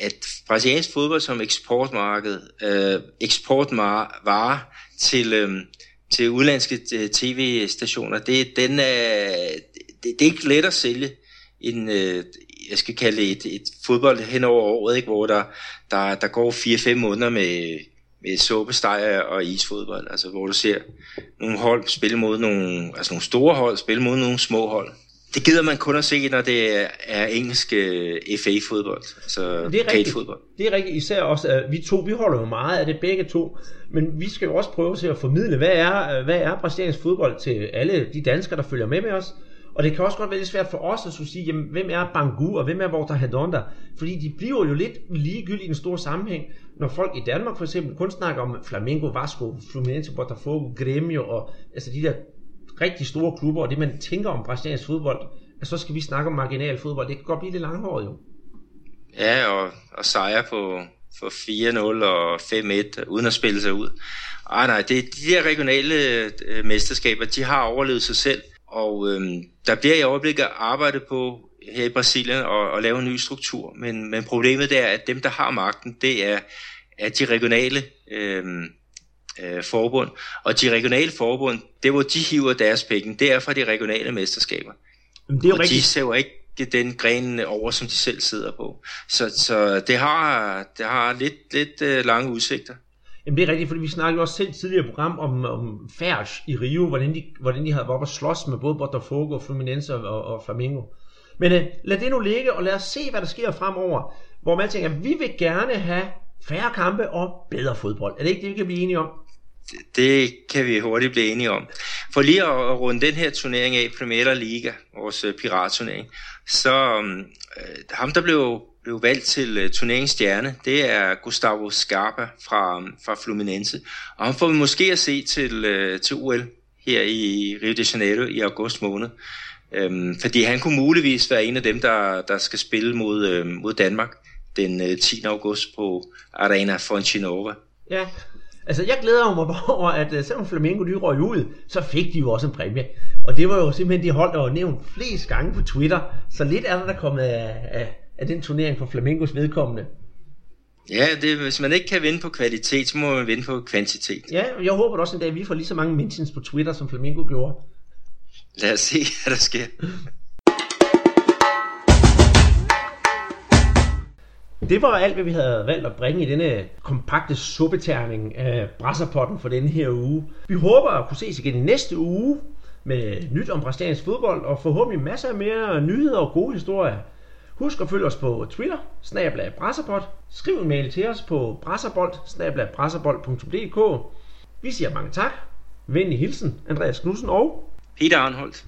at 0.00 0.26
brasiliansk 0.46 0.92
fodbold 0.92 1.20
som 1.20 1.40
eksportmarked, 1.40 2.40
øh, 2.62 3.00
eksportvare 3.20 4.60
til, 5.00 5.32
øh, 5.32 5.60
til 6.12 6.30
udlandske 6.30 6.80
øh, 6.94 7.08
tv-stationer, 7.08 8.18
det, 8.18 8.56
den 8.56 8.78
er, 8.78 9.48
det, 10.02 10.16
det 10.18 10.26
er 10.26 10.32
ikke 10.32 10.48
let 10.48 10.64
at 10.64 10.74
sælge 10.74 11.10
en, 11.60 11.88
øh, 11.88 12.24
jeg 12.70 12.78
skal 12.78 12.96
kalde 12.96 13.22
et, 13.22 13.46
et 13.46 13.62
fodbold 13.86 14.20
hen 14.20 14.44
over 14.44 14.62
året, 14.62 14.96
ikke, 14.96 15.08
hvor 15.08 15.26
der, 15.26 15.44
der, 15.90 16.14
der 16.14 16.28
går 16.28 16.50
4-5 16.50 16.94
måneder 16.94 17.30
med, 17.30 17.78
med 18.22 18.36
såbestejer 18.36 19.20
og 19.20 19.44
isfodbold, 19.44 20.06
altså 20.10 20.28
hvor 20.30 20.46
du 20.46 20.52
ser 20.52 20.78
nogle 21.40 21.58
hold 21.58 21.88
spille 21.88 22.16
mod 22.16 22.38
nogle, 22.38 22.92
altså 22.96 23.12
nogle 23.12 23.24
store 23.24 23.54
hold 23.54 23.76
spille 23.76 24.02
mod 24.02 24.16
nogle 24.16 24.38
små 24.38 24.68
hold. 24.68 24.92
Det 25.34 25.44
gider 25.44 25.62
man 25.62 25.76
kun 25.76 25.96
at 25.96 26.04
se, 26.04 26.28
når 26.28 26.40
det 26.42 26.82
er, 27.06 27.26
engelsk 27.26 27.72
øh, 27.72 28.20
FA-fodbold, 28.44 29.02
altså 29.22 29.68
det 29.68 29.80
er 29.80 29.92
rigtigt. 29.92 30.12
fodbold. 30.12 30.38
Det 30.58 30.66
er 30.66 30.72
rigtigt, 30.72 30.96
især 30.96 31.22
også, 31.22 31.48
at 31.48 31.62
vi 31.70 31.78
to, 31.78 31.96
vi 31.96 32.12
holder 32.12 32.40
jo 32.40 32.46
meget 32.46 32.78
af 32.78 32.86
det 32.86 32.96
begge 33.00 33.24
to, 33.24 33.58
men 33.90 34.20
vi 34.20 34.30
skal 34.30 34.46
jo 34.46 34.54
også 34.54 34.70
prøve 34.70 34.96
til 34.96 35.06
at 35.06 35.18
formidle, 35.18 35.56
hvad 35.56 35.72
er, 35.72 36.24
hvad 36.24 36.38
er 36.38 36.58
brasiliansk 36.60 37.02
fodbold 37.02 37.40
til 37.40 37.70
alle 37.72 38.06
de 38.12 38.22
danskere, 38.22 38.56
der 38.56 38.62
følger 38.62 38.86
med 38.86 39.02
med 39.02 39.10
os, 39.10 39.34
og 39.74 39.84
det 39.84 39.92
kan 39.92 40.04
også 40.04 40.18
godt 40.18 40.30
være 40.30 40.38
lidt 40.38 40.48
svært 40.48 40.66
for 40.70 40.78
os 40.78 41.00
at 41.06 41.12
skulle 41.12 41.30
sige, 41.30 41.44
jamen, 41.44 41.64
hvem 41.70 41.86
er 41.90 42.10
Bangu, 42.14 42.58
og 42.58 42.64
hvem 42.64 42.80
er 42.80 42.88
Volta 42.88 43.14
Hedonda? 43.14 43.60
Fordi 43.98 44.18
de 44.18 44.34
bliver 44.38 44.66
jo 44.66 44.74
lidt 44.74 44.98
ligegyldige 45.10 45.64
i 45.64 45.66
den 45.66 45.74
store 45.74 45.98
sammenhæng, 45.98 46.44
når 46.76 46.88
folk 46.88 47.12
i 47.16 47.22
Danmark 47.26 47.56
for 47.56 47.64
eksempel 47.64 47.96
kun 47.96 48.10
snakker 48.10 48.42
om 48.42 48.56
Flamengo, 48.64 49.06
Vasco, 49.06 49.56
Fluminense, 49.72 50.14
Botafogo, 50.14 50.68
Grêmio, 50.80 51.20
og 51.20 51.50
altså 51.74 51.90
de 51.94 52.02
der 52.02 52.12
rigtig 52.80 53.06
store 53.06 53.38
klubber, 53.38 53.62
og 53.62 53.70
det 53.70 53.78
man 53.78 53.98
tænker 53.98 54.30
om 54.30 54.44
brasiliansk 54.44 54.86
fodbold, 54.86 55.28
at 55.60 55.66
så 55.66 55.78
skal 55.78 55.94
vi 55.94 56.00
snakke 56.00 56.30
om 56.30 56.36
marginal 56.36 56.78
fodbold. 56.78 57.08
Det 57.08 57.16
kan 57.16 57.24
godt 57.24 57.40
blive 57.40 57.52
lidt 57.52 57.60
langhåret 57.60 58.04
jo. 58.04 58.16
Ja, 59.18 59.46
og, 59.46 59.70
og 59.92 60.04
sejre 60.04 60.44
på, 60.50 60.80
for 61.18 61.26
4-0 61.26 62.04
og 62.04 62.34
5-1, 62.34 63.08
uden 63.08 63.26
at 63.26 63.32
spille 63.32 63.60
sig 63.60 63.72
ud. 63.72 64.00
Ej 64.50 64.66
nej, 64.66 64.80
det, 64.80 65.04
de 65.16 65.30
der 65.30 65.42
regionale 65.42 65.94
øh, 66.46 66.64
mesterskaber, 66.64 67.24
de 67.24 67.42
har 67.42 67.62
overlevet 67.62 68.02
sig 68.02 68.16
selv. 68.16 68.42
Og 68.66 69.08
øhm, 69.10 69.42
der 69.66 69.74
bliver 69.74 69.94
i 69.94 70.02
øjeblikket 70.02 70.46
arbejdet 70.56 71.02
på 71.08 71.38
her 71.72 71.84
i 71.84 71.88
Brasilien 71.88 72.42
og, 72.42 72.76
at 72.76 72.82
lave 72.82 72.98
en 72.98 73.04
ny 73.04 73.16
struktur. 73.16 73.74
Men, 73.78 74.10
men 74.10 74.24
problemet 74.24 74.70
det 74.70 74.78
er, 74.78 74.86
at 74.86 75.06
dem, 75.06 75.20
der 75.20 75.28
har 75.28 75.50
magten, 75.50 75.96
det 76.00 76.26
er, 76.26 76.38
er 76.98 77.08
de 77.08 77.24
regionale 77.24 77.82
øhm, 78.12 78.64
øh, 79.42 79.62
forbund. 79.62 80.10
Og 80.44 80.60
de 80.60 80.70
regionale 80.70 81.12
forbund, 81.12 81.58
det 81.82 81.90
hvor 81.90 82.02
de 82.02 82.18
hiver 82.18 82.52
deres 82.52 82.84
penge, 82.84 83.14
det 83.14 83.32
er 83.32 83.38
fra 83.38 83.52
de 83.52 83.64
regionale 83.64 84.12
mesterskaber. 84.12 84.72
Men 85.28 85.40
det 85.40 85.48
er 85.48 85.52
og 85.52 85.60
rigtigt. 85.60 85.78
de 85.78 85.82
ser 85.82 86.00
jo 86.00 86.12
ikke 86.12 86.64
den 86.72 86.94
gren 86.94 87.40
over, 87.40 87.70
som 87.70 87.86
de 87.86 87.92
selv 87.92 88.20
sidder 88.20 88.52
på. 88.52 88.82
Så, 89.08 89.38
så 89.38 89.80
det 89.80 89.96
har, 89.98 90.66
det 90.78 90.86
har 90.86 91.12
lidt, 91.12 91.52
lidt 91.52 91.82
øh, 91.82 92.04
lange 92.04 92.32
udsigter. 92.32 92.74
Jamen 93.26 93.36
det 93.36 93.44
er 93.44 93.48
rigtigt, 93.48 93.68
fordi 93.68 93.80
vi 93.80 93.88
snakkede 93.88 94.22
også 94.22 94.34
selv 94.34 94.52
tidligere 94.52 94.86
program 94.86 95.18
om, 95.18 95.44
om 95.44 95.90
Færge 95.98 96.42
i 96.46 96.56
Rio, 96.56 96.88
hvordan 96.88 97.14
de, 97.14 97.24
hvordan 97.40 97.66
de 97.66 97.72
havde 97.72 97.86
været 97.86 97.94
oppe 97.94 98.04
og 98.04 98.08
slås 98.08 98.46
med 98.48 98.58
både 98.58 98.74
Botafogo, 98.74 99.38
Fluminense 99.38 99.94
og, 99.94 100.24
og 100.24 100.42
Flamengo. 100.44 100.82
Men 101.38 101.52
uh, 101.52 101.58
lad 101.84 101.98
det 101.98 102.10
nu 102.10 102.20
ligge, 102.20 102.52
og 102.52 102.62
lad 102.62 102.74
os 102.74 102.82
se, 102.82 103.10
hvad 103.10 103.20
der 103.20 103.26
sker 103.26 103.50
fremover. 103.52 104.14
Hvor 104.42 104.56
man 104.56 104.68
tænker, 104.68 104.88
vi 104.88 105.16
vil 105.18 105.34
gerne 105.38 105.74
have 105.74 106.04
færre 106.48 106.70
kampe 106.74 107.10
og 107.10 107.46
bedre 107.50 107.76
fodbold. 107.76 108.14
Er 108.18 108.22
det 108.22 108.30
ikke 108.30 108.42
det, 108.42 108.50
vi 108.50 108.54
kan 108.54 108.66
blive 108.66 108.80
enige 108.80 108.98
om? 108.98 109.08
Det, 109.96 110.36
kan 110.50 110.66
vi 110.66 110.78
hurtigt 110.78 111.12
blive 111.12 111.26
enige 111.26 111.50
om. 111.50 111.66
For 112.12 112.22
lige 112.22 112.42
at, 112.42 112.80
runde 112.80 113.06
den 113.06 113.14
her 113.14 113.30
turnering 113.30 113.76
af, 113.76 113.90
Premier 113.98 114.34
Liga, 114.34 114.72
vores 114.94 115.24
øh, 115.24 115.34
piratturnering, 115.34 116.06
så 116.48 117.00
mm, 117.00 117.18
øh, 117.20 117.76
ham, 117.90 118.12
der 118.12 118.20
blev 118.20 118.62
blev 118.84 119.02
valgt 119.02 119.24
til 119.24 119.48
øh, 119.48 119.54
turneringens 119.54 119.78
turneringsstjerne, 119.78 120.56
det 120.64 120.90
er 120.90 121.14
Gustavo 121.14 121.70
Scarpa 121.70 122.28
fra, 122.44 122.78
mm, 122.78 122.92
fra 123.04 123.14
Fluminense. 123.24 123.80
Og 124.16 124.26
han 124.26 124.34
får 124.34 124.48
vi 124.48 124.54
måske 124.54 124.92
at 124.92 124.98
se 124.98 125.22
til, 125.22 125.64
øh, 125.64 126.00
til 126.00 126.16
OL 126.16 126.46
her 126.86 127.02
i 127.02 127.56
Rio 127.62 127.72
de 127.72 127.84
Janeiro 127.92 128.26
i 128.26 128.40
august 128.40 128.82
måned. 128.82 129.08
Øhm, 129.72 130.20
fordi 130.20 130.42
han 130.42 130.60
kunne 130.60 130.76
muligvis 130.76 131.30
være 131.30 131.44
en 131.44 131.56
af 131.56 131.62
dem, 131.62 131.80
der, 131.80 132.22
der 132.22 132.38
skal 132.38 132.58
spille 132.58 132.96
mod, 132.96 133.26
øh, 133.26 133.46
mod 133.46 133.74
Danmark 133.74 134.16
den 134.56 134.80
øh, 134.80 134.98
10. 134.98 135.24
august 135.24 135.74
på 135.76 136.12
Arena 136.32 136.76
Fontinova. 136.76 137.52
Ja, 137.90 138.06
altså 138.66 138.82
jeg 138.82 138.98
glæder 139.02 139.34
mig 139.34 139.56
over, 139.68 139.88
at 139.88 140.12
uh, 140.12 140.24
selvom 140.24 140.46
Flamengo 140.46 140.84
de 140.84 140.94
røg 140.94 141.20
ud, 141.20 141.44
så 141.68 141.82
fik 141.82 142.12
de 142.12 142.18
jo 142.18 142.30
også 142.30 142.46
en 142.46 142.52
præmie. 142.52 142.86
Og 143.24 143.36
det 143.36 143.48
var 143.48 143.56
jo 143.56 143.72
simpelthen 143.72 144.06
de 144.06 144.12
hold, 144.12 144.32
der 144.32 144.38
var 144.38 144.50
nævnt 144.50 144.86
flest 144.86 145.28
gange 145.28 145.52
på 145.52 145.62
Twitter. 145.62 146.00
Så 146.30 146.44
lidt 146.44 146.64
er 146.68 146.78
der, 146.78 146.86
der 146.86 147.00
kommet 147.00 147.22
af, 147.22 147.54
af 147.70 148.04
af 148.18 148.26
den 148.26 148.42
turnering 148.42 148.78
for 148.78 148.86
Flamingos 148.86 149.34
vedkommende. 149.34 149.86
Ja, 150.90 151.06
det, 151.22 151.38
hvis 151.38 151.60
man 151.60 151.72
ikke 151.72 151.86
kan 151.86 152.02
vinde 152.02 152.20
på 152.20 152.28
kvalitet, 152.28 152.88
så 152.88 152.98
må 152.98 153.14
man 153.14 153.26
vinde 153.26 153.42
på 153.42 153.60
kvantitet. 153.60 154.22
Ja, 154.32 154.44
jeg 154.62 154.72
håber 154.72 154.98
også 154.98 155.16
en 155.16 155.20
dag, 155.20 155.28
at 155.28 155.34
vi 155.34 155.44
får 155.44 155.54
lige 155.54 155.66
så 155.66 155.74
mange 155.74 155.96
mentions 155.96 156.30
på 156.30 156.40
Twitter, 156.40 156.72
som 156.72 156.88
Flamingo 156.88 157.24
gjorde. 157.28 157.54
Lad 158.62 158.72
os 158.72 158.80
se, 158.80 158.98
hvad 158.98 159.30
der 159.34 159.40
sker. 159.40 159.64
Det 164.68 164.82
var 164.82 164.88
alt, 164.88 165.14
hvad 165.14 165.24
vi 165.24 165.32
havde 165.32 165.64
valgt 165.66 165.86
at 165.86 165.92
bringe 165.92 166.22
i 166.26 166.30
denne 166.30 166.64
kompakte 166.82 167.36
suppeterning 167.36 168.36
af 168.36 168.68
brasserpotten 168.78 169.38
for 169.38 169.48
denne 169.48 169.68
her 169.68 169.88
uge. 169.90 170.24
Vi 170.48 170.54
håber 170.54 170.90
at 170.90 171.08
kunne 171.08 171.16
ses 171.16 171.38
igen 171.38 171.54
i 171.54 171.60
næste 171.60 171.98
uge 171.98 172.38
med 172.84 173.16
nyt 173.30 173.50
om 173.50 173.60
brasiliansk 173.60 174.04
fodbold 174.04 174.44
og 174.44 174.58
forhåbentlig 174.58 175.04
masser 175.04 175.28
af 175.28 175.34
mere 175.34 175.80
nyheder 175.80 176.18
og 176.18 176.32
gode 176.32 176.52
historier 176.52 176.96
Husk 177.54 177.80
at 177.80 177.88
følge 177.88 178.06
os 178.06 178.16
på 178.16 178.46
Twitter, 178.50 178.76
snablag 179.02 179.54
brasserbold. 179.54 180.02
Skriv 180.30 180.58
en 180.58 180.68
mail 180.68 180.90
til 180.90 181.08
os 181.08 181.22
på 181.22 181.58
brasserbold, 181.62 182.12
brasserbold.dk. 182.74 184.06
Vi 184.62 184.70
siger 184.70 184.94
mange 184.94 185.10
tak. 185.10 185.32
Venlig 185.86 186.18
hilsen, 186.18 186.60
Andreas 186.68 187.00
Knudsen 187.00 187.28
og 187.28 187.72
Peter 187.96 188.18
Arnholdt. 188.18 188.64